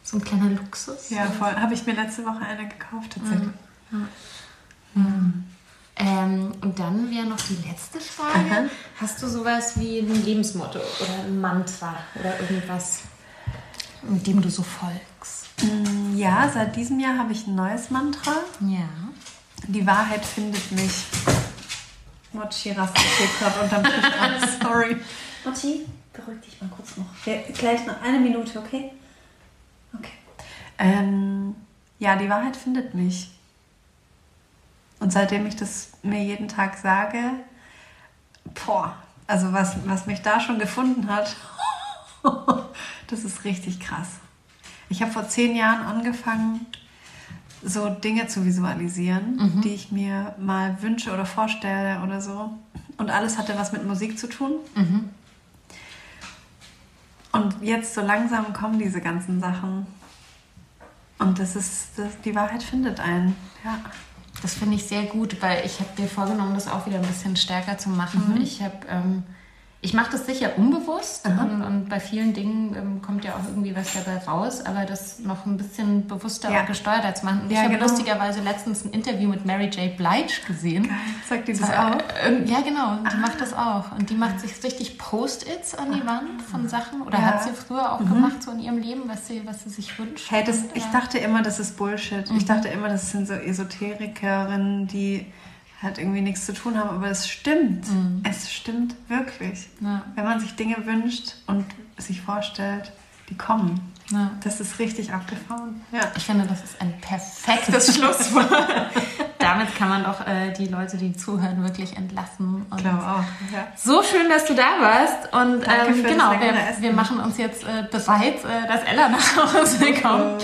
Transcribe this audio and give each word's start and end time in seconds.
so 0.04 0.18
ein 0.18 0.24
kleiner 0.24 0.50
Luxus. 0.50 1.10
Ja, 1.10 1.26
voll. 1.26 1.56
Habe 1.56 1.74
ich 1.74 1.86
mir 1.86 1.94
letzte 1.94 2.26
Woche 2.26 2.46
eine 2.46 2.68
gekauft, 2.68 3.14
tatsächlich. 3.16 3.52
Ähm, 6.04 6.52
und 6.62 6.80
dann 6.80 7.12
wäre 7.12 7.28
noch 7.28 7.40
die 7.42 7.58
letzte 7.70 8.00
Frage. 8.00 8.72
Hast 9.00 9.22
du 9.22 9.28
sowas 9.28 9.80
wie 9.80 10.00
ein 10.00 10.26
Lebensmotto 10.26 10.80
oder 10.80 11.24
ein 11.26 11.40
Mantra 11.40 11.96
oder 12.20 12.40
irgendwas, 12.40 13.02
mit 14.02 14.26
dem 14.26 14.42
du 14.42 14.50
so 14.50 14.64
folgst? 14.64 15.46
Mm, 15.62 16.18
Ja, 16.18 16.50
seit 16.52 16.76
diesem 16.76 17.00
Jahr 17.00 17.20
habe 17.20 17.34
ich 17.34 17.46
ein 17.46 17.54
neues 17.54 17.92
Mantra. 17.92 18.32
Ja. 18.62 18.88
Die 19.68 19.86
Wahrheit 19.86 20.26
findet 20.26 20.72
mich. 20.72 21.04
Mochi 22.34 22.72
rastet 22.72 23.04
gerade 23.40 23.60
unterm 23.62 23.84
Tisch 23.84 24.06
ab. 24.20 24.32
Sorry. 24.64 24.98
Mochi, 25.46 25.86
beruhig 26.14 26.42
dich 26.42 26.60
mal 26.60 26.70
kurz 26.76 26.98
noch. 26.98 27.06
Ja, 27.28 27.36
gleich 27.56 27.86
noch 27.86 28.02
eine 28.02 28.20
Minute, 28.20 28.58
okay? 28.58 28.92
Okay. 29.96 30.14
Ähm, 30.80 31.56
ja, 32.00 32.16
die 32.16 32.28
Wahrheit 32.28 32.58
findet 32.58 32.96
mich. 32.96 33.30
Und 35.02 35.12
seitdem 35.12 35.48
ich 35.48 35.56
das 35.56 35.90
mir 36.04 36.24
jeden 36.24 36.48
Tag 36.48 36.78
sage, 36.78 37.18
boah, 38.66 38.96
also 39.26 39.52
was, 39.52 39.76
was 39.86 40.06
mich 40.06 40.22
da 40.22 40.40
schon 40.40 40.60
gefunden 40.60 41.10
hat, 41.10 41.36
das 43.08 43.24
ist 43.24 43.44
richtig 43.44 43.80
krass. 43.80 44.08
Ich 44.90 45.02
habe 45.02 45.12
vor 45.12 45.28
zehn 45.28 45.56
Jahren 45.56 45.82
angefangen, 45.86 46.68
so 47.64 47.90
Dinge 47.90 48.28
zu 48.28 48.46
visualisieren, 48.46 49.62
die 49.64 49.74
ich 49.74 49.92
mir 49.92 50.36
mal 50.40 50.82
wünsche 50.84 51.12
oder 51.12 51.26
vorstelle 51.26 52.02
oder 52.04 52.22
so. 52.22 52.52
Und 52.98 53.10
alles 53.10 53.40
hatte 53.40 53.58
was 53.58 53.72
mit 53.72 53.86
Musik 53.86 54.20
zu 54.20 54.28
tun. 54.28 54.54
Und 57.32 57.56
jetzt 57.62 57.96
so 57.96 58.02
langsam 58.02 58.54
kommen 58.54 58.78
diese 58.78 59.02
ganzen 59.02 59.40
Sachen. 59.40 59.88
Und 61.18 61.40
das 61.40 61.56
ist, 61.56 61.98
das, 61.98 62.20
die 62.24 62.36
Wahrheit 62.36 62.62
findet 62.62 63.00
einen. 63.00 63.36
Ja. 63.64 63.80
Das 64.42 64.56
finde 64.56 64.76
ich 64.76 64.84
sehr 64.86 65.04
gut, 65.04 65.42
weil 65.42 65.66
ich 65.66 65.80
habe 65.80 66.02
mir 66.02 66.08
vorgenommen, 66.08 66.56
das 66.56 66.68
auch 66.68 66.86
wieder 66.86 66.98
ein 66.98 67.06
bisschen 67.06 67.36
stärker 67.36 67.78
zu 67.78 67.90
machen. 67.90 68.40
Ich 68.42 68.62
habe, 68.62 68.78
ähm, 68.90 69.24
ich 69.84 69.96
mache 69.96 70.12
das 70.12 70.28
sicher 70.28 70.52
unbewusst 70.58 71.26
und, 71.28 71.62
und 71.64 71.90
bei 71.90 72.00
vielen 72.00 72.34
Dingen 72.34 72.76
ähm, 72.76 73.02
kommt 73.02 73.26
ja 73.26 73.32
auch 73.34 73.48
irgendwie 73.50 73.76
was 73.76 73.94
dabei 73.96 74.18
raus, 74.26 74.64
aber 74.64 74.86
das 74.86 75.18
noch 75.20 75.48
ein 75.48 75.58
bisschen 75.58 76.06
bewusster 76.08 76.52
Ja. 76.52 76.60
und 76.60 76.68
gesteuerter 76.68 77.16
zu 77.16 77.26
machen. 77.26 77.42
Und 77.42 77.52
ich 77.52 77.58
Ja, 77.58 77.64
habe 77.64 77.74
genau. 77.74 77.86
lustigerweise 77.88 78.42
letztens 78.42 78.86
ein 78.86 78.92
Interview 78.92 79.28
mit 79.28 79.44
Mary 79.44 79.66
J. 79.70 79.98
Blige 79.98 80.34
gesehen. 80.46 80.88
Sagt 81.28 81.48
die 81.48 81.54
das 81.54 81.68
Äh, 81.68 81.74
auch? 81.74 81.98
äh, 82.24 82.44
Ja, 82.46 82.62
genau. 82.62 82.98
Die 83.12 83.18
macht 83.18 83.42
das 83.42 83.54
auch. 83.54 83.92
Und 83.98 84.08
die 84.12 84.16
macht 84.16 84.40
sich 84.40 84.64
richtig 84.64 85.00
Post-its 85.00 85.74
an 85.74 85.92
die 85.94 86.06
Wand 86.06 86.44
von 86.44 86.70
Sachen. 86.70 87.02
Oder 87.02 87.18
Ja. 87.18 87.26
hat 87.26 87.44
sie 87.44 87.50
früher 87.50 87.92
auch 87.94 87.98
gemacht, 88.00 88.44
so 88.44 88.52
in 88.52 88.60
ihrem 88.60 88.78
Leben, 88.78 89.02
was 89.08 89.28
sie, 89.28 89.42
was 89.46 89.64
sie 89.64 89.70
sich 89.72 89.98
wünscht. 89.98 90.30
Hey, 90.30 90.44
das, 90.44 90.58
Und, 90.60 90.76
ich 90.78 90.84
äh, 90.86 90.92
dachte 90.94 91.18
immer, 91.18 91.42
das 91.42 91.60
ist 91.60 91.76
Bullshit. 91.78 92.30
Ich 92.38 92.46
dachte 92.46 92.68
immer, 92.68 92.88
das 92.88 93.10
sind 93.10 93.28
so 93.28 93.34
Esoterikerinnen, 93.34 94.86
die 94.88 95.26
halt 95.82 95.98
irgendwie 95.98 96.22
nichts 96.22 96.46
zu 96.46 96.54
tun 96.54 96.78
haben. 96.78 96.90
Aber 96.90 97.08
es 97.08 97.28
stimmt. 97.28 97.86
Es 98.24 98.52
stimmt 98.52 98.96
wirklich. 99.08 99.68
Ja. 99.80 100.04
Wenn 100.16 100.24
man 100.24 100.40
sich 100.40 100.56
Dinge 100.56 100.86
wünscht 100.86 101.36
und 101.48 101.66
sich 101.98 102.22
vorstellt, 102.22 102.92
die 103.30 103.38
kommen. 103.38 103.80
Ja. 104.12 104.32
Das 104.44 104.60
ist 104.60 104.80
richtig 104.80 105.14
abgefahren. 105.14 105.82
Ja. 105.92 106.12
Ich 106.16 106.24
finde, 106.24 106.46
das 106.46 106.64
ist 106.64 106.82
ein 106.82 106.94
perfektes 107.00 107.96
Schlusswort. 107.96 108.50
damit 109.42 109.76
kann 109.76 109.90
man 109.90 110.04
doch 110.04 110.26
äh, 110.26 110.52
die 110.52 110.68
Leute, 110.68 110.98
die 110.98 111.14
zuhören, 111.14 111.64
wirklich 111.64 111.98
entlassen. 111.98 112.66
Und 112.70 112.78
ich 112.78 112.84
glaube 112.84 113.04
auch. 113.04 113.54
Ja. 113.54 113.68
So 113.76 114.04
schön, 114.04 114.30
dass 114.30 114.46
du 114.46 114.54
da 114.54 114.80
warst. 114.80 115.34
Und 115.34 115.64
ähm, 115.68 116.04
genau, 116.04 116.32
wir, 116.32 116.54
wir, 116.80 116.94
machen 116.94 117.20
uns 117.20 117.38
jetzt 117.38 117.64
äh, 117.64 117.84
bereit, 117.92 118.44
äh, 118.46 118.68
dass 118.68 118.84
Ella 118.84 119.10
nach 119.10 119.54
Hause 119.54 119.94
kommt. 120.02 120.44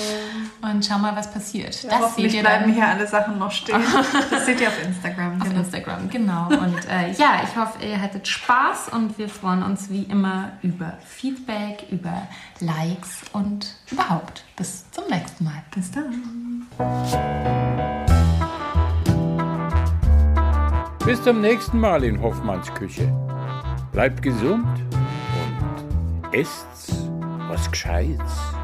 Und 0.61 0.83
schau 0.83 0.97
mal, 0.97 1.15
was 1.15 1.31
passiert. 1.31 1.83
Ja, 1.83 1.89
das 1.89 1.99
hoffentlich 1.99 2.31
seht 2.31 2.41
ihr 2.41 2.43
bleiben 2.43 2.65
dann. 2.65 2.73
hier 2.73 2.87
alle 2.87 3.07
Sachen 3.07 3.37
noch 3.37 3.51
stehen. 3.51 3.79
Das 4.29 4.45
seht 4.45 4.59
ihr 4.59 4.67
auf 4.67 4.83
Instagram. 4.83 5.41
Auf 5.41 5.47
genau. 5.47 5.59
Instagram, 5.61 6.09
genau. 6.09 6.47
Und 6.47 6.85
äh, 6.89 7.11
ja, 7.11 7.41
ich 7.43 7.55
hoffe, 7.55 7.85
ihr 7.85 8.01
hattet 8.01 8.27
Spaß 8.27 8.89
und 8.89 9.17
wir 9.17 9.29
freuen 9.29 9.63
uns 9.63 9.89
wie 9.89 10.03
immer 10.03 10.51
über 10.63 10.93
Feedback, 11.05 11.85
über 11.91 12.27
Likes 12.59 13.21
und 13.33 13.75
überhaupt. 13.91 14.43
Bis 14.55 14.89
zum 14.91 15.05
nächsten 15.09 15.43
Mal. 15.43 15.63
Bis 15.73 15.91
dann. 15.91 16.67
Bis 21.05 21.23
zum 21.23 21.41
nächsten 21.41 21.79
Mal 21.79 22.03
in 22.03 22.21
Hoffmanns 22.21 22.73
Küche. 22.73 23.11
Bleibt 23.91 24.21
gesund 24.21 24.67
und 25.41 26.33
esst 26.33 26.65
was 27.49 27.71
Gescheites. 27.71 28.56